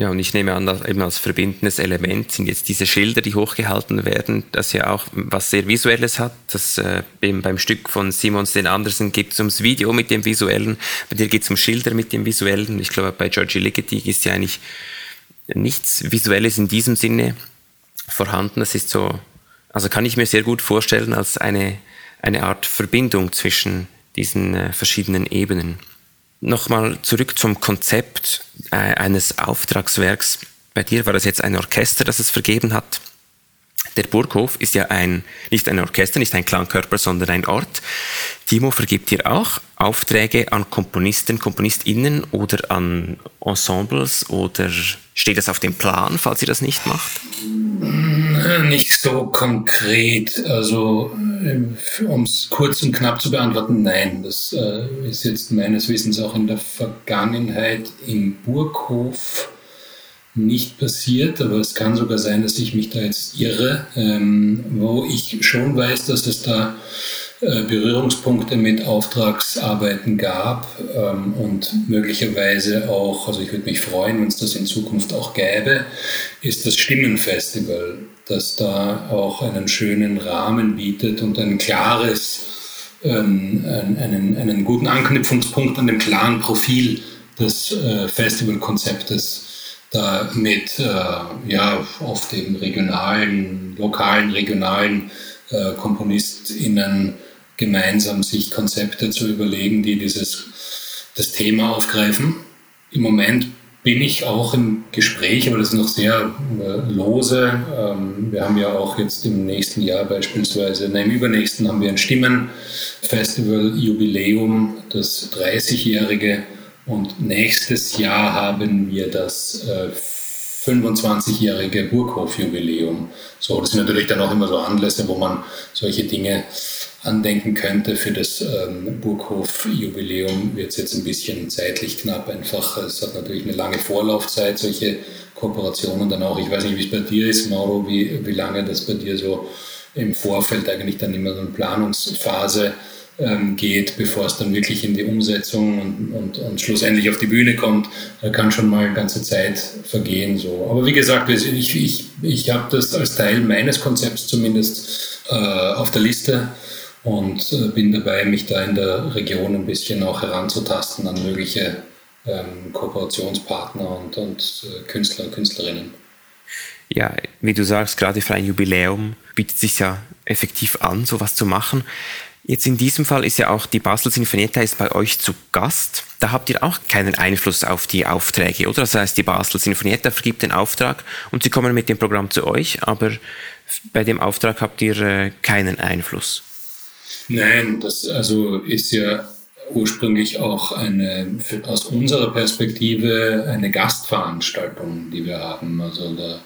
Ja, 0.00 0.08
und 0.08 0.18
ich 0.18 0.32
nehme 0.32 0.54
an, 0.54 0.64
dass 0.64 0.82
eben 0.86 1.02
als 1.02 1.18
verbindendes 1.18 1.78
Element 1.78 2.32
sind 2.32 2.46
jetzt 2.46 2.70
diese 2.70 2.86
Schilder, 2.86 3.20
die 3.20 3.34
hochgehalten 3.34 4.06
werden, 4.06 4.44
das 4.50 4.72
ja 4.72 4.88
auch 4.88 5.04
was 5.12 5.50
sehr 5.50 5.68
Visuelles 5.68 6.18
hat. 6.18 6.32
Das 6.50 6.78
äh, 6.78 7.02
eben 7.20 7.42
beim 7.42 7.58
Stück 7.58 7.90
von 7.90 8.10
Simons 8.10 8.52
den 8.52 8.66
Andersen 8.66 9.12
geht 9.12 9.32
es 9.32 9.38
ums 9.40 9.62
Video 9.62 9.92
mit 9.92 10.10
dem 10.10 10.24
Visuellen, 10.24 10.78
bei 11.10 11.16
dir 11.16 11.28
geht 11.28 11.42
es 11.42 11.50
um 11.50 11.58
Schilder 11.58 11.92
mit 11.92 12.14
dem 12.14 12.24
Visuellen. 12.24 12.80
Ich 12.80 12.88
glaube, 12.88 13.12
bei 13.12 13.28
Georgie 13.28 13.58
Ligeti 13.58 13.98
ist 13.98 14.24
ja 14.24 14.32
eigentlich 14.32 14.60
nichts 15.48 16.10
Visuelles 16.10 16.56
in 16.56 16.68
diesem 16.68 16.96
Sinne 16.96 17.36
vorhanden. 18.08 18.60
Das 18.60 18.74
ist 18.74 18.88
so, 18.88 19.20
also 19.68 19.90
kann 19.90 20.06
ich 20.06 20.16
mir 20.16 20.24
sehr 20.24 20.44
gut 20.44 20.62
vorstellen 20.62 21.12
als 21.12 21.36
eine 21.36 21.76
eine 22.22 22.42
Art 22.42 22.66
Verbindung 22.66 23.32
zwischen 23.32 23.88
diesen 24.16 24.54
äh, 24.54 24.72
verschiedenen 24.72 25.26
Ebenen. 25.26 25.78
Nochmal 26.40 26.98
zurück 27.02 27.38
zum 27.38 27.60
Konzept 27.60 28.44
äh, 28.70 28.76
eines 28.76 29.38
Auftragswerks. 29.38 30.40
Bei 30.74 30.82
dir 30.82 31.06
war 31.06 31.12
das 31.12 31.24
jetzt 31.24 31.42
ein 31.42 31.56
Orchester, 31.56 32.04
das 32.04 32.18
es 32.18 32.30
vergeben 32.30 32.72
hat. 32.72 33.00
Der 33.96 34.04
Burghof 34.04 34.56
ist 34.60 34.74
ja 34.74 34.86
ein, 34.86 35.24
nicht 35.50 35.68
ein 35.68 35.78
Orchester, 35.78 36.20
nicht 36.20 36.34
ein 36.34 36.44
Klangkörper, 36.44 36.96
sondern 36.96 37.30
ein 37.30 37.46
Ort. 37.46 37.82
Timo 38.46 38.70
vergibt 38.70 39.10
hier 39.10 39.26
auch 39.26 39.60
Aufträge 39.76 40.52
an 40.52 40.70
Komponisten, 40.70 41.38
KomponistInnen 41.38 42.24
oder 42.30 42.70
an 42.70 43.18
Ensembles 43.40 44.28
oder 44.30 44.70
steht 45.14 45.38
das 45.38 45.48
auf 45.48 45.60
dem 45.60 45.74
Plan, 45.74 46.18
falls 46.18 46.42
ihr 46.42 46.46
das 46.46 46.62
nicht 46.62 46.86
macht? 46.86 47.20
Nicht 48.68 48.92
so 48.92 49.26
konkret. 49.26 50.44
Also, 50.46 51.12
um 52.06 52.22
es 52.24 52.48
kurz 52.50 52.82
und 52.82 52.92
knapp 52.92 53.20
zu 53.20 53.30
beantworten, 53.30 53.82
nein. 53.82 54.22
Das 54.22 54.52
äh, 54.52 55.08
ist 55.08 55.24
jetzt 55.24 55.52
meines 55.52 55.88
Wissens 55.88 56.20
auch 56.20 56.34
in 56.34 56.46
der 56.46 56.58
Vergangenheit 56.58 57.90
im 58.06 58.36
Burghof 58.44 59.48
nicht 60.46 60.78
passiert, 60.78 61.40
aber 61.40 61.56
es 61.56 61.74
kann 61.74 61.96
sogar 61.96 62.18
sein, 62.18 62.42
dass 62.42 62.58
ich 62.58 62.74
mich 62.74 62.90
da 62.90 63.00
jetzt 63.00 63.38
irre, 63.40 63.86
ähm, 63.96 64.64
wo 64.70 65.04
ich 65.04 65.38
schon 65.40 65.76
weiß, 65.76 66.06
dass 66.06 66.26
es 66.26 66.42
da 66.42 66.74
äh, 67.42 67.62
Berührungspunkte 67.62 68.56
mit 68.56 68.86
Auftragsarbeiten 68.86 70.18
gab 70.18 70.66
ähm, 70.94 71.32
und 71.34 71.88
möglicherweise 71.88 72.90
auch, 72.90 73.28
also 73.28 73.40
ich 73.40 73.50
würde 73.50 73.64
mich 73.64 73.80
freuen, 73.80 74.20
wenn 74.20 74.28
es 74.28 74.36
das 74.36 74.56
in 74.56 74.66
Zukunft 74.66 75.14
auch 75.14 75.32
gäbe, 75.32 75.86
ist 76.42 76.66
das 76.66 76.76
Stimmenfestival, 76.76 77.98
das 78.26 78.56
da 78.56 79.08
auch 79.10 79.40
einen 79.40 79.68
schönen 79.68 80.18
Rahmen 80.18 80.76
bietet 80.76 81.22
und 81.22 81.38
ein 81.38 81.56
klares, 81.56 82.40
ähm, 83.02 83.64
einen, 83.66 84.36
einen 84.36 84.64
guten 84.66 84.86
Anknüpfungspunkt 84.86 85.78
an 85.78 85.86
dem 85.86 85.98
klaren 85.98 86.40
Profil 86.40 87.00
des 87.38 87.72
äh, 87.72 88.06
Festivalkonzeptes 88.08 89.46
da 89.90 90.30
mit 90.34 90.78
äh, 90.78 90.84
ja, 91.48 91.86
auf 92.00 92.28
dem 92.30 92.56
regionalen, 92.56 93.76
lokalen, 93.76 94.30
regionalen 94.30 95.10
äh, 95.50 95.72
KomponistInnen 95.72 97.14
gemeinsam 97.56 98.22
sich 98.22 98.50
Konzepte 98.50 99.10
zu 99.10 99.28
überlegen, 99.28 99.82
die 99.82 99.98
dieses 99.98 100.46
das 101.16 101.32
Thema 101.32 101.76
aufgreifen. 101.76 102.36
Im 102.92 103.02
Moment 103.02 103.46
bin 103.82 104.00
ich 104.02 104.24
auch 104.24 104.52
im 104.54 104.84
Gespräch, 104.92 105.48
aber 105.48 105.58
das 105.58 105.68
ist 105.68 105.74
noch 105.74 105.88
sehr 105.88 106.30
äh, 106.60 106.92
lose. 106.92 107.60
Ähm, 107.76 108.28
wir 108.30 108.44
haben 108.44 108.58
ja 108.58 108.72
auch 108.72 108.96
jetzt 108.98 109.26
im 109.26 109.46
nächsten 109.46 109.82
Jahr 109.82 110.04
beispielsweise, 110.04 110.88
nein, 110.88 111.10
im 111.10 111.16
übernächsten 111.16 111.66
haben 111.66 111.80
wir 111.80 111.88
ein 111.88 111.98
Stimmenfestival-Jubiläum, 111.98 114.76
das 114.90 115.32
30-jährige 115.32 116.44
und 116.90 117.20
nächstes 117.20 117.98
Jahr 117.98 118.32
haben 118.32 118.90
wir 118.90 119.08
das 119.10 119.64
äh, 119.64 119.90
25-jährige 120.68 121.84
Burghof-Jubiläum. 121.84 123.10
So, 123.38 123.60
das 123.60 123.70
sind 123.70 123.86
natürlich 123.86 124.08
dann 124.08 124.20
auch 124.20 124.32
immer 124.32 124.48
so 124.48 124.58
Anlässe, 124.58 125.06
wo 125.06 125.14
man 125.14 125.44
solche 125.72 126.04
Dinge 126.04 126.44
andenken 127.04 127.54
könnte. 127.54 127.94
Für 127.94 128.10
das 128.10 128.40
ähm, 128.40 129.00
Burghof-Jubiläum 129.00 130.56
wird 130.56 130.70
es 130.70 130.78
jetzt 130.78 130.94
ein 130.94 131.04
bisschen 131.04 131.48
zeitlich 131.48 131.98
knapp. 131.98 132.28
Einfach, 132.28 132.76
es 132.78 133.00
hat 133.02 133.14
natürlich 133.14 133.44
eine 133.44 133.52
lange 133.52 133.78
Vorlaufzeit, 133.78 134.58
solche 134.58 134.98
Kooperationen 135.36 136.08
dann 136.08 136.24
auch. 136.24 136.40
Ich 136.40 136.50
weiß 136.50 136.64
nicht, 136.64 136.76
wie 136.76 136.84
es 136.84 136.90
bei 136.90 137.08
dir 137.08 137.28
ist, 137.28 137.48
Mauro, 137.48 137.86
wie, 137.86 138.26
wie 138.26 138.32
lange 138.32 138.64
das 138.64 138.80
bei 138.82 138.94
dir 138.94 139.16
so 139.16 139.48
im 139.94 140.12
Vorfeld 140.12 140.68
eigentlich 140.68 140.98
dann 140.98 141.14
immer 141.14 141.34
so 141.34 141.40
eine 141.40 141.50
Planungsphase 141.50 142.74
ähm, 143.20 143.56
geht, 143.56 143.96
bevor 143.96 144.26
es 144.26 144.38
dann 144.38 144.52
wirklich 144.54 144.82
in 144.84 144.94
die 144.94 145.04
Umsetzung 145.04 145.80
und, 145.80 146.14
und, 146.14 146.38
und 146.38 146.60
schlussendlich 146.60 147.10
auf 147.10 147.18
die 147.18 147.26
Bühne 147.26 147.54
kommt, 147.54 147.88
kann 148.32 148.50
schon 148.50 148.68
mal 148.68 148.86
eine 148.86 148.94
ganze 148.94 149.22
Zeit 149.22 149.58
vergehen. 149.84 150.38
So. 150.38 150.68
Aber 150.70 150.84
wie 150.86 150.92
gesagt, 150.92 151.28
ich, 151.28 151.76
ich, 151.76 152.06
ich 152.22 152.50
habe 152.50 152.74
das 152.74 152.94
als 152.94 153.16
Teil 153.16 153.40
meines 153.40 153.80
Konzepts 153.80 154.26
zumindest 154.26 155.20
äh, 155.28 155.34
auf 155.34 155.90
der 155.90 156.02
Liste 156.02 156.48
und 157.04 157.52
äh, 157.52 157.68
bin 157.68 157.92
dabei, 157.92 158.24
mich 158.24 158.46
da 158.46 158.62
in 158.64 158.74
der 158.74 159.14
Region 159.14 159.54
ein 159.54 159.66
bisschen 159.66 160.02
auch 160.02 160.22
heranzutasten 160.22 161.06
an 161.06 161.22
mögliche 161.22 161.82
ähm, 162.26 162.72
Kooperationspartner 162.72 163.98
und, 163.98 164.16
und 164.16 164.64
äh, 164.64 164.82
Künstler 164.86 165.26
und 165.26 165.32
Künstlerinnen. 165.32 165.94
Ja, 166.92 167.14
wie 167.40 167.54
du 167.54 167.64
sagst, 167.64 167.96
gerade 167.96 168.20
für 168.20 168.34
ein 168.34 168.46
Jubiläum 168.46 169.14
bietet 169.34 169.58
sich 169.58 169.78
ja 169.78 169.98
effektiv 170.24 170.78
an, 170.80 171.04
sowas 171.04 171.34
zu 171.34 171.46
machen. 171.46 171.84
Jetzt 172.44 172.66
in 172.66 172.76
diesem 172.76 173.04
Fall 173.04 173.24
ist 173.24 173.38
ja 173.38 173.50
auch 173.50 173.66
die 173.66 173.80
Basel 173.80 174.10
Sinfonietta 174.10 174.62
ist 174.62 174.78
bei 174.78 174.92
euch 174.92 175.18
zu 175.18 175.34
Gast. 175.52 176.04
Da 176.20 176.32
habt 176.32 176.48
ihr 176.50 176.62
auch 176.62 176.78
keinen 176.88 177.14
Einfluss 177.14 177.64
auf 177.64 177.86
die 177.86 178.06
Aufträge, 178.06 178.68
oder? 178.68 178.82
Das 178.82 178.94
heißt, 178.94 179.16
die 179.16 179.22
Basel 179.22 179.60
Sinfonietta 179.60 180.10
vergibt 180.10 180.42
den 180.42 180.52
Auftrag 180.52 181.04
und 181.30 181.42
sie 181.42 181.50
kommen 181.50 181.74
mit 181.74 181.88
dem 181.88 181.98
Programm 181.98 182.30
zu 182.30 182.46
euch, 182.46 182.82
aber 182.82 183.12
bei 183.92 184.04
dem 184.04 184.20
Auftrag 184.20 184.60
habt 184.60 184.80
ihr 184.82 185.00
äh, 185.00 185.30
keinen 185.42 185.78
Einfluss. 185.78 186.42
Nein, 187.28 187.78
das 187.80 188.08
also 188.08 188.58
ist 188.58 188.90
ja 188.90 189.28
ursprünglich 189.72 190.40
auch 190.40 190.72
eine, 190.72 191.38
aus 191.66 191.84
unserer 191.84 192.32
Perspektive 192.32 193.46
eine 193.48 193.70
Gastveranstaltung, 193.70 195.10
die 195.10 195.24
wir 195.24 195.38
haben. 195.38 195.80
Also 195.80 196.14
da 196.14 196.40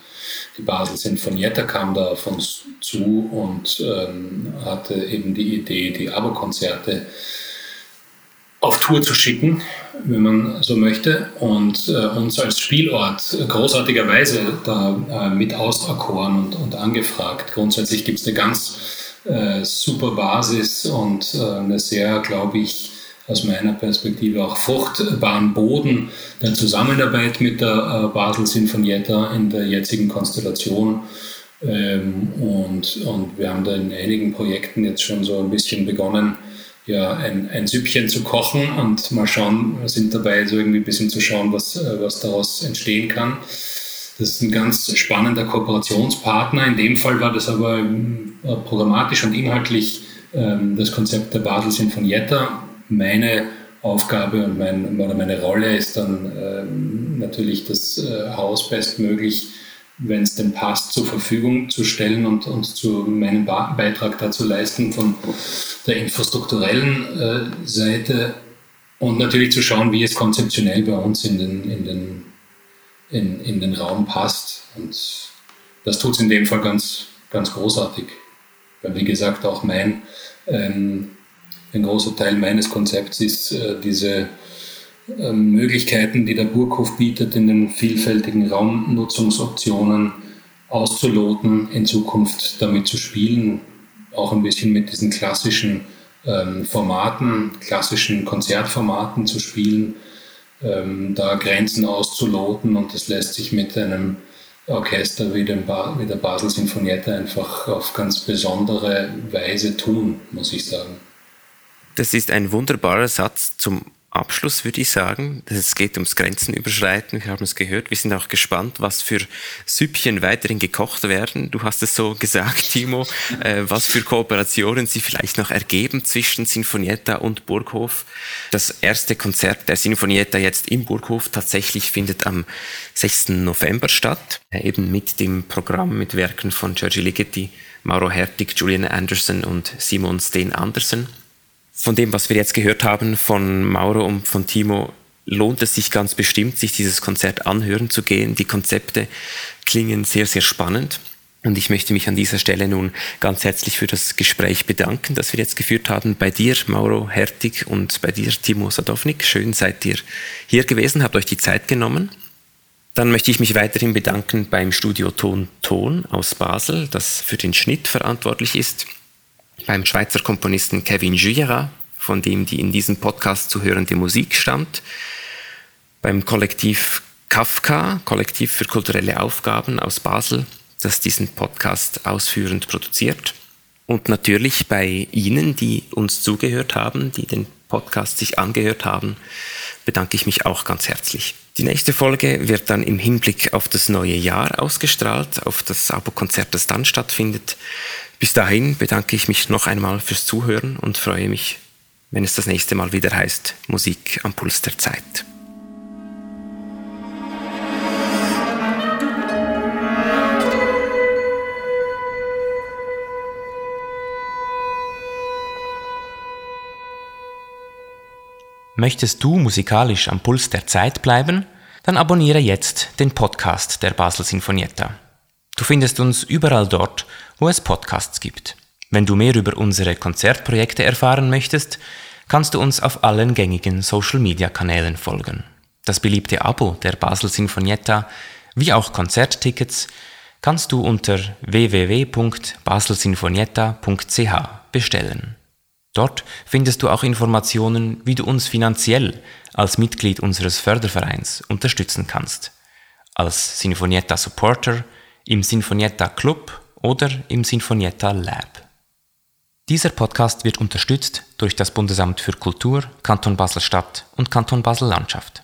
die 0.57 0.63
Basel 0.63 0.97
Sinfonietta 0.97 1.63
kam 1.63 1.95
da 1.95 2.07
auf 2.07 2.27
uns 2.27 2.63
zu 2.81 3.29
und 3.33 3.81
ähm, 3.81 4.53
hatte 4.65 4.95
eben 4.95 5.35
die 5.35 5.57
Idee, 5.57 5.91
die 5.91 6.11
Abo-Konzerte 6.11 7.07
auf 8.61 8.79
Tour 8.79 9.03
zu 9.03 9.15
schicken, 9.15 9.63
wenn 10.05 10.23
man 10.23 10.63
so 10.63 10.77
möchte, 10.77 11.29
und 11.39 11.89
äh, 11.89 12.07
uns 12.17 12.39
als 12.39 12.61
Spielort 12.61 13.37
großartigerweise 13.49 14.41
da 14.65 14.97
äh, 15.11 15.35
mit 15.35 15.55
auserkoren 15.55 16.39
und, 16.39 16.57
und 16.57 16.75
angefragt. 16.75 17.53
Grundsätzlich 17.53 18.05
gibt 18.05 18.21
es 18.21 18.27
eine 18.27 18.35
ganz 18.35 18.79
äh, 19.25 19.65
super 19.65 20.13
Basis 20.13 20.87
und 20.87 21.35
äh, 21.35 21.59
eine 21.59 21.79
sehr, 21.79 22.21
glaube 22.21 22.59
ich, 22.59 22.94
aus 23.27 23.45
meiner 23.45 23.73
Perspektive 23.73 24.45
auch 24.45 24.57
fruchtbaren 24.57 25.55
Boden 25.55 26.11
der 26.43 26.55
Zusammenarbeit 26.55 27.41
mit 27.41 27.61
der 27.61 28.05
äh, 28.05 28.15
Basel 28.15 28.47
Sinfonietta 28.47 29.35
in 29.35 29.51
der 29.51 29.67
jetzigen 29.67 30.09
Konstellation. 30.09 31.01
Ähm, 31.63 32.33
und, 32.39 32.99
und 33.07 33.39
wir 33.39 33.49
haben 33.49 33.65
da 33.65 33.75
in 33.75 33.93
einigen 33.93 34.35
Projekten 34.35 34.85
jetzt 34.85 35.03
schon 35.03 35.25
so 35.25 35.41
ein 35.41 35.51
bisschen 35.51 35.87
begonnen, 35.87 36.37
ja, 36.87 37.15
ein, 37.15 37.49
ein 37.49 37.67
Süppchen 37.67 38.11
zu 38.11 38.23
kochen 38.23 38.69
und 38.79 39.11
mal 39.11 39.27
schauen, 39.27 39.79
sind 39.87 40.13
dabei, 40.13 40.45
so 40.45 40.59
irgendwie 40.59 40.81
ein 40.81 40.85
bisschen 40.85 41.09
zu 41.09 41.19
schauen, 41.21 41.51
was, 41.51 41.77
äh, 41.77 42.01
was 42.01 42.21
daraus 42.21 42.63
entstehen 42.63 43.09
kann. 43.09 43.39
Das 44.19 44.29
ist 44.29 44.43
ein 44.43 44.53
ganz 44.53 44.95
spannender 44.97 45.45
Kooperationspartner. 45.45 46.67
In 46.67 46.77
dem 46.77 46.97
Fall 46.97 47.19
war 47.21 47.33
das 47.33 47.49
aber 47.49 47.79
äh, 47.79 48.57
programmatisch 48.67 49.25
und 49.25 49.33
inhaltlich 49.33 50.03
ähm, 50.35 50.77
das 50.77 50.93
Konzept 50.93 51.33
der 51.33 51.41
Basel 51.41 51.73
Sinfonietta 51.73 52.65
meine 52.89 53.49
Aufgabe 53.83 54.45
und 54.45 54.59
mein, 54.59 54.99
oder 54.99 55.15
meine 55.15 55.41
Rolle 55.41 55.77
ist 55.77 55.97
dann 55.97 56.33
ähm, 56.37 57.19
natürlich 57.19 57.67
das 57.67 57.99
äh, 57.99 58.31
Haus 58.35 58.71
bestmöglich, 58.71 59.49
wenn 59.99 60.23
es 60.23 60.35
denn 60.35 60.53
passt, 60.53 60.93
zur 60.93 61.07
Verfügung 61.07 61.71
zu 61.71 61.85
stellen 61.85 62.27
und, 62.27 62.47
und 62.47 62.65
zu 62.65 63.05
meinen 63.07 63.45
ba 63.45 63.75
Beitrag 63.77 64.19
dazu 64.19 64.45
leisten 64.45 64.93
von 64.93 65.15
der 65.87 65.97
infrastrukturellen 65.97 67.21
äh, 67.21 67.67
Seite 67.67 68.35
und 68.99 69.19
natürlich 69.19 69.53
zu 69.53 69.63
schauen, 69.63 69.93
wie 69.93 70.03
es 70.03 70.15
konzeptionell 70.15 70.83
bei 70.83 70.97
uns 70.97 71.25
in 71.25 71.39
den, 71.39 71.71
in 71.71 71.85
den, 71.85 72.25
in, 73.11 73.41
in 73.45 73.61
den 73.61 73.75
Raum 73.75 74.07
passt. 74.07 74.65
Und 74.77 74.97
das 75.85 75.99
tut 75.99 76.15
es 76.15 76.21
in 76.21 76.31
dem 76.31 76.47
Fall 76.47 76.63
ganz, 76.63 77.07
ganz 77.31 77.53
großartig. 77.53 78.07
Weil, 78.83 78.95
wie 78.95 79.05
gesagt, 79.05 79.45
auch 79.45 79.63
mein 79.63 80.03
ähm, 80.47 81.14
ein 81.75 81.83
großer 81.83 82.17
Teil 82.17 82.37
meines 82.37 82.71
Konzepts 82.71 83.21
ist 83.21 83.53
äh, 83.53 83.77
diese 83.83 84.29
äh, 85.19 85.33
Möglichkeiten, 85.33 86.25
die 86.25 86.35
der 86.35 86.45
Burghof 86.45 86.97
bietet, 86.97 87.37
in 87.37 87.47
den 87.47 87.71
vielfältigen 87.71 88.49
Raumnutzungsoptionen 88.49 90.13
auszuloten, 90.69 91.69
in 91.73 91.87
Zukunft 91.87 92.61
damit 92.63 92.87
zu 92.87 92.97
spielen, 92.97 93.61
auch 94.15 94.33
ein 94.33 94.43
bisschen 94.43 94.73
mit 94.73 94.91
diesen 94.91 95.11
klassischen 95.11 95.83
ähm, 96.27 96.65
Formaten, 96.65 97.53
klassischen 97.61 98.25
Konzertformaten 98.25 99.27
zu 99.27 99.39
spielen, 99.41 99.95
ähm, 100.63 101.15
da 101.15 101.35
Grenzen 101.35 101.85
auszuloten 101.85 102.77
und 102.77 102.95
das 102.95 103.09
lässt 103.09 103.35
sich 103.35 103.53
mit 103.53 103.77
einem 103.77 104.17
Orchester 104.67 105.35
wie, 105.35 105.45
ba 105.45 105.95
wie 105.99 106.07
der 106.07 106.17
Basel 106.17 106.49
Sinfonietta 106.49 107.15
einfach 107.15 107.69
auf 107.69 107.93
ganz 107.93 108.21
besondere 108.21 109.11
Weise 109.31 109.77
tun, 109.77 110.21
muss 110.31 110.55
ich 110.55 110.65
sagen. 110.65 110.97
Das 111.97 112.15
ist 112.15 112.31
ein 112.31 112.53
wunderbarer 112.53 113.09
Satz 113.09 113.57
zum 113.57 113.85
Abschluss 114.15 114.65
würde 114.65 114.81
ich 114.81 114.91
sagen, 114.91 115.43
es 115.47 115.75
geht 115.75 115.97
ums 115.97 116.15
Grenzen 116.15 116.55
überschreiten. 116.55 117.23
Wir 117.25 117.33
haben 117.33 117.43
es 117.43 117.57
gehört. 117.57 117.91
Wir 117.91 117.97
sind 117.97 118.13
auch 118.13 118.29
gespannt, 118.29 118.77
was 118.79 119.03
für 119.03 119.19
Süppchen 119.67 120.23
weiterhin 120.23 120.61
gekocht 120.61 121.03
werden. 121.09 121.51
Du 121.51 121.63
hast 121.63 121.83
es 121.83 121.97
so 121.97 122.15
gesagt, 122.15 122.71
Timo, 122.71 123.09
äh, 123.41 123.63
was 123.67 123.87
für 123.87 124.03
Kooperationen 124.03 124.87
sie 124.87 125.01
vielleicht 125.01 125.37
noch 125.37 125.51
ergeben 125.51 126.05
zwischen 126.05 126.47
Sinfonietta 126.47 127.17
und 127.17 127.45
Burghof. 127.47 128.05
Das 128.53 128.71
erste 128.83 129.17
Konzert 129.17 129.69
der 129.69 129.77
Sinfonietta 129.77 130.39
jetzt 130.39 130.69
im 130.69 130.85
Burghof 130.85 131.31
tatsächlich 131.31 131.91
findet 131.91 132.25
am 132.25 132.45
6. 132.95 133.31
November 133.31 133.89
statt, 133.89 134.41
äh, 134.51 134.63
eben 134.63 134.93
mit 134.93 135.19
dem 135.19 135.43
Programm 135.43 135.99
mit 135.99 136.15
Werken 136.15 136.53
von 136.53 136.77
Giorgi 136.77 137.01
Ligeti, 137.01 137.51
Mauro 137.83 138.13
Hertig, 138.13 138.55
Julian 138.57 138.85
Anderson 138.85 139.43
und 139.43 139.75
Simon 139.79 140.21
Steen 140.21 140.53
Andersen 140.53 141.09
von 141.75 141.97
dem, 141.97 142.13
was 142.13 142.29
wir 142.31 142.37
jetzt 142.37 142.55
gehört 142.55 142.85
haben 142.85 143.17
von 143.17 143.65
Mauro 143.65 144.07
und 144.07 144.27
von 144.29 144.47
Timo, 144.47 144.93
lohnt 145.27 145.61
es 145.61 145.75
sich 145.75 145.91
ganz 145.91 146.15
bestimmt, 146.15 146.57
sich 146.57 146.73
dieses 146.73 147.01
Konzert 147.01 147.47
anhören 147.47 147.91
zu 147.91 148.03
gehen. 148.03 148.37
Die 148.37 148.45
Konzepte 148.45 149.09
klingen 149.67 150.05
sehr, 150.05 150.27
sehr 150.27 150.43
spannend. 150.43 151.01
Und 151.43 151.59
ich 151.59 151.69
möchte 151.69 151.93
mich 151.93 152.09
an 152.09 152.17
dieser 152.17 152.39
Stelle 152.39 152.69
nun 152.69 152.93
ganz 153.21 153.45
herzlich 153.45 153.77
für 153.77 153.87
das 153.87 154.17
Gespräch 154.17 154.65
bedanken, 154.65 155.15
das 155.15 155.33
wir 155.33 155.39
jetzt 155.39 155.57
geführt 155.57 155.91
haben. 155.91 156.17
Bei 156.17 156.31
dir, 156.31 156.57
Mauro 156.69 157.11
Hertig, 157.11 157.67
und 157.67 158.01
bei 158.01 158.13
dir, 158.13 158.31
Timo 158.31 158.71
Sadownik. 158.71 159.25
Schön 159.25 159.53
seid 159.53 159.85
ihr 159.85 159.97
hier 160.47 160.65
gewesen, 160.65 161.03
habt 161.03 161.17
euch 161.17 161.27
die 161.27 161.37
Zeit 161.37 161.69
genommen. 161.69 162.11
Dann 162.95 163.11
möchte 163.11 163.31
ich 163.31 163.41
mich 163.41 163.55
weiterhin 163.55 163.93
bedanken 163.93 164.47
beim 164.49 164.73
Studio 164.73 165.11
Ton 165.11 165.49
Ton 165.61 166.07
aus 166.07 166.35
Basel, 166.35 166.89
das 166.89 167.21
für 167.21 167.37
den 167.37 167.53
Schnitt 167.53 167.89
verantwortlich 167.89 168.55
ist 168.55 168.87
beim 169.67 169.87
Schweizer 169.87 170.21
Komponisten 170.21 170.85
Kevin 170.85 171.15
Juyera, 171.15 171.71
von 171.97 172.23
dem 172.23 172.47
die 172.47 172.61
in 172.61 172.73
diesem 172.73 172.97
Podcast 172.97 173.51
zu 173.51 173.63
hörende 173.63 173.97
Musik 173.97 174.35
stammt, 174.35 174.83
beim 176.03 176.25
Kollektiv 176.25 177.03
Kafka, 177.29 178.01
Kollektiv 178.05 178.53
für 178.53 178.67
kulturelle 178.67 179.21
Aufgaben 179.21 179.81
aus 179.81 180.01
Basel, 180.01 180.47
das 180.83 181.01
diesen 181.01 181.29
Podcast 181.29 182.07
ausführend 182.07 182.69
produziert. 182.69 183.35
Und 183.87 184.09
natürlich 184.09 184.69
bei 184.69 185.09
Ihnen, 185.11 185.57
die 185.57 185.85
uns 185.91 186.23
zugehört 186.23 186.75
haben, 186.75 187.13
die 187.13 187.27
den 187.27 187.47
Podcast 187.69 188.19
sich 188.19 188.39
angehört 188.39 188.85
haben, 188.85 189.17
bedanke 189.85 190.17
ich 190.17 190.27
mich 190.27 190.47
auch 190.47 190.65
ganz 190.65 190.89
herzlich. 190.89 191.35
Die 191.57 191.65
nächste 191.65 191.93
Folge 191.93 192.49
wird 192.49 192.71
dann 192.71 192.83
im 192.83 192.99
Hinblick 192.99 193.53
auf 193.53 193.69
das 193.69 193.89
neue 193.89 194.15
Jahr 194.15 194.61
ausgestrahlt, 194.61 195.47
auf 195.47 195.63
das 195.63 195.91
Abo-Konzert, 195.91 196.55
das 196.55 196.67
dann 196.67 196.85
stattfindet. 196.85 197.57
Bis 198.25 198.33
dahin 198.33 198.79
bedanke 198.79 199.17
ich 199.17 199.29
mich 199.29 199.51
noch 199.51 199.67
einmal 199.67 200.01
fürs 200.01 200.25
Zuhören 200.25 200.79
und 200.79 200.97
freue 200.97 201.29
mich, 201.29 201.59
wenn 202.11 202.25
es 202.25 202.35
das 202.35 202.47
nächste 202.47 202.75
Mal 202.75 202.91
wieder 202.91 203.11
heißt 203.11 203.55
Musik 203.67 204.21
am 204.23 204.33
Puls 204.33 204.63
der 204.63 204.79
Zeit. 204.79 205.27
Möchtest 218.77 219.23
du 219.23 219.37
musikalisch 219.37 220.09
am 220.09 220.21
Puls 220.21 220.49
der 220.49 220.67
Zeit 220.67 221.03
bleiben? 221.03 221.45
Dann 221.83 221.99
abonniere 221.99 222.39
jetzt 222.39 222.89
den 222.99 223.11
Podcast 223.11 223.83
der 223.83 223.91
Basel 223.91 224.25
Sinfonietta. 224.25 224.95
Du 225.57 225.63
findest 225.63 226.01
uns 226.01 226.25
überall 226.25 226.67
dort, 226.67 227.07
wo 227.39 227.49
es 227.49 227.61
Podcasts 227.61 228.21
gibt. 228.21 228.57
Wenn 228.91 229.07
du 229.07 229.17
mehr 229.17 229.35
über 229.35 229.57
unsere 229.57 229.97
Konzertprojekte 229.97 230.85
erfahren 230.85 231.31
möchtest, 231.31 231.79
kannst 232.29 232.55
du 232.55 232.61
uns 232.61 232.81
auf 232.81 233.03
allen 233.05 233.35
gängigen 233.35 233.83
Social-Media-Kanälen 233.83 234.97
folgen. 234.97 235.45
Das 235.85 236.01
beliebte 236.01 236.43
Abo 236.43 236.77
der 236.83 236.93
Basel 236.93 237.29
Sinfonietta 237.29 238.09
wie 238.55 238.73
auch 238.73 238.93
Konzerttickets 238.93 239.89
kannst 240.41 240.73
du 240.73 240.81
unter 240.81 241.19
www.baselsinfonietta.ch 241.41 244.33
bestellen. 244.73 245.37
Dort 245.93 246.25
findest 246.45 246.83
du 246.83 246.89
auch 246.89 247.05
Informationen, 247.05 248.01
wie 248.05 248.15
du 248.15 248.25
uns 248.25 248.49
finanziell 248.49 249.21
als 249.55 249.79
Mitglied 249.79 250.21
unseres 250.21 250.59
Fördervereins 250.59 251.43
unterstützen 251.49 252.07
kannst. 252.07 252.53
Als 253.15 253.61
Sinfonietta 253.61 254.17
Supporter 254.17 254.85
im 255.25 255.43
Sinfonietta 255.43 256.09
Club 256.09 256.61
oder 256.85 257.11
im 257.29 257.45
Sinfonietta 257.45 258.11
Lab. 258.11 258.69
Dieser 259.71 259.89
Podcast 259.89 260.45
wird 260.45 260.59
unterstützt 260.59 261.23
durch 261.39 261.57
das 261.57 261.71
Bundesamt 261.71 262.21
für 262.21 262.33
Kultur, 262.33 262.85
Kanton 263.03 263.39
Basel-Stadt 263.39 264.05
und 264.17 264.31
Kanton 264.31 264.63
Basel-Landschaft. 264.63 265.44